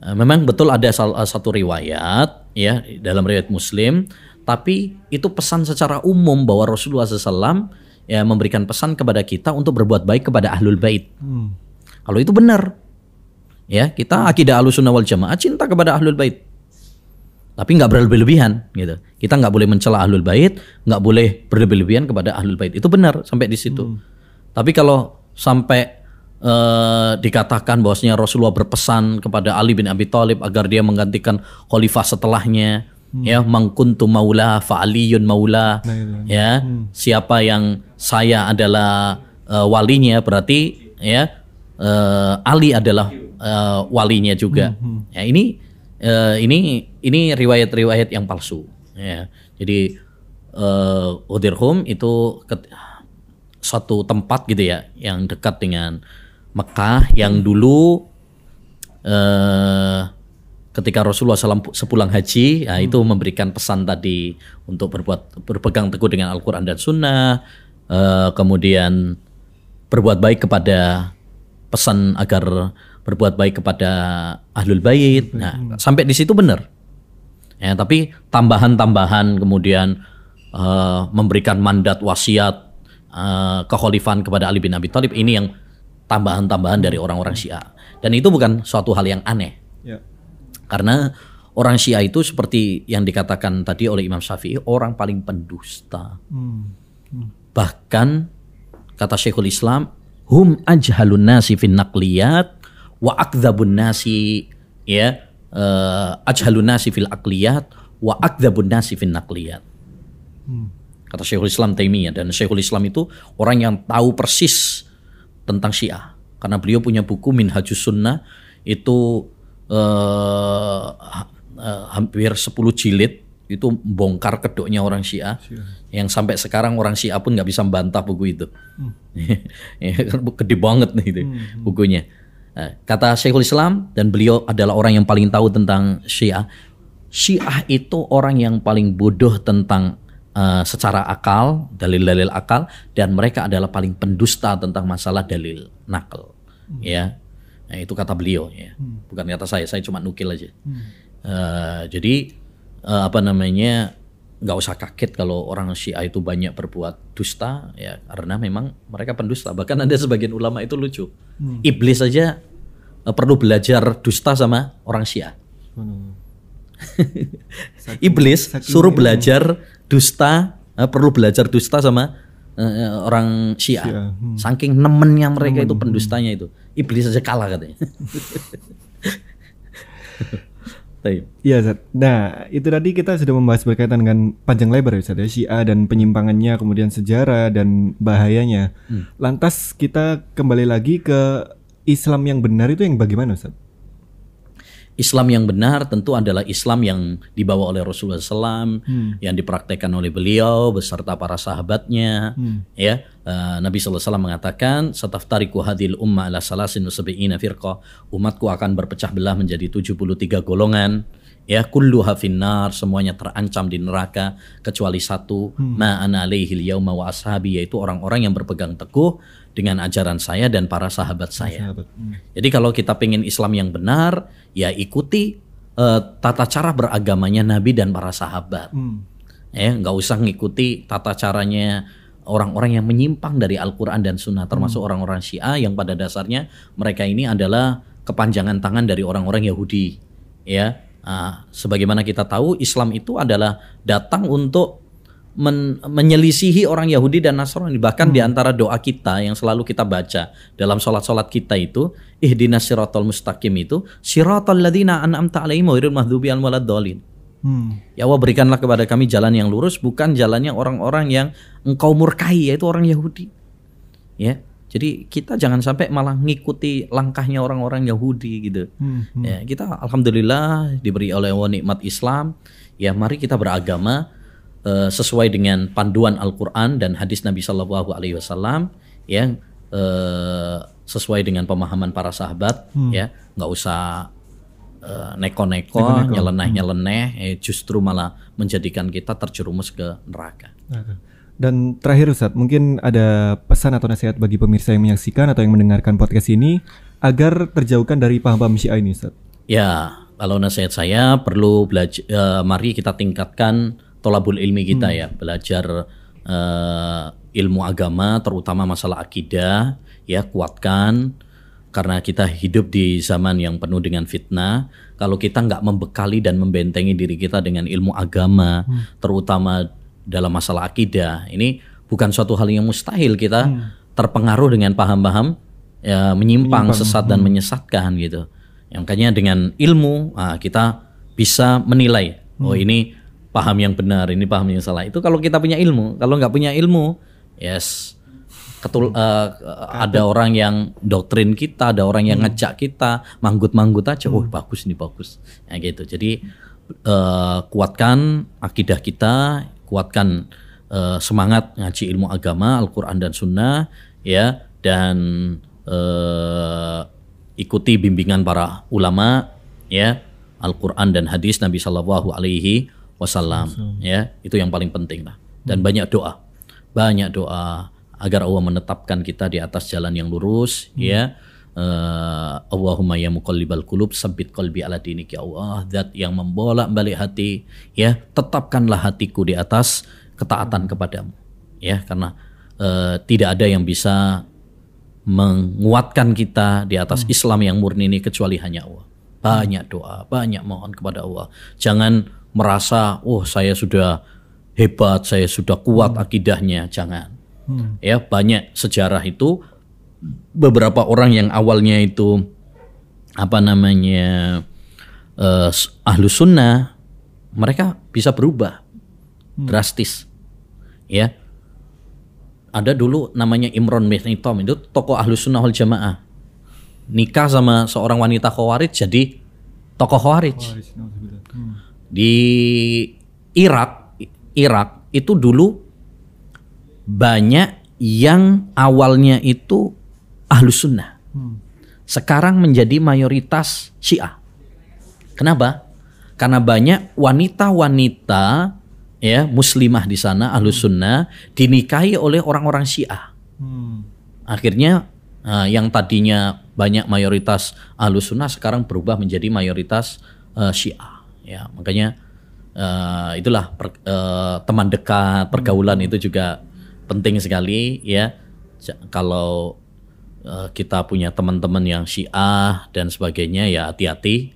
[0.00, 4.08] eh, memang betul ada salah satu riwayat ya dalam riwayat Muslim,
[4.44, 7.72] tapi itu pesan secara umum bahwa Rasulullah SAW
[8.04, 11.08] ya memberikan pesan kepada kita untuk berbuat baik kepada ahlul bait.
[11.18, 11.56] Hmm.
[12.04, 12.76] Kalau itu benar,
[13.64, 16.44] ya kita akidah alusunnah wal jamaah cinta kepada ahlul bait.
[17.54, 18.98] Tapi nggak berlebih-lebihan gitu.
[19.18, 22.74] Kita nggak boleh mencela ahlul bait, nggak boleh berlebih-lebihan kepada ahlul bait.
[22.74, 23.94] Itu benar sampai di situ.
[24.50, 25.80] Tapi kalau sampai
[26.42, 31.38] eh, dikatakan bahwasanya Rasulullah berpesan kepada Ali bin Abi Thalib agar dia menggantikan
[31.70, 32.90] khalifah setelahnya,
[33.22, 36.34] ya mangkuntu maula fa aliyun maula, Nah, itu.
[36.34, 36.48] ya
[36.90, 41.30] siapa yang saya adalah eh, walinya berarti ya
[41.78, 44.74] eh, Ali adalah eh, walinya juga
[45.14, 45.62] ya ini
[46.04, 49.32] eh, ini ini riwayat-riwayat yang palsu ya.
[49.56, 49.96] Jadi
[50.52, 52.68] eh, Udirhum itu ket-
[53.64, 56.04] suatu tempat gitu ya yang dekat dengan
[56.52, 58.04] Mekah yang dulu
[59.04, 60.14] eh
[60.74, 64.34] ketika Rasulullah SAW sepulang haji, ya, itu memberikan pesan tadi
[64.66, 67.46] untuk berbuat berpegang teguh dengan Al-Quran dan Sunnah,
[67.86, 69.14] eh, kemudian
[69.86, 71.14] berbuat baik kepada
[71.70, 72.74] pesan agar
[73.04, 73.90] berbuat baik kepada
[74.56, 75.30] ahlul bait.
[75.36, 76.68] Nah, sampai di situ benar.
[77.60, 80.02] Ya, tapi tambahan-tambahan kemudian
[80.52, 82.74] eh, memberikan mandat wasiat
[83.14, 85.46] uh, kekhalifahan kepada Ali bin Abi Thalib ini yang
[86.10, 87.62] tambahan-tambahan dari orang-orang Syiah.
[88.02, 89.56] Dan itu bukan suatu hal yang aneh.
[89.80, 90.02] Ya.
[90.68, 91.14] Karena
[91.56, 96.20] orang Syiah itu seperti yang dikatakan tadi oleh Imam Syafi'i, orang paling pendusta.
[96.28, 96.74] Hmm.
[97.54, 98.08] Bahkan
[98.98, 99.88] kata Syekhul Islam,
[100.28, 102.53] hum ajhalun nasi fin naqliyat
[103.04, 104.48] wa akdzabun nasi
[104.88, 107.68] ya eh, ajhalun nasi fil aqliyat
[108.00, 109.60] wa akdzabun nasi fin naqliyat.
[111.08, 112.12] Kata Syekhul Islam Taimiyah.
[112.16, 113.06] Dan Syekhul Islam itu
[113.36, 114.88] orang yang tahu persis
[115.44, 116.16] tentang Syiah.
[116.40, 118.24] Karena beliau punya buku Minhajus Sunnah
[118.64, 119.28] itu
[121.00, 125.36] ha- eh, hampir 10 jilid itu bongkar kedoknya orang Syiah.
[125.92, 128.46] Yang sampai sekarang orang Syiah pun nggak bisa membantah buku itu.
[129.84, 131.22] ya, kan gede banget nih itu
[131.62, 132.02] bukunya.
[132.54, 136.46] Nah, kata Syekhul Islam dan beliau adalah orang yang paling tahu tentang Syiah.
[137.10, 139.98] Syiah itu orang yang paling bodoh tentang
[140.34, 146.30] eh, secara akal, dalil-dalil akal dan mereka adalah paling pendusta tentang masalah dalil nakal.
[146.78, 147.18] Ya.
[147.66, 148.78] Nah, itu kata beliau ya.
[149.10, 150.48] Bukan kata saya, saya cuma nukil aja.
[151.24, 152.14] Eh, jadi
[152.86, 153.98] eh, apa namanya
[154.44, 159.56] nggak usah kaget kalau orang Syiah itu banyak berbuat dusta ya karena memang mereka pendusta.
[159.56, 161.08] Bahkan ada sebagian ulama itu lucu.
[161.64, 162.44] Iblis saja
[163.04, 165.34] eh, perlu belajar dusta sama orang Syiah
[168.06, 169.56] iblis suruh belajar
[169.88, 172.16] dusta eh, perlu belajar dusta sama
[172.56, 174.08] eh, orang Syiah Syiah,
[174.38, 176.50] saking nemennya mereka itu pendustanya itu.
[176.74, 177.78] Iblis saja kalah katanya
[181.04, 181.28] Baik.
[181.44, 181.84] Iya, Zat.
[181.92, 185.28] Nah, itu tadi kita sudah membahas berkaitan dengan panjang lebar ya, Zat, ya.
[185.28, 188.72] Syiah dan penyimpangannya, kemudian sejarah dan bahayanya.
[189.20, 191.44] Lantas kita kembali lagi ke
[191.84, 193.52] Islam yang benar itu yang bagaimana, Ustaz?
[194.94, 197.00] Islam yang benar tentu adalah Islam yang
[197.34, 198.78] dibawa oleh Rasulullah SAW,
[199.18, 202.38] yang dipraktekkan oleh beliau beserta para sahabatnya.
[202.78, 206.84] Ya, Eh, Nabi SAW mengatakan, "Sataftariku hadil umma ala salasin
[207.40, 207.80] firqa."
[208.12, 211.08] Umatku akan berpecah belah menjadi 73 golongan.
[211.44, 217.60] Ya, kulluha finnar, semuanya terancam di neraka kecuali satu, ma ana alaihil yauma wa ashabi
[217.60, 219.20] yaitu orang-orang yang berpegang teguh
[219.52, 221.68] dengan ajaran saya dan para sahabat saya.
[221.68, 221.86] Sahabat.
[221.94, 222.16] Hmm.
[222.32, 225.36] Jadi kalau kita pengen Islam yang benar, ya ikuti
[225.76, 228.72] eh, tata cara beragamanya Nabi dan para sahabat.
[228.72, 229.04] Hmm.
[229.52, 231.86] Ya, nggak usah ngikuti tata caranya
[232.24, 237.28] orang-orang yang menyimpang dari Al-Quran dan Sunnah, termasuk orang-orang Syiah yang pada dasarnya mereka ini
[237.28, 240.00] adalah kepanjangan tangan dari orang-orang Yahudi.
[240.44, 244.80] Ya, Ah, sebagaimana kita tahu Islam itu adalah datang untuk
[245.36, 247.76] men- menyelisihi orang Yahudi dan Nasrani.
[247.76, 251.92] Bahkan di antara doa kita yang selalu kita baca dalam sholat-sholat kita itu,
[252.24, 256.98] ihdinas siratal mustaqim itu, siratal ladina an'amta alaihim wa ghairil maghdubi alaihim waladdallin.
[257.44, 257.76] Hmm.
[257.92, 261.26] Ya Allah berikanlah kepada kami jalan yang lurus, bukan jalannya orang-orang yang
[261.68, 263.28] engkau murkai, yaitu orang Yahudi.
[264.16, 264.40] Ya,
[264.74, 268.66] jadi kita jangan sampai malah ngikuti langkahnya orang-orang Yahudi gitu.
[268.82, 269.06] Hmm.
[269.22, 272.34] Ya, kita alhamdulillah diberi oleh Allah nikmat Islam.
[272.74, 274.10] Ya, mari kita beragama
[274.66, 278.74] eh, sesuai dengan panduan Al-Qur'an dan hadis Nabi Shallallahu alaihi wasallam
[279.06, 279.38] yang
[279.70, 280.58] eh,
[280.90, 284.10] sesuai dengan pemahaman para sahabat ya, nggak usah
[284.82, 290.50] eh, neko-neko, nyeleneh-nyeleneh, eh, justru malah menjadikan kita terjerumus ke neraka.
[291.34, 295.98] Dan terakhir Ustaz, mungkin ada pesan atau nasihat bagi pemirsa yang menyaksikan atau yang mendengarkan
[295.98, 296.62] podcast ini
[297.02, 299.10] agar terjauhkan dari paham-paham Syiah ini Ustaz.
[299.50, 302.06] Ya, kalau nasihat saya perlu belajar,
[302.46, 305.90] mari kita tingkatkan tolabul ilmi kita ya, belajar
[306.22, 307.04] eh,
[307.34, 311.18] ilmu agama, terutama masalah akidah, ya kuatkan
[311.74, 314.70] karena kita hidup di zaman yang penuh dengan fitnah.
[314.94, 318.62] Kalau kita nggak membekali dan membentengi diri kita dengan ilmu agama,
[319.02, 319.66] terutama
[320.04, 323.48] dalam masalah akidah, ini bukan suatu hal yang mustahil kita
[323.94, 325.36] terpengaruh dengan paham-paham
[325.84, 328.28] ya, menyimpang, sesat dan menyesatkan gitu.
[328.72, 330.82] Yang Makanya dengan ilmu ah, kita
[331.14, 332.96] bisa menilai, oh ini
[333.30, 334.86] paham yang benar, ini paham yang salah.
[334.86, 335.98] Itu kalau kita punya ilmu.
[335.98, 336.98] Kalau nggak punya ilmu,
[337.38, 337.94] yes,
[338.62, 339.28] ketul, eh,
[339.78, 344.78] ada orang yang doktrin kita, ada orang yang ngajak kita, manggut-manggut aja, oh bagus nih
[344.78, 345.86] bagus, ya gitu.
[345.86, 346.22] Jadi
[346.82, 350.30] eh, kuatkan akidah kita, kuatkan
[350.70, 353.66] eh, semangat ngaji ilmu agama, Al-Quran dan Sunnah,
[354.06, 354.96] ya, dan
[355.66, 356.80] eh,
[357.34, 359.34] ikuti bimbingan para ulama,
[359.66, 359.98] ya,
[360.38, 362.70] Al-Quran dan hadis Nabi Shallallahu Alaihi
[363.02, 363.50] Wasallam,
[363.82, 365.18] ya, itu yang paling penting lah.
[365.42, 366.22] Dan banyak doa,
[366.70, 371.18] banyak doa agar Allah menetapkan kita di atas jalan yang lurus, ya,
[371.54, 375.66] eh, Allahumma ya muqallibal qulub sabbit qalbi ala dinik ya Allah.
[375.70, 379.86] Zat yang membolak-balik hati ya tetapkanlah hatiku di atas
[380.18, 381.14] ketaatan kepadamu.
[381.62, 382.18] Ya karena
[382.58, 384.26] eh, tidak ada yang bisa
[385.04, 388.84] menguatkan kita di atas Islam yang murni ini kecuali hanya Allah.
[389.24, 391.32] Banyak doa banyak mohon kepada Allah.
[391.56, 394.04] Jangan merasa oh saya sudah
[394.56, 396.68] hebat saya sudah kuat akidahnya.
[396.68, 397.14] Jangan.
[397.84, 399.44] Ya banyak sejarah itu
[400.34, 402.24] beberapa orang yang awalnya itu
[403.14, 404.42] apa namanya
[405.16, 405.50] eh,
[405.86, 406.74] ahlu sunnah
[407.34, 408.62] mereka bisa berubah
[409.34, 410.06] drastis
[410.86, 411.10] ya.
[412.54, 415.98] Ada dulu namanya Imron bin Hitam itu tokoh ahlu sunnah wal jamaah.
[416.86, 419.18] Nikah sama seorang wanita khawarij jadi
[419.74, 420.38] tokoh khawarij.
[421.90, 422.14] Di
[423.34, 423.98] Irak
[424.38, 425.58] Irak itu dulu
[426.86, 429.74] banyak yang awalnya itu
[430.34, 430.98] ahlu sunnah.
[431.86, 434.18] Sekarang menjadi mayoritas syiah.
[435.14, 435.62] Kenapa?
[436.18, 438.56] Karena banyak wanita-wanita
[438.98, 441.06] ya muslimah di sana ahlu sunnah
[441.38, 443.14] dinikahi oleh orang-orang syiah.
[444.26, 444.90] Akhirnya
[445.22, 450.00] eh, yang tadinya banyak mayoritas ahlu sunnah sekarang berubah menjadi mayoritas
[450.34, 451.04] eh, syiah.
[451.22, 451.94] Ya makanya
[452.56, 456.40] eh, itulah per- eh, teman dekat pergaulan itu juga
[456.88, 458.16] penting sekali ya.
[458.88, 459.60] Kalau
[460.24, 464.32] eh, kita punya teman-teman yang syiah dan sebagainya ya hati-hati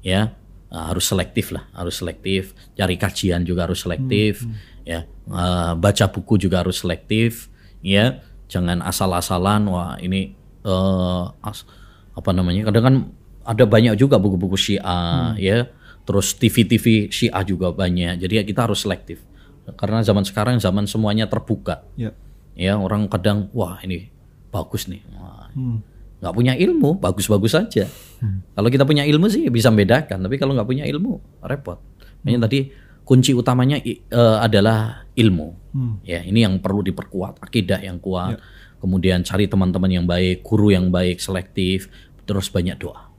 [0.00, 0.32] ya.
[0.72, 2.54] Eh, harus selektif lah harus selektif.
[2.72, 4.46] Cari kajian juga harus selektif
[4.86, 5.04] ya.
[5.28, 7.50] Eh, baca buku juga harus selektif
[7.82, 8.22] ya.
[8.48, 10.32] Jangan asal-asalan wah ini
[10.62, 11.66] eh, as-
[12.12, 12.96] apa namanya kadang kan
[13.42, 15.66] ada banyak juga buku-buku syiah ya.
[16.02, 18.18] Terus TV-TV syiah juga banyak.
[18.18, 19.22] Jadi ya kita harus selektif.
[19.78, 21.86] Karena zaman sekarang zaman semuanya terbuka.
[21.94, 22.10] Ya.
[22.58, 24.11] ya orang kadang wah ini
[24.52, 25.00] bagus nih.
[25.16, 25.48] Wah,
[26.22, 27.90] nggak punya ilmu bagus-bagus saja
[28.54, 31.82] kalau kita punya ilmu sih bisa membedakan tapi kalau nggak punya ilmu repot.
[32.22, 32.70] Makanya tadi
[33.02, 33.98] kunci utamanya eh,
[34.38, 35.74] adalah ilmu.
[36.06, 38.38] Ya ini yang perlu diperkuat akidah yang kuat.
[38.78, 41.90] Kemudian cari teman-teman yang baik guru yang baik selektif
[42.22, 43.10] terus banyak doa.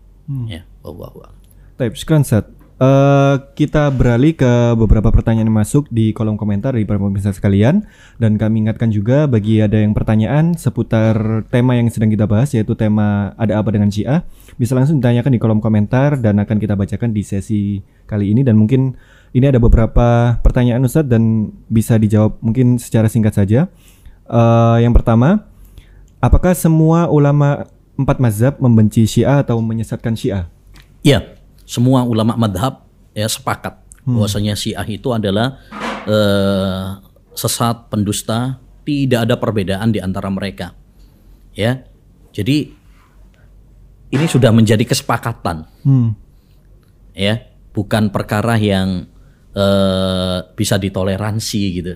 [0.48, 1.32] Ya wah, wah, wah.
[1.76, 2.00] Taib,
[2.74, 7.86] Eh, kita beralih ke beberapa pertanyaan yang masuk di kolom komentar dari para pemirsa sekalian
[8.18, 12.74] dan kami ingatkan juga bagi ada yang pertanyaan seputar tema yang sedang kita bahas yaitu
[12.74, 14.26] tema ada apa dengan Syiah
[14.58, 17.78] bisa langsung ditanyakan di kolom komentar dan akan kita bacakan di sesi
[18.10, 18.98] kali ini dan mungkin
[19.38, 23.70] ini ada beberapa pertanyaan Ustadz dan bisa dijawab mungkin secara singkat saja.
[24.26, 25.46] Eh, yang pertama,
[26.18, 27.70] apakah semua ulama
[28.02, 30.50] empat mazhab membenci Syiah atau menyesatkan Syiah?
[31.06, 31.33] Ya,
[31.64, 32.84] semua ulama madhab
[33.14, 35.64] ya sepakat bahwasanya Syiah itu adalah
[36.04, 36.88] eh,
[37.34, 40.76] sesat pendusta, tidak ada perbedaan di antara mereka.
[41.56, 41.88] Ya,
[42.36, 42.68] jadi
[44.14, 46.14] ini sudah menjadi kesepakatan, Hmm.
[47.16, 49.08] ya, bukan perkara yang
[49.54, 51.94] eh, bisa ditoleransi gitu,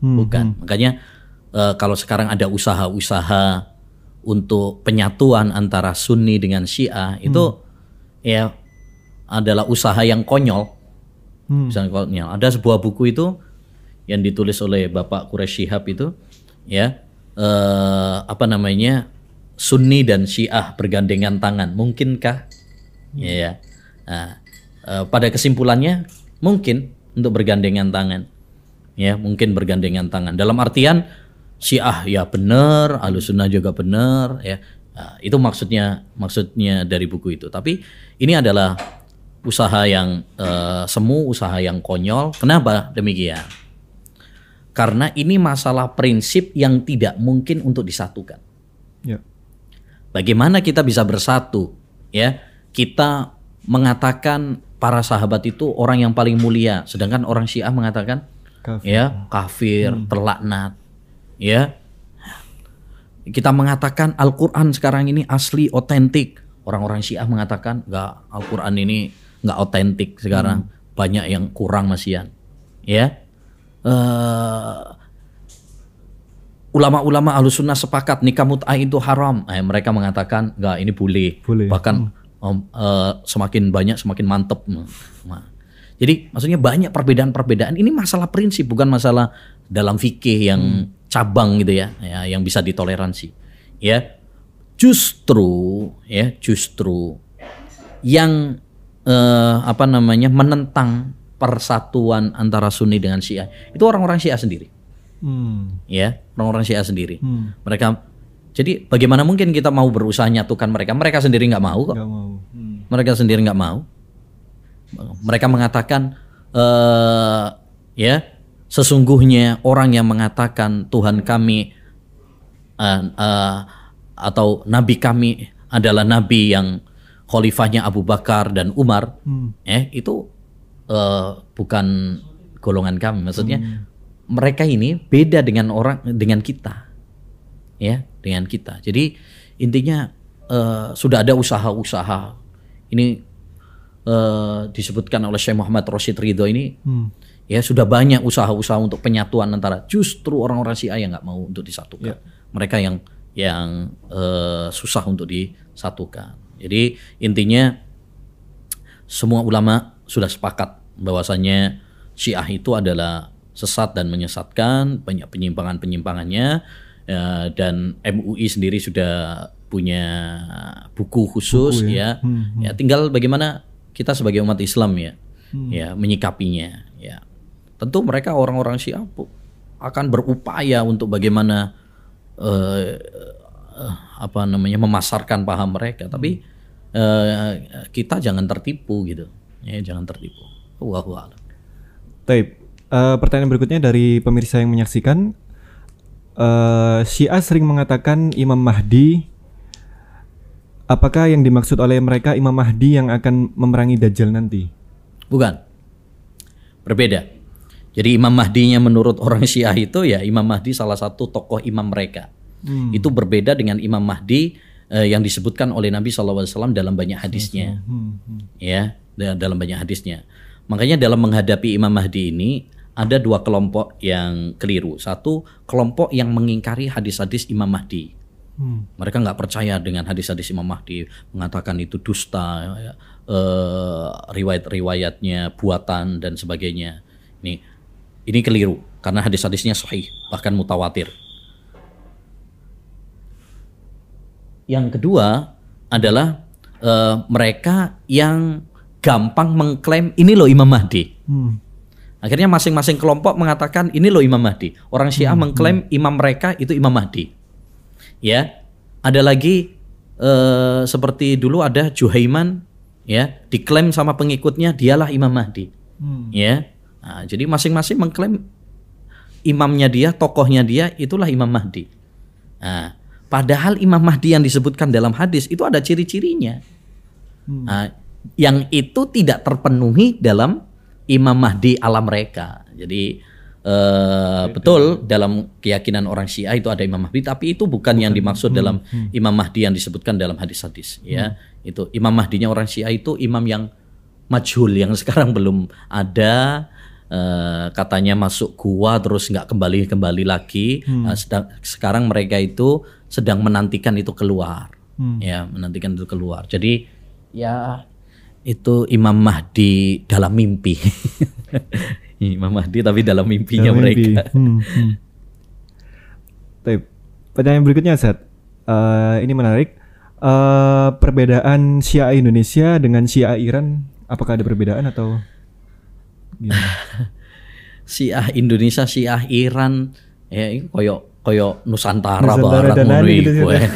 [0.00, 0.60] bukan.
[0.60, 1.00] Makanya
[1.56, 3.64] eh, kalau sekarang ada usaha-usaha
[4.28, 7.64] untuk penyatuan antara Sunni dengan Syiah itu
[8.20, 8.52] ya
[9.28, 10.72] adalah usaha yang konyol.
[11.48, 12.28] Misalnya konyol.
[12.34, 13.36] Ada sebuah buku itu
[14.08, 16.16] yang ditulis oleh Bapak Quraisy Shihab itu
[16.64, 16.96] ya
[17.36, 19.08] eh, apa namanya
[19.58, 22.48] Sunni dan Syiah bergandengan tangan mungkinkah
[23.20, 23.52] ya ya.
[24.08, 24.40] Nah,
[24.88, 26.08] eh, pada kesimpulannya
[26.40, 28.24] mungkin untuk bergandengan tangan
[28.96, 31.04] ya mungkin bergandengan tangan dalam artian
[31.58, 34.62] Syiah ya benar, Ahlussunnah juga benar ya.
[34.94, 37.50] Nah, itu maksudnya maksudnya dari buku itu.
[37.50, 37.82] Tapi
[38.22, 38.78] ini adalah
[39.46, 42.34] usaha yang eh, semu, usaha yang konyol.
[42.38, 43.42] Kenapa demikian?
[44.74, 48.38] Karena ini masalah prinsip yang tidak mungkin untuk disatukan.
[49.02, 49.18] Ya.
[50.14, 51.74] Bagaimana kita bisa bersatu?
[52.14, 52.40] Ya,
[52.70, 53.34] kita
[53.66, 58.24] mengatakan para sahabat itu orang yang paling mulia, sedangkan orang Syiah mengatakan
[58.62, 58.86] Kafir.
[58.86, 60.78] ya kafir, terlaknat.
[61.42, 61.74] Ya.
[63.28, 66.40] Kita mengatakan Al-Qur'an sekarang ini asli otentik.
[66.64, 69.12] Orang-orang Syiah mengatakan enggak Al-Qur'an ini
[69.44, 70.70] enggak otentik sekarang.
[70.98, 72.30] Banyak yang kurang masihan.
[72.82, 73.22] Ya.
[73.86, 74.82] Eh
[76.68, 79.42] ulama-ulama Ahlussunnah sepakat nikah mut'ah itu haram.
[79.48, 81.30] Eh, mereka mengatakan enggak ini boleh.
[81.42, 81.66] Boleh.
[81.66, 81.94] Bahkan
[82.38, 84.62] om, eh, semakin banyak semakin mantep.
[84.68, 85.44] Nah,
[85.98, 87.74] jadi maksudnya banyak perbedaan-perbedaan.
[87.74, 89.34] Ini masalah prinsip bukan masalah
[89.66, 90.62] dalam fikih yang
[91.08, 93.34] cabang gitu ya, ya, yang bisa ditoleransi.
[93.82, 94.20] Ya,
[94.78, 95.50] justru
[96.06, 97.18] ya justru
[98.06, 98.62] yang
[99.08, 104.68] eh, apa namanya menentang persatuan antara Sunni dengan Syiah itu orang-orang Syiah sendiri
[105.18, 105.82] Hmm.
[105.90, 107.56] ya orang-orang Syiah sendiri Hmm.
[107.66, 108.06] mereka
[108.58, 110.90] Jadi bagaimana mungkin kita mau berusaha nyatukan mereka?
[110.90, 111.94] Mereka sendiri nggak mau kok.
[111.94, 112.30] Nggak mau.
[112.50, 112.82] Hmm.
[112.90, 113.86] Mereka sendiri nggak mau.
[114.98, 116.18] Mereka mengatakan
[116.50, 117.46] eh
[117.94, 118.16] ya
[118.66, 121.70] sesungguhnya orang yang mengatakan Tuhan kami
[122.82, 123.56] eh, eh,
[124.18, 125.30] atau Nabi kami
[125.70, 126.82] adalah Nabi yang
[127.28, 129.52] khalifahnya Abu Bakar dan Umar, Hmm.
[129.62, 130.26] eh itu
[130.88, 131.86] eh, bukan
[132.58, 133.20] golongan kami.
[133.20, 133.84] Maksudnya
[134.26, 136.88] mereka ini beda dengan orang dengan kita,
[137.76, 138.80] ya dengan kita.
[138.80, 139.12] Jadi
[139.60, 140.08] intinya
[140.48, 142.20] eh, sudah ada usaha-usaha
[142.88, 143.20] ini
[144.08, 147.12] eh, disebutkan oleh Syekh Muhammad Rosyid Ridho ini Hmm.
[147.44, 152.16] ya sudah banyak usaha-usaha untuk penyatuan antara justru orang-orang Syiah yang nggak mau untuk disatukan.
[152.56, 152.96] Mereka yang
[153.36, 156.47] yang eh, susah untuk disatukan.
[156.58, 157.78] Jadi intinya
[159.08, 161.80] semua ulama sudah sepakat bahwasannya
[162.18, 166.46] Syiah itu adalah sesat dan menyesatkan, banyak penyimpangan-penyimpangannya
[167.06, 167.22] ya,
[167.54, 170.04] dan MUI sendiri sudah punya
[170.94, 172.18] buku khusus ya.
[172.58, 175.12] Ya tinggal bagaimana kita sebagai umat Islam ya
[175.72, 177.24] ya menyikapinya ya.
[177.78, 179.06] Tentu mereka orang-orang Syiah
[179.78, 181.74] akan berupaya untuk bagaimana
[182.38, 182.98] eh,
[184.18, 186.42] apa namanya memasarkan paham mereka, tapi
[186.92, 187.52] eh,
[187.94, 189.30] kita jangan tertipu gitu.
[189.62, 190.42] Ya, jangan tertipu.
[190.78, 191.40] Wallahu a'lam.
[192.26, 192.46] Taib.
[192.88, 195.34] Eh, pertanyaan berikutnya dari pemirsa yang menyaksikan.
[196.38, 199.26] Eh, Syiah sering mengatakan Imam Mahdi.
[200.88, 204.64] Apakah yang dimaksud oleh mereka Imam Mahdi yang akan memerangi Dajjal nanti?
[205.28, 205.60] Bukan.
[206.80, 207.28] Berbeda.
[207.92, 212.32] Jadi Imam Mahdinya menurut orang Syiah itu ya Imam Mahdi salah satu tokoh imam mereka.
[212.64, 212.90] Hmm.
[212.90, 214.58] Itu berbeda dengan Imam Mahdi
[214.90, 216.44] eh, yang disebutkan oleh Nabi SAW
[216.74, 217.82] dalam banyak hadisnya.
[217.86, 218.40] Hmm, hmm.
[218.58, 220.26] Ya, da- dalam banyak hadisnya.
[220.68, 222.50] Makanya dalam menghadapi Imam Mahdi ini
[222.98, 224.98] ada dua kelompok yang keliru.
[224.98, 228.18] Satu, kelompok yang mengingkari hadis-hadis Imam Mahdi.
[228.58, 228.90] Hmm.
[228.98, 232.92] Mereka nggak percaya dengan hadis-hadis Imam Mahdi, mengatakan itu dusta, ya,
[233.30, 237.06] eh, riwayat-riwayatnya buatan dan sebagainya.
[237.38, 237.62] Ini
[238.26, 241.06] ini keliru karena hadis-hadisnya sahih bahkan mutawatir.
[244.68, 245.56] Yang kedua
[245.88, 246.44] adalah
[246.78, 248.62] eh, mereka yang
[249.00, 251.08] gampang mengklaim ini loh Imam Mahdi.
[251.24, 251.56] Hmm.
[252.18, 254.74] Akhirnya masing-masing kelompok mengatakan ini loh Imam Mahdi.
[254.92, 257.30] Orang Syiah mengklaim imam mereka itu Imam Mahdi.
[258.18, 258.62] Ya,
[259.00, 259.72] ada lagi
[260.18, 262.66] eh, seperti dulu ada Juhaiman,
[263.06, 265.70] ya, diklaim sama pengikutnya dialah Imam Mahdi.
[266.02, 266.30] Hmm.
[266.34, 266.66] Ya,
[267.08, 268.44] Nah, jadi masing-masing mengklaim
[269.46, 271.88] imamnya dia, tokohnya dia itulah Imam Mahdi.
[272.58, 272.98] Nah,
[273.28, 276.60] padahal Imam Mahdi yang disebutkan dalam hadis itu ada ciri-cirinya.
[277.48, 277.88] Nah,
[278.36, 280.60] yang itu tidak terpenuhi dalam
[281.08, 282.68] Imam Mahdi ala mereka.
[282.76, 283.20] Jadi
[283.64, 288.52] eh, betul dalam keyakinan orang Syiah itu ada Imam Mahdi, tapi itu bukan yang dimaksud
[288.52, 288.84] dalam
[289.16, 291.00] Imam Mahdi yang disebutkan dalam hadis-hadis.
[291.00, 293.72] Ya, itu Imam Mahdinya orang Syiah itu imam yang
[294.28, 296.68] majhul yang sekarang belum ada.
[297.08, 300.84] Eh, katanya masuk gua terus nggak kembali kembali lagi.
[300.84, 305.16] Nah, sedang- sekarang mereka itu sedang menantikan itu keluar Hmm.
[305.18, 306.82] ya menantikan itu keluar jadi
[307.30, 307.86] ya
[308.42, 310.74] itu Imam Mahdi dalam mimpi
[312.18, 314.10] Imam Mahdi tapi dalam mimpinya Dalam mimpi.
[314.10, 314.92] mereka Hmm, hmm.
[316.60, 316.82] Taib.
[317.30, 318.18] Pertanyaan berikutnya, Seth.
[318.64, 319.78] Eh, ini menarik.
[320.18, 325.22] Eh, perbedaan Syiah Indonesia dengan Syiah Iran, apakah ada perbedaan atau?
[327.88, 329.96] Syiah Indonesia Syiah Iran
[330.28, 333.68] ya itu koyo koyo Nusantara, Nusantara Barat ngono gitu eh.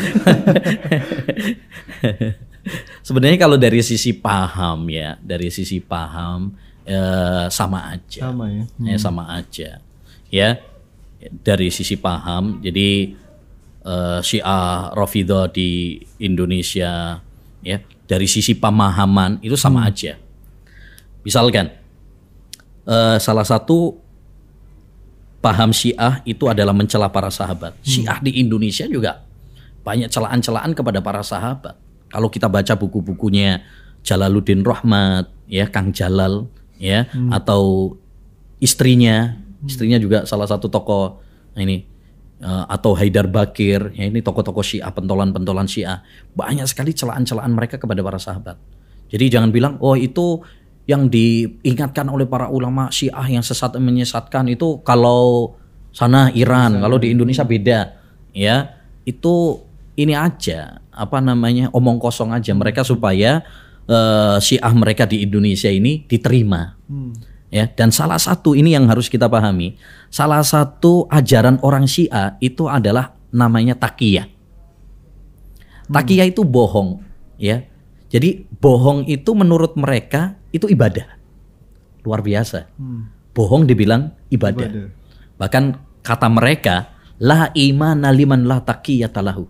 [3.03, 6.55] Sebenarnya kalau dari sisi paham ya, dari sisi paham
[6.87, 8.31] eh, sama aja.
[8.31, 8.65] Sama ya.
[8.79, 9.83] Ya, sama aja.
[10.31, 10.63] Ya.
[11.43, 13.19] Dari sisi paham, jadi
[13.83, 17.19] eh, Syiah Rafidhah di Indonesia
[17.67, 20.15] ya, dari sisi pemahaman itu sama aja.
[21.27, 21.82] Misalkan
[22.87, 23.99] eh, salah satu
[25.43, 27.75] paham Syiah itu adalah mencela para sahabat.
[27.83, 29.27] Syiah di Indonesia juga
[29.83, 31.75] banyak celaan-celaan kepada para sahabat.
[32.09, 33.67] Kalau kita baca buku-bukunya
[34.07, 36.47] Jalaluddin Rahmat, ya Kang Jalal,
[36.79, 37.95] ya atau
[38.63, 41.23] istrinya, istrinya juga salah satu tokoh
[41.53, 41.85] nah ini
[42.39, 46.07] eh, atau Haidar Bakir, ya ini tokoh-tokoh Syiah, pentolan-pentolan Syiah,
[46.39, 48.57] banyak sekali celaan-celaan mereka kepada para sahabat.
[49.13, 50.41] Jadi jangan bilang oh itu
[50.87, 55.55] yang diingatkan oleh para ulama Syiah yang sesat menyesatkan itu kalau
[55.95, 58.03] sana Iran, kalau di Indonesia beda.
[58.33, 59.61] Ya, itu
[59.95, 63.45] ini aja apa namanya omong kosong aja mereka supaya
[63.87, 66.75] eh, Syiah mereka di Indonesia ini diterima.
[67.53, 69.77] Ya, dan salah satu ini yang harus kita pahami,
[70.09, 74.25] salah satu ajaran orang Syiah itu adalah namanya takiyah.
[75.93, 77.05] Takiyah itu bohong,
[77.37, 77.69] ya.
[78.09, 81.19] Jadi bohong itu menurut mereka itu ibadah.
[82.05, 82.69] Luar biasa.
[83.33, 84.69] Bohong dibilang ibadah.
[84.69, 84.89] Ibadah.
[85.41, 85.65] Bahkan
[86.05, 89.49] kata mereka, la iman liman la taqiyata lahu.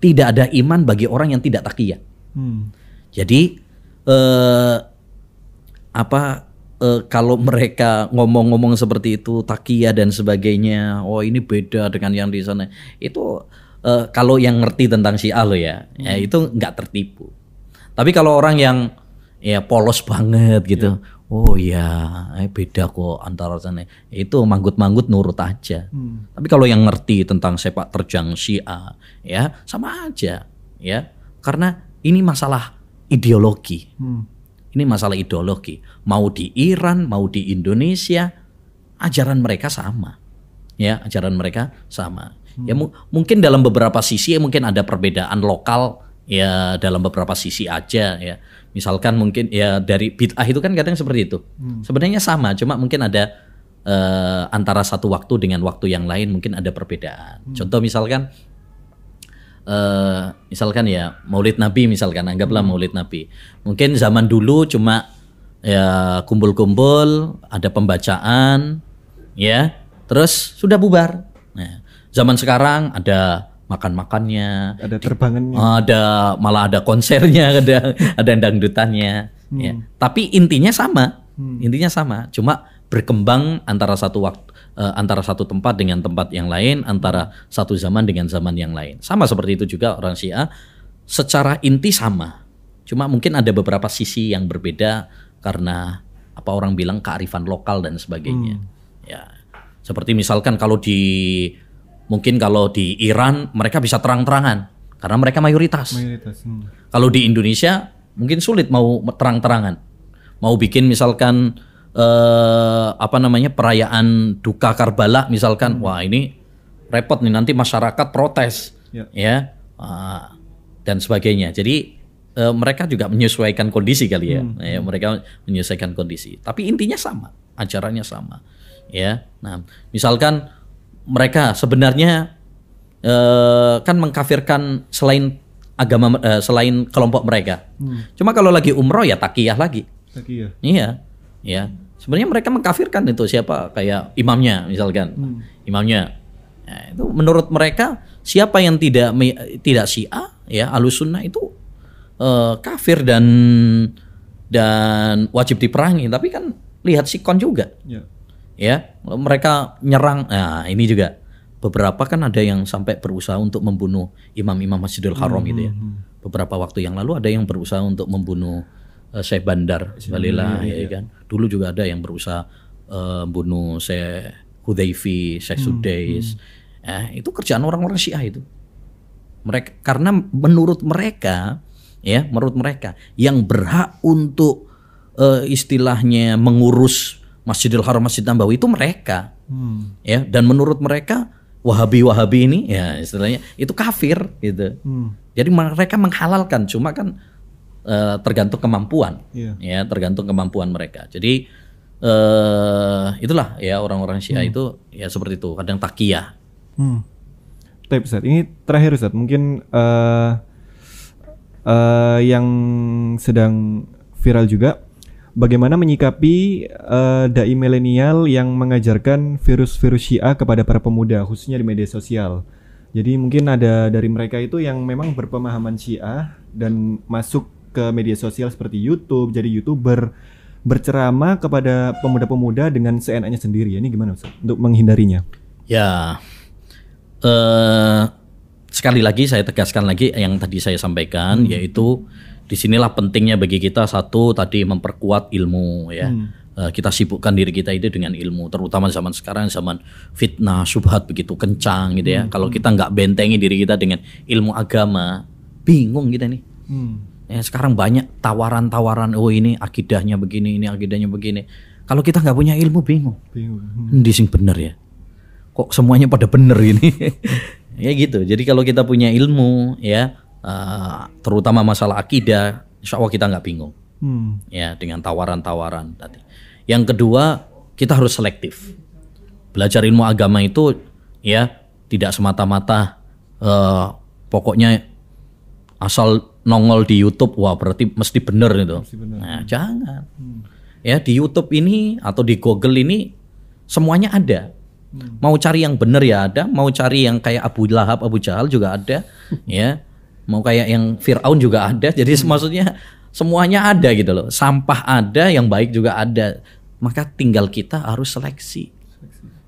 [0.00, 2.00] Tidak ada iman bagi orang yang tidak takiyah.
[2.34, 2.72] Hmm.
[3.14, 3.60] Jadi
[4.08, 4.76] eh,
[5.90, 6.22] apa
[6.80, 12.40] eh, kalau mereka ngomong-ngomong seperti itu takiyah dan sebagainya, oh ini beda dengan yang di
[12.40, 12.72] sana.
[12.96, 13.44] Itu
[13.84, 17.28] eh, kalau yang ngerti tentang Syiah lo ya, ya itu nggak tertipu.
[17.92, 18.78] Tapi kalau orang yang
[19.40, 21.00] ya polos banget gitu,
[21.32, 21.88] oh ya
[22.36, 23.88] eh, beda kok antara sana.
[24.12, 25.88] Itu manggut-manggut nurut aja.
[26.36, 28.94] Tapi kalau yang ngerti tentang sepak terjang Syiah,
[29.24, 30.44] ya sama aja,
[30.76, 30.98] ya
[31.40, 32.76] karena ini masalah
[33.08, 33.90] ideologi.
[33.96, 34.24] Hmm.
[34.70, 35.82] Ini masalah ideologi.
[36.06, 38.30] Mau di Iran, mau di Indonesia,
[39.02, 40.14] ajaran mereka sama.
[40.78, 42.38] Ya, ajaran mereka sama.
[42.62, 47.66] Ya mu- mungkin dalam beberapa sisi ya mungkin ada perbedaan lokal ya dalam beberapa sisi
[47.66, 48.38] aja ya.
[48.70, 51.38] Misalkan mungkin ya dari bid'ah itu kan kadang seperti itu.
[51.82, 53.34] Sebenarnya sama, cuma mungkin ada
[53.82, 57.42] eh, antara satu waktu dengan waktu yang lain mungkin ada perbedaan.
[57.50, 58.30] Contoh misalkan
[59.60, 63.26] eh misalkan ya Maulid Nabi misalkan anggaplah Maulid Nabi.
[63.66, 65.10] Mungkin zaman dulu cuma
[65.60, 68.80] ya kumpul-kumpul, ada pembacaan
[69.36, 69.76] ya,
[70.08, 71.28] terus sudah bubar.
[71.52, 75.54] Nah, zaman sekarang ada makan-makannya, Ada terbangannya.
[75.54, 76.02] ada
[76.42, 79.72] malah ada konsernya, ada ada dangdutannya ya.
[79.96, 81.22] Tapi intinya sama.
[81.40, 84.44] Intinya sama, cuma berkembang antara satu waktu
[84.76, 89.00] eh, antara satu tempat dengan tempat yang lain, antara satu zaman dengan zaman yang lain.
[89.00, 90.52] Sama seperti itu juga orang Syiah
[91.08, 92.44] secara inti sama.
[92.84, 95.08] Cuma mungkin ada beberapa sisi yang berbeda
[95.40, 96.04] karena
[96.36, 98.60] apa orang bilang kearifan lokal dan sebagainya.
[99.08, 99.24] Ya.
[99.80, 101.00] Seperti misalkan kalau di
[102.10, 104.66] mungkin kalau di Iran mereka bisa terang-terangan
[104.98, 105.94] karena mereka mayoritas.
[105.96, 106.42] Mayoritas.
[106.42, 106.66] Hmm.
[106.90, 109.78] Kalau di Indonesia mungkin sulit mau terang-terangan.
[110.42, 111.54] Mau bikin misalkan
[111.94, 116.34] eh, apa namanya perayaan duka Karbala misalkan, wah ini
[116.90, 119.06] repot nih nanti masyarakat protes, Ya.
[119.14, 119.36] ya,
[119.78, 120.34] Ah,
[120.82, 121.54] dan sebagainya.
[121.54, 121.96] Jadi
[122.34, 124.42] eh, mereka juga menyesuaikan kondisi kali ya.
[124.60, 126.36] Ya, mereka menyesuaikan kondisi.
[126.42, 128.42] Tapi intinya sama, ajarannya sama,
[128.90, 129.24] ya.
[129.40, 129.62] Nah,
[129.94, 130.50] misalkan
[131.08, 132.36] mereka sebenarnya
[133.00, 135.40] eh, kan mengkafirkan selain
[135.80, 137.64] agama eh, selain kelompok mereka.
[138.16, 139.88] Cuma kalau lagi umroh ya takiyah lagi.
[140.12, 140.50] Takiyah.
[140.60, 141.00] Iya,
[141.40, 141.72] ya.
[142.00, 145.12] Sebenarnya mereka mengkafirkan itu siapa kayak imamnya misalkan,
[145.68, 146.16] imamnya.
[146.64, 149.12] Nah, itu menurut mereka siapa yang tidak
[149.60, 151.52] tidak syiah ya alusunnah itu
[152.20, 153.24] eh, kafir dan
[154.48, 156.08] dan wajib diperangi.
[156.08, 158.00] Tapi kan lihat sikon juga Ya.
[158.60, 160.28] Ya mereka nyerang.
[160.28, 161.16] Nah ini juga.
[161.60, 165.72] Beberapa kan ada yang sampai berusaha untuk membunuh imam-imam Masjidil Haram gitu ya.
[166.24, 168.64] Beberapa waktu yang lalu ada yang berusaha untuk membunuh
[169.12, 171.12] eh, Syekh Bandar Balila ya kan.
[171.28, 172.48] Dulu juga ada yang berusaha
[172.88, 174.32] eh, bunuh Syekh
[174.64, 176.32] Hudayfi Syekh Sudais.
[176.80, 178.40] eh, itu kerjaan orang-orang Syiah itu.
[179.44, 181.60] Mereka karena menurut mereka
[182.00, 184.64] ya menurut mereka yang berhak untuk
[185.20, 187.19] eh, istilahnya mengurus
[187.50, 189.34] Masjidil Haram Masjid Nabawi itu mereka.
[189.50, 189.98] Hmm.
[190.06, 191.26] ya dan menurut mereka
[191.66, 194.78] Wahabi Wahabi ini ya istilahnya itu kafir gitu.
[194.86, 195.18] Hmm.
[195.34, 197.18] jadi mereka menghalalkan cuma kan
[197.82, 199.26] eh, tergantung kemampuan.
[199.34, 199.58] Iya.
[199.58, 201.10] ya tergantung kemampuan mereka.
[201.10, 201.50] Jadi
[202.00, 205.52] eh itulah ya orang-orang Syiah itu ya seperti itu.
[205.58, 206.38] Kadang takiyah.
[206.78, 207.04] Hmm.
[207.90, 210.32] Tapi Ustaz, ini terakhir Ustaz, mungkin eh
[211.66, 212.46] eh, yang
[213.18, 213.84] sedang
[214.20, 214.80] viral juga
[215.40, 221.88] bagaimana menyikapi eh, dai milenial yang mengajarkan virus-virus Syiah kepada para pemuda khususnya di media
[221.88, 222.44] sosial.
[222.92, 228.50] Jadi mungkin ada dari mereka itu yang memang berpemahaman Syiah dan masuk ke media sosial
[228.50, 230.10] seperti YouTube, jadi YouTuber
[230.66, 233.78] berceramah kepada pemuda-pemuda dengan seenaknya sendiri.
[233.78, 235.22] Ini gimana Ustaz untuk menghindarinya?
[235.70, 236.18] Ya,
[237.22, 238.02] eh
[238.74, 242.04] sekali lagi saya tegaskan lagi yang tadi saya sampaikan, yaitu
[242.50, 246.10] di sinilah pentingnya bagi kita satu tadi memperkuat ilmu ya.
[246.60, 249.78] Eh, kita sibukkan diri kita itu dengan ilmu, terutama zaman sekarang zaman
[250.12, 252.22] fitnah, subhat begitu kencang gitu ya.
[252.26, 255.24] Kalau kita nggak bentengi diri kita dengan ilmu agama,
[255.64, 256.42] bingung kita nih.
[256.68, 257.06] Hmm.
[257.30, 261.46] Ya, sekarang banyak tawaran-tawaran, oh ini akidahnya begini, ini akidahnya begini.
[261.88, 263.16] Kalau kita nggak punya ilmu bingung.
[263.32, 263.62] Bingung.
[263.64, 263.96] Hmm.
[263.96, 264.72] Endi sing bener ya?
[265.56, 266.92] Kok semuanya pada bener ini?
[267.84, 268.20] ya gitu.
[268.26, 273.72] Jadi kalau kita punya ilmu ya, eh, terutama masalah akidah, insya Allah kita nggak bingung
[274.00, 274.40] Hmm.
[274.48, 276.24] ya dengan tawaran-tawaran tadi.
[276.64, 277.44] Yang kedua
[277.76, 278.72] kita harus selektif.
[279.52, 280.72] Belajar ilmu agama itu
[281.20, 281.52] ya
[281.92, 282.96] tidak semata-mata
[283.44, 283.86] eh,
[284.32, 284.88] pokoknya
[285.76, 288.78] asal nongol di YouTube wah berarti mesti bener itu.
[288.96, 289.18] bener.
[289.20, 290.08] Nah, jangan.
[290.80, 293.12] Ya di YouTube ini atau di Google ini
[293.68, 294.56] semuanya ada.
[295.20, 298.74] Mau cari yang bener ya ada, mau cari yang kayak Abu Lahab, Abu Jahal juga
[298.74, 299.06] ada,
[299.46, 299.78] ya.
[300.30, 301.90] Mau kayak yang Firaun juga ada.
[301.98, 302.78] Jadi maksudnya
[303.10, 304.30] semuanya ada gitu loh.
[304.30, 306.38] Sampah ada, yang baik juga ada.
[306.78, 308.70] Maka tinggal kita harus seleksi.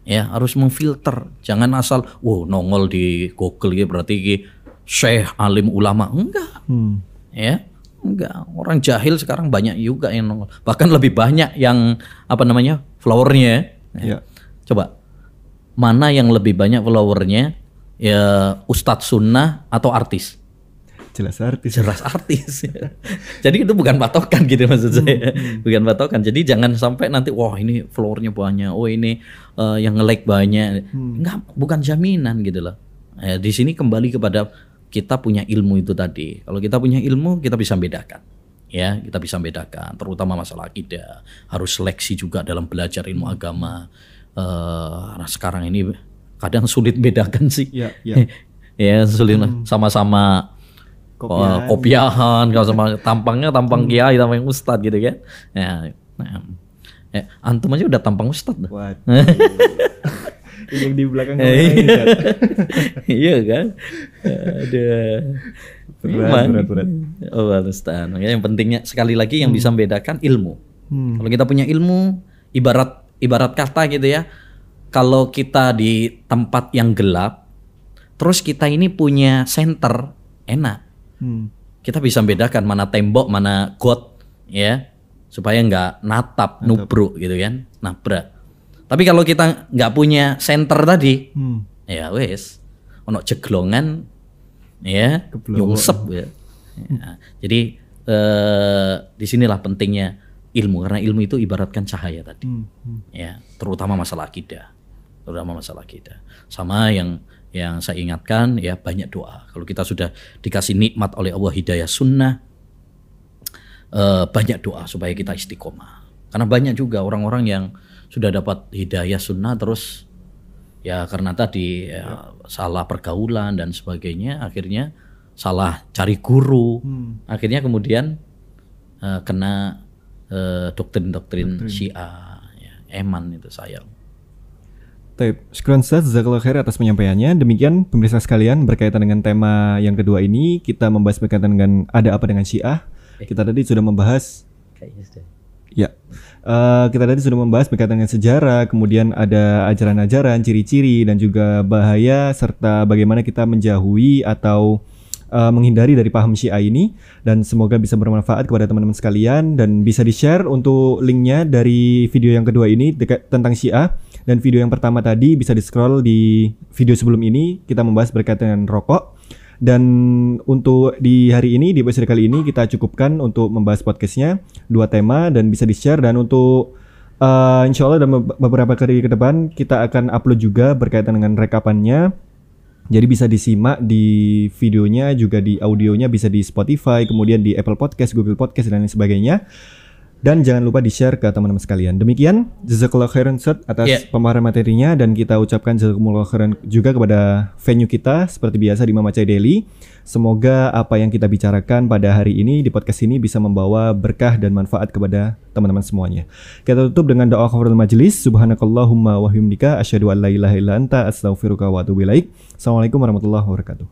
[0.03, 1.31] Ya, harus memfilter.
[1.47, 4.37] Jangan asal wow nongol di Google gitu berarti ki
[4.83, 6.11] syekh alim ulama.
[6.11, 6.67] Enggak.
[6.67, 7.07] Hmm.
[7.31, 7.63] Ya.
[8.03, 10.51] Enggak, orang jahil sekarang banyak juga yang nongol.
[10.67, 12.83] Bahkan lebih banyak yang apa namanya?
[12.99, 13.79] followernya.
[14.03, 14.27] Ya.
[14.67, 14.99] Coba
[15.79, 17.55] mana yang lebih banyak followernya?
[18.03, 18.23] Ya
[18.67, 20.42] ustadz sunnah atau artis?
[21.13, 21.77] Jelas artis.
[21.77, 22.65] Jelas artis.
[23.45, 25.37] Jadi itu bukan patokan gitu maksud saya.
[25.61, 26.25] Bukan patokan.
[26.25, 29.21] Jadi jangan sampai nanti wah ini followernya banyak, oh ini
[29.61, 30.89] eh, yang nge-like banyak.
[30.97, 32.77] Enggak, bukan jaminan gitu loh.
[33.21, 34.49] Eh, di sini kembali kepada
[34.89, 36.41] kita punya ilmu itu tadi.
[36.41, 38.25] Kalau kita punya ilmu, kita bisa bedakan.
[38.73, 41.21] Ya, kita bisa bedakan, terutama masalah akidah.
[41.53, 43.93] Harus seleksi juga dalam belajar ilmu agama.
[44.33, 45.93] Eh, nah sekarang ini
[46.41, 47.69] kadang sulit bedakan sih.
[47.69, 48.25] Ya, ya.
[48.81, 49.53] ya sulit lah.
[49.69, 50.57] sama-sama
[51.23, 51.71] Kopiahan.
[51.71, 55.17] Oh, kopiahan kalau sama tampangnya tampang kiai tampang ustad gitu kan.
[55.55, 56.43] Ya, nah,
[57.15, 58.59] eh, antum aja udah tampang ustad
[60.73, 62.07] yang di belakang kamera Cat.
[63.23, 63.65] iya kan?
[64.25, 64.89] Ada
[66.03, 66.89] Berat, berat, berat.
[67.31, 68.11] oh Ustaz.
[68.11, 70.73] Makanya yang pentingnya sekali lagi yang bisa membedakan ilmu.
[70.93, 71.17] Hmm.
[71.17, 72.21] kalau kita punya ilmu
[72.53, 74.29] ibarat ibarat kata gitu ya
[74.93, 77.49] kalau kita di tempat yang gelap
[78.21, 80.13] terus kita ini punya center
[80.45, 80.85] enak
[81.23, 81.55] Hmm.
[81.81, 84.19] kita bisa bedakan mana tembok mana got
[84.51, 84.91] ya
[85.31, 88.35] supaya nggak natap nubruk gitu kan nabrak
[88.85, 91.63] tapi kalau kita nggak punya center tadi Hmm.
[91.87, 92.59] ya wes
[93.03, 94.03] ono jeglongan
[94.83, 96.27] ya nyungsep ya.
[96.73, 97.61] Ya, jadi
[98.03, 100.19] eh di sinilah pentingnya
[100.53, 102.67] ilmu karena ilmu itu ibaratkan cahaya tadi Hmm.
[102.83, 103.01] Hmm.
[103.15, 104.75] ya terutama masalah akidah
[105.23, 106.19] terutama masalah akidah
[106.51, 107.23] sama yang
[107.53, 109.45] yang saya ingatkan ya banyak doa.
[109.53, 110.09] Kalau kita sudah
[110.41, 112.41] dikasih nikmat oleh Allah hidayah sunnah
[113.93, 116.01] eh, banyak doa supaya kita istiqomah.
[116.33, 117.65] Karena banyak juga orang-orang yang
[118.09, 120.09] sudah dapat hidayah sunnah terus
[120.81, 124.97] ya karena tadi ya, salah pergaulan dan sebagainya akhirnya
[125.37, 126.81] salah cari guru.
[126.81, 127.21] Hmm.
[127.29, 128.17] akhirnya kemudian
[129.05, 129.85] eh, kena
[130.33, 133.92] eh, doktrin-doktrin Syiah ya, eman itu sayang
[135.53, 137.37] Syukran Ustaz, Jazakallah khair atas penyampaiannya.
[137.39, 142.25] Demikian pemirsa sekalian berkaitan dengan tema yang kedua ini, kita membahas berkaitan dengan ada apa
[142.27, 142.85] dengan Syiah.
[143.23, 144.49] Kita tadi sudah membahas
[145.73, 145.89] Ya,
[146.43, 152.35] Eh, kita tadi sudah membahas berkaitan dengan sejarah, kemudian ada ajaran-ajaran, ciri-ciri, dan juga bahaya
[152.35, 154.83] serta bagaimana kita menjauhi atau
[155.33, 156.93] eh, menghindari dari paham Syiah ini.
[157.25, 162.45] Dan semoga bisa bermanfaat kepada teman-teman sekalian dan bisa di-share untuk linknya dari video yang
[162.45, 163.97] kedua ini dekat tentang Syiah.
[164.23, 168.69] Dan video yang pertama tadi bisa di-scroll di video sebelum ini kita membahas berkaitan dengan
[168.69, 169.19] rokok.
[169.63, 169.83] Dan
[170.43, 175.31] untuk di hari ini, di episode kali ini kita cukupkan untuk membahas podcastnya dua tema
[175.31, 176.75] dan bisa di-share dan untuk
[177.23, 181.39] uh, insya Allah dalam be- beberapa kali ke depan kita akan upload juga berkaitan dengan
[181.39, 182.11] rekapannya.
[182.93, 184.05] Jadi bisa disimak di
[184.53, 188.93] videonya juga di audionya bisa di Spotify, kemudian di Apple Podcast, Google Podcast dan lain
[188.93, 189.49] sebagainya.
[190.23, 191.99] Dan jangan lupa di-share ke teman-teman sekalian.
[191.99, 193.99] Demikian jazakallah khairan Ustaz atas Iya.
[194.15, 199.11] pemahaman materinya dan kita ucapkan jazakumullah khairan juga kepada venue kita seperti biasa di Mama
[199.11, 199.67] Chai Daily.
[200.07, 204.55] Semoga apa yang kita bicarakan pada hari ini di podcast ini bisa membawa berkah dan
[204.55, 206.23] manfaat kepada teman-teman semuanya.
[206.63, 208.23] Kita tutup dengan doa kafaratul majelis.
[208.23, 212.31] Subhanakallahumma wa bihamdika asyhadu an la ilaha illa anta astaghfiruka wa atubu ilaik.
[212.55, 213.87] Assalamualaikum warahmatullahi wabarakatuh.